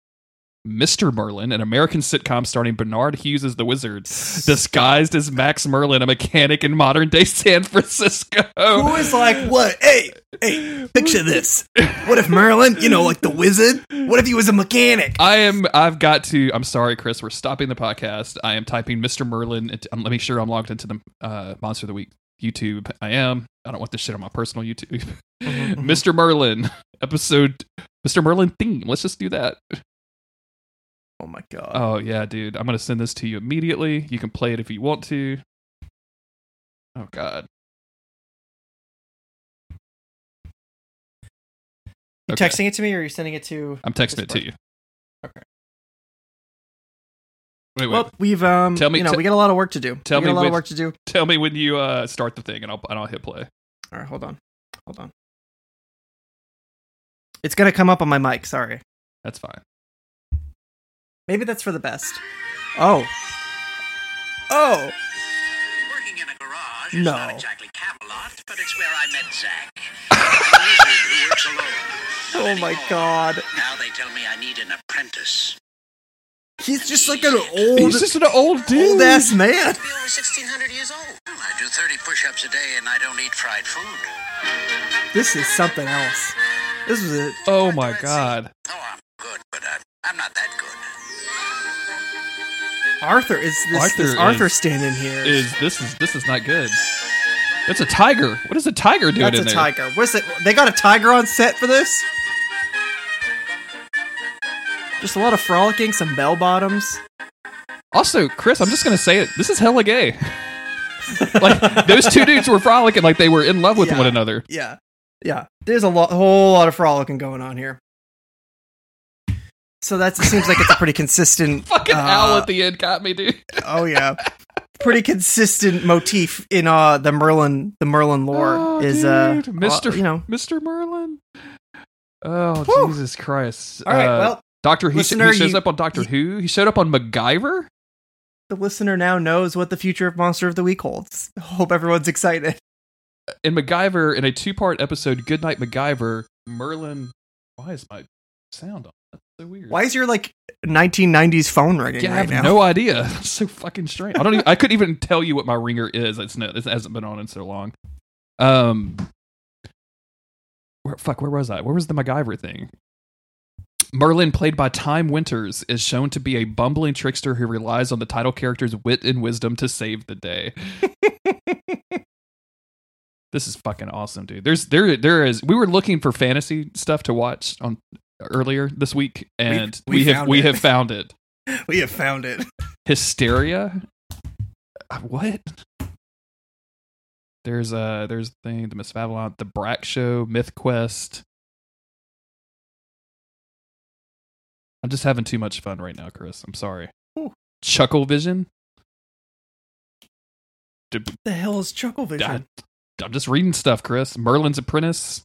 Mr. 0.67 1.13
Merlin, 1.13 1.53
an 1.53 1.61
American 1.61 2.01
sitcom 2.01 2.47
starring 2.47 2.75
Barnard 2.75 3.17
Hughes 3.17 3.45
as 3.45 3.57
the 3.57 3.67
wizard, 3.67 4.05
disguised 4.05 5.15
as 5.15 5.31
Max 5.31 5.67
Merlin, 5.67 6.01
a 6.01 6.07
mechanic 6.07 6.65
in 6.65 6.75
modern 6.75 7.11
day 7.11 7.25
San 7.25 7.63
Francisco. 7.65 8.43
Who 8.57 8.95
is 8.97 9.13
like 9.13 9.51
what? 9.51 9.77
Hey, 9.83 10.11
hey, 10.41 10.89
picture 10.95 11.23
this. 11.23 11.67
What 12.07 12.17
if 12.19 12.31
Merlin, 12.31 12.77
you 12.81 12.89
know, 12.89 13.03
like 13.03 13.21
the 13.21 13.31
wizard? 13.31 13.85
What 13.91 14.21
if 14.21 14.27
he 14.27 14.33
was 14.33 14.49
a 14.49 14.55
mechanic? 14.55 15.17
I 15.19 15.37
am. 15.37 15.67
I've 15.75 15.99
got 15.99 16.25
to. 16.25 16.51
I'm 16.55 16.65
sorry, 16.65 16.97
Chris. 16.97 17.23
We're 17.23 17.31
stopping 17.31 17.69
the 17.69 17.75
podcast. 17.75 18.39
I 18.43 18.55
am 18.55 18.65
typing 18.65 19.01
Mr. 19.01 19.27
Merlin. 19.27 19.71
Into, 19.71 19.89
um, 19.93 20.03
let 20.03 20.11
me 20.11 20.19
sure 20.19 20.39
I'm 20.39 20.49
logged 20.49 20.71
into 20.71 20.87
the 20.87 21.01
uh, 21.21 21.55
Monster 21.61 21.85
of 21.85 21.89
the 21.89 21.95
Week 21.95 22.11
YouTube. 22.45 22.91
I 23.01 23.11
am. 23.11 23.47
I 23.65 23.71
don't 23.71 23.81
want 23.81 23.91
this 23.91 24.01
shit 24.01 24.15
on 24.15 24.21
my 24.21 24.29
personal 24.29 24.67
YouTube. 24.67 25.05
Mm-hmm. 25.43 25.81
Mr. 25.91 26.15
Merlin 26.15 26.71
episode. 27.03 27.65
Mr. 28.07 28.23
Merlin 28.23 28.53
theme. 28.59 28.85
Let's 28.87 29.03
just 29.03 29.19
do 29.19 29.29
that. 29.31 29.57
Oh 31.21 31.27
my 31.27 31.41
god. 31.51 31.73
Oh 31.75 31.99
yeah, 31.99 32.27
dude. 32.27 32.57
I'm 32.57 32.67
gonna 32.67 32.79
send 32.79 33.01
this 33.01 33.15
to 33.15 33.29
you 33.29 33.39
immediately. 33.39 34.07
You 34.11 34.19
can 34.19 34.31
play 34.31 34.53
it 34.53 34.61
if 34.61 34.71
you 34.71 34.81
want 34.81 35.05
to. 35.05 35.39
Oh 36.97 37.09
god. 37.11 37.47
you 42.29 42.33
okay. 42.33 42.47
texting 42.47 42.67
it 42.67 42.75
to 42.75 42.83
me 42.83 42.95
or 42.95 43.01
are 43.01 43.03
you 43.03 43.09
sending 43.09 43.35
it 43.35 43.43
to 43.45 43.79
I'm 43.85 43.93
texting 43.93 44.23
it 44.23 44.29
to 44.31 44.43
you. 44.43 44.53
Okay. 45.25 45.43
Wait, 47.77 47.87
wait. 47.87 47.93
Well, 47.93 48.11
we've 48.19 48.43
um 48.45 48.77
Tell 48.77 48.89
me- 48.91 48.99
you 48.99 49.05
know, 49.05 49.11
te- 49.11 49.17
we 49.17 49.23
got 49.25 49.33
a 49.33 49.37
lot 49.37 49.51
of 49.51 49.57
work 49.57 49.73
to 49.73 49.81
do. 49.81 49.97
tell 50.05 50.21
we 50.21 50.27
got 50.27 50.29
me 50.29 50.33
a 50.33 50.35
lot 50.35 50.41
which- 50.43 50.49
of 50.49 50.53
work 50.53 50.65
to 50.67 50.75
do. 50.75 50.93
Tell 51.07 51.27
me 51.27 51.37
when 51.39 51.55
you 51.57 51.77
uh 51.77 52.07
start 52.07 52.37
the 52.37 52.43
thing, 52.43 52.63
and 52.63 52.71
I'll 52.71 52.81
and 52.89 52.99
I'll 52.99 53.07
hit 53.07 53.23
play. 53.23 53.49
All 53.93 53.99
right, 53.99 54.07
hold 54.09 54.23
on. 54.25 54.39
Hold 54.87 54.99
on. 55.01 55.11
It's 57.43 57.55
going 57.55 57.71
to 57.71 57.77
come 57.77 57.91
up 57.91 58.01
on 58.01 58.09
my 58.09 58.17
mic, 58.19 58.47
sorry. 58.47 58.81
That's 59.23 59.39
fine. 59.39 59.61
Maybe 61.29 61.45
that's 61.45 61.63
for 61.63 61.73
the 61.73 61.79
best. 61.79 62.15
Oh. 62.79 63.05
Oh. 64.51 64.91
Working 65.93 66.19
in 66.19 66.29
a 66.29 66.35
garage 66.39 66.95
No. 66.95 67.01
is 67.01 67.05
not 67.07 67.31
exactly 67.35 67.69
Camelot, 67.75 68.33
but 68.47 68.59
it's 68.59 68.79
where 68.79 68.89
I 68.89 69.07
met 69.13 69.25
Zack. 69.33 69.71
a 70.11 70.15
wizard 70.65 71.05
who 71.11 71.29
works 71.29 71.47
alone. 71.47 72.47
Not 72.47 72.59
Oh 72.59 72.61
my 72.61 72.75
god. 72.89 73.37
Now 73.57 73.77
they 73.79 73.89
tell 73.91 74.11
me 74.15 74.23
I 74.27 74.37
need 74.41 74.59
an 74.59 74.69
apprentice. 74.73 75.59
He's 76.63 76.89
just 76.89 77.09
like 77.09 77.23
an 77.25 77.35
old 77.35 77.79
He's 77.79 78.01
just 78.01 78.15
an 78.17 78.23
old 78.33 78.65
dude. 78.67 78.93
old 78.93 79.03
ass 79.03 79.33
man. 79.33 79.51
Be 79.51 79.59
over 79.59 80.07
1600 80.09 80.71
years 80.73 80.91
old. 80.91 81.19
I 81.27 81.53
do 81.59 81.67
30 81.67 81.97
push-ups 81.99 82.45
a 82.45 82.49
day 82.49 82.75
and 82.79 82.89
I 82.89 82.97
don't 82.99 83.19
eat 83.21 83.35
fried 83.35 83.67
food. 83.67 84.09
This 85.13 85.37
is 85.37 85.47
something 85.49 85.87
else. 85.87 86.33
This 86.89 87.03
is 87.03 87.13
it. 87.29 87.35
Oh 87.49 87.73
my 87.73 87.93
god. 88.01 88.51
Oh, 88.69 88.81
I'm 88.93 88.99
good, 89.19 89.41
but 89.51 89.63
I'm, 89.69 89.81
I'm 90.05 90.17
not 90.17 90.33
that 90.35 90.49
good. 90.59 90.69
Arthur 93.07 93.37
is 93.37 93.55
this 93.71 93.83
Arthur 93.83 94.03
this 94.05 94.17
Arthur 94.17 94.47
is- 94.47 94.53
standing 94.55 94.95
here. 94.95 95.25
Is 95.25 95.53
this 95.61 95.81
is 95.81 95.95
this 95.99 96.15
is 96.15 96.27
not 96.27 96.45
good. 96.45 96.71
It's 97.69 97.81
a 97.81 97.87
tiger. 97.87 98.37
What 98.47 98.57
is 98.57 98.67
a 98.67 98.73
tiger 98.73 99.11
doing 99.11 99.21
That's 99.21 99.37
in 99.39 99.43
a 99.43 99.45
there? 99.47 99.55
tiger. 99.55 99.91
What's 99.95 100.15
it? 100.15 100.23
They 100.45 100.53
got 100.55 100.69
a 100.69 100.73
tiger 100.73 101.13
on 101.13 101.27
set 101.27 101.57
for 101.57 101.67
this. 101.67 102.03
Just 105.01 105.17
a 105.17 105.19
lot 105.19 105.33
of 105.35 105.41
frolicking, 105.41 105.93
some 105.93 106.15
bell 106.17 106.35
bottoms. 106.37 106.99
Also, 107.93 108.29
Chris, 108.29 108.61
I'm 108.61 108.69
just 108.69 108.85
gonna 108.85 108.97
say 108.99 109.19
it. 109.19 109.29
This 109.37 109.51
is 109.51 109.59
hella 109.59 109.85
gay. 109.85 110.17
like 111.41 111.87
those 111.87 112.07
two 112.07 112.25
dudes 112.25 112.49
were 112.49 112.59
frolicking 112.59 113.03
like 113.03 113.19
they 113.19 113.29
were 113.29 113.45
in 113.45 113.61
love 113.63 113.77
with 113.79 113.89
Yeah. 113.91 113.99
one 113.99 114.07
another. 114.07 114.43
Yeah, 114.49 114.77
yeah. 115.25 115.47
There's 115.67 115.85
a 115.85 115.89
lot, 115.89 116.11
whole 116.11 116.53
lot 116.55 116.67
of 116.69 116.75
frolicking 116.75 117.19
going 117.19 117.41
on 117.43 117.57
here. 117.57 117.79
So 119.83 119.99
that 119.99 120.17
seems 120.17 120.49
like 120.49 120.59
it's 120.59 120.71
a 120.71 120.77
pretty 120.77 120.95
consistent. 120.95 121.65
Fucking 121.69 121.95
uh, 121.95 121.99
owl 121.99 122.39
at 122.39 122.47
the 122.47 122.63
end 122.63 122.79
got 122.79 123.03
me, 123.03 123.13
dude. 123.13 123.43
Oh 123.67 123.85
yeah, 123.85 124.15
pretty 124.81 125.03
consistent 125.03 125.85
motif 125.85 126.47
in 126.51 126.67
uh 126.67 126.97
the 126.99 127.13
Merlin 127.13 127.75
the 127.81 127.87
Merlin 127.87 128.25
lore 128.25 128.55
Oh, 128.57 128.81
is 128.81 129.05
uh. 129.05 129.43
Mr. 129.47 129.93
uh, 129.93 129.95
you 129.95 130.03
know. 130.03 130.23
Mr. 130.29 130.61
Merlin. 130.63 131.19
Oh. 132.25 132.65
Jesus 132.89 133.15
Christ! 133.15 133.83
All 133.87 133.93
right, 133.93 134.07
Uh, 134.07 134.19
well, 134.19 134.41
Doctor 134.65 134.91
sh- 134.91 134.95
listener, 134.97 135.31
he 135.31 135.39
shows 135.39 135.53
you- 135.53 135.59
up 135.59 135.69
on 135.69 135.77
Doctor 135.77 136.03
Who. 136.03 136.39
He 136.39 136.49
showed 136.49 136.67
up 136.67 136.79
on 136.79 136.91
MacGyver. 136.91 137.67
the 138.51 138.57
listener 138.57 138.97
now 138.97 139.19
knows 139.19 139.55
what 139.57 139.71
the 139.71 139.77
future 139.77 140.07
of 140.09 140.17
Monster 140.17 140.49
of 140.49 140.55
the 140.57 140.65
Week 140.65 140.81
holds. 140.83 141.31
Hope 141.39 141.71
everyone's 141.71 142.09
excited. 142.09 142.57
in 143.45 143.55
MacGyver 143.55 144.15
in 144.17 144.25
a 144.25 144.33
two-part 144.33 144.81
episode, 144.81 145.25
Good 145.27 145.41
Knight 145.43 145.59
MacGyver. 145.59 146.25
Merlin. 146.47 147.11
Why 147.57 147.73
is 147.73 147.87
my 147.91 148.05
sound 148.53 148.87
on? 148.87 148.93
That's 149.13 149.23
so 149.41 149.47
weird. 149.47 149.71
Why 149.71 149.83
is 149.85 149.95
your 149.95 150.07
like 150.07 150.31
1990s 150.67 151.49
phone 151.51 151.79
ringing 151.79 152.03
Yeah, 152.05 152.13
I 152.15 152.17
have 152.17 152.31
now? 152.31 152.43
no 152.43 152.61
idea. 152.61 153.07
It's 153.19 153.31
so 153.31 153.47
fucking 153.47 153.87
strange. 153.87 154.19
I 154.19 154.23
don't. 154.23 154.35
Even, 154.35 154.47
I 154.47 154.55
couldn't 154.57 154.73
even 154.75 154.97
tell 154.97 155.23
you 155.23 155.35
what 155.37 155.47
my 155.47 155.55
ringer 155.55 155.89
is. 155.89 156.19
It's 156.19 156.37
no, 156.37 156.47
it 156.55 156.65
hasn't 156.65 156.93
been 156.93 157.05
on 157.05 157.19
in 157.19 157.27
so 157.29 157.45
long. 157.45 157.73
Um, 158.39 158.97
where, 160.83 160.97
fuck, 160.97 161.21
where 161.23 161.31
was 161.31 161.49
I? 161.51 161.61
Where 161.61 161.75
was 161.75 161.87
the 161.87 161.95
MacGyver 161.95 162.39
thing? 162.39 162.71
Merlin, 163.95 164.33
played 164.33 164.57
by 164.57 164.69
Time 164.69 165.09
Winters, 165.09 165.65
is 165.69 165.81
shown 165.81 166.11
to 166.11 166.21
be 166.21 166.37
a 166.37 166.45
bumbling 166.45 166.95
trickster 166.95 167.37
who 167.37 167.47
relies 167.47 167.93
on 167.93 168.01
the 168.01 168.07
title 168.07 168.33
character's 168.33 168.75
wit 168.77 169.05
and 169.05 169.23
wisdom 169.23 169.55
to 169.57 169.69
save 169.69 170.07
the 170.07 170.17
day. 170.17 170.53
this 173.33 173.47
is 173.47 173.55
fucking 173.57 173.89
awesome, 173.89 174.27
dude. 174.27 174.45
There's 174.45 174.67
there 174.67 174.97
there 174.97 175.25
is. 175.25 175.43
We 175.43 175.55
were 175.55 175.67
looking 175.67 176.01
for 176.01 176.11
fantasy 176.13 176.71
stuff 176.75 177.05
to 177.05 177.15
watch 177.15 177.57
on 177.61 177.79
earlier 178.21 178.69
this 178.69 178.95
week, 178.95 179.29
and 179.39 179.81
we 179.87 179.97
we, 179.97 180.05
have 180.07 180.17
found 180.17 180.29
we 180.29 180.39
it. 180.41 180.45
have 180.45 180.59
found 180.59 180.91
it. 180.91 181.15
we 181.69 181.79
have 181.79 181.91
found 181.91 182.25
it. 182.25 182.45
Hysteria. 182.87 183.83
Uh, 184.91 184.99
What? 185.01 185.41
There's 187.45 187.73
uh 187.73 188.07
there's 188.09 188.31
the 188.31 188.37
thing, 188.43 188.69
the 188.71 188.75
Miss 188.77 188.93
Babylon, 188.93 189.35
the 189.39 189.45
Brak 189.45 189.85
Show, 189.85 190.27
Myth 190.29 190.55
Quest. 190.55 191.23
I'm 194.85 194.91
just 194.91 195.05
having 195.05 195.25
too 195.25 195.39
much 195.39 195.61
fun 195.61 195.79
right 195.79 195.97
now, 195.97 196.11
Chris. 196.11 196.45
I'm 196.47 196.53
sorry. 196.53 196.91
Ooh. 197.19 197.33
Chuckle 197.63 198.05
Vision. 198.05 198.49
Did- 200.91 201.09
the 201.25 201.33
hell 201.33 201.59
is 201.59 201.73
Chuckle 201.73 202.05
Vision? 202.05 202.45
I'm 203.03 203.13
just 203.13 203.27
reading 203.27 203.55
stuff, 203.55 203.83
Chris. 203.83 204.19
Merlin's 204.19 204.59
Apprentice. 204.59 205.25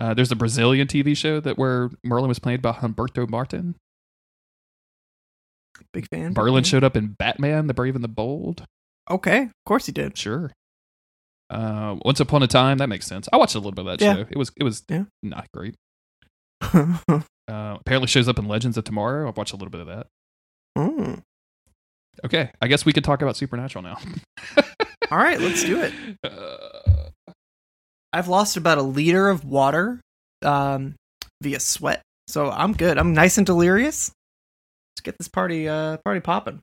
Uh, 0.00 0.12
there's 0.12 0.32
a 0.32 0.36
Brazilian 0.36 0.88
TV 0.88 1.16
show 1.16 1.38
that 1.38 1.56
where 1.56 1.90
Merlin 2.02 2.26
was 2.28 2.40
played 2.40 2.60
by 2.60 2.72
Humberto 2.72 3.28
Martin. 3.30 3.76
Big 5.92 6.08
fan. 6.08 6.34
Merlin 6.36 6.64
showed 6.64 6.82
up 6.82 6.96
in 6.96 7.14
Batman: 7.16 7.68
The 7.68 7.74
Brave 7.74 7.94
and 7.94 8.02
the 8.02 8.08
Bold. 8.08 8.64
Okay, 9.08 9.42
of 9.44 9.52
course 9.66 9.86
he 9.86 9.92
did. 9.92 10.18
Sure. 10.18 10.50
Uh, 11.48 11.96
Once 12.04 12.18
Upon 12.18 12.42
a 12.42 12.48
Time, 12.48 12.78
that 12.78 12.88
makes 12.88 13.06
sense. 13.06 13.28
I 13.32 13.36
watched 13.36 13.54
a 13.54 13.58
little 13.58 13.70
bit 13.72 13.86
of 13.86 13.98
that 13.98 14.04
Yeah. 14.04 14.14
show. 14.16 14.26
It 14.28 14.36
was 14.36 14.50
it 14.56 14.64
was 14.64 14.82
Yeah. 14.88 15.04
not 15.22 15.46
great. 15.54 15.76
Uh, 16.60 17.78
apparently 17.80 18.06
shows 18.06 18.28
up 18.28 18.38
in 18.38 18.46
Legends 18.46 18.76
of 18.76 18.84
Tomorrow. 18.84 19.26
I've 19.26 19.38
watched 19.38 19.54
a 19.54 19.56
little 19.56 19.70
bit 19.70 19.80
of 19.80 19.86
that. 19.86 20.06
Mm. 20.76 21.22
Okay, 22.24 22.50
I 22.60 22.68
guess 22.68 22.84
we 22.84 22.92
could 22.92 23.04
talk 23.04 23.22
about 23.22 23.36
Supernatural 23.36 23.82
now. 23.82 23.96
All 25.10 25.16
right, 25.18 25.40
let's 25.40 25.64
do 25.64 25.80
it. 25.80 25.92
Uh, 26.24 27.10
I've 28.12 28.28
lost 28.28 28.56
about 28.56 28.78
a 28.78 28.82
liter 28.82 29.28
of 29.28 29.44
water 29.44 30.00
um, 30.42 30.94
via 31.42 31.60
sweat, 31.60 32.02
so 32.26 32.50
I'm 32.50 32.72
good. 32.72 32.98
I'm 32.98 33.12
nice 33.12 33.36
and 33.38 33.46
delirious. 33.46 34.10
Let's 34.92 35.02
get 35.02 35.18
this 35.18 35.28
party 35.28 35.68
uh, 35.68 35.98
party 36.04 36.20
popping. 36.20 36.60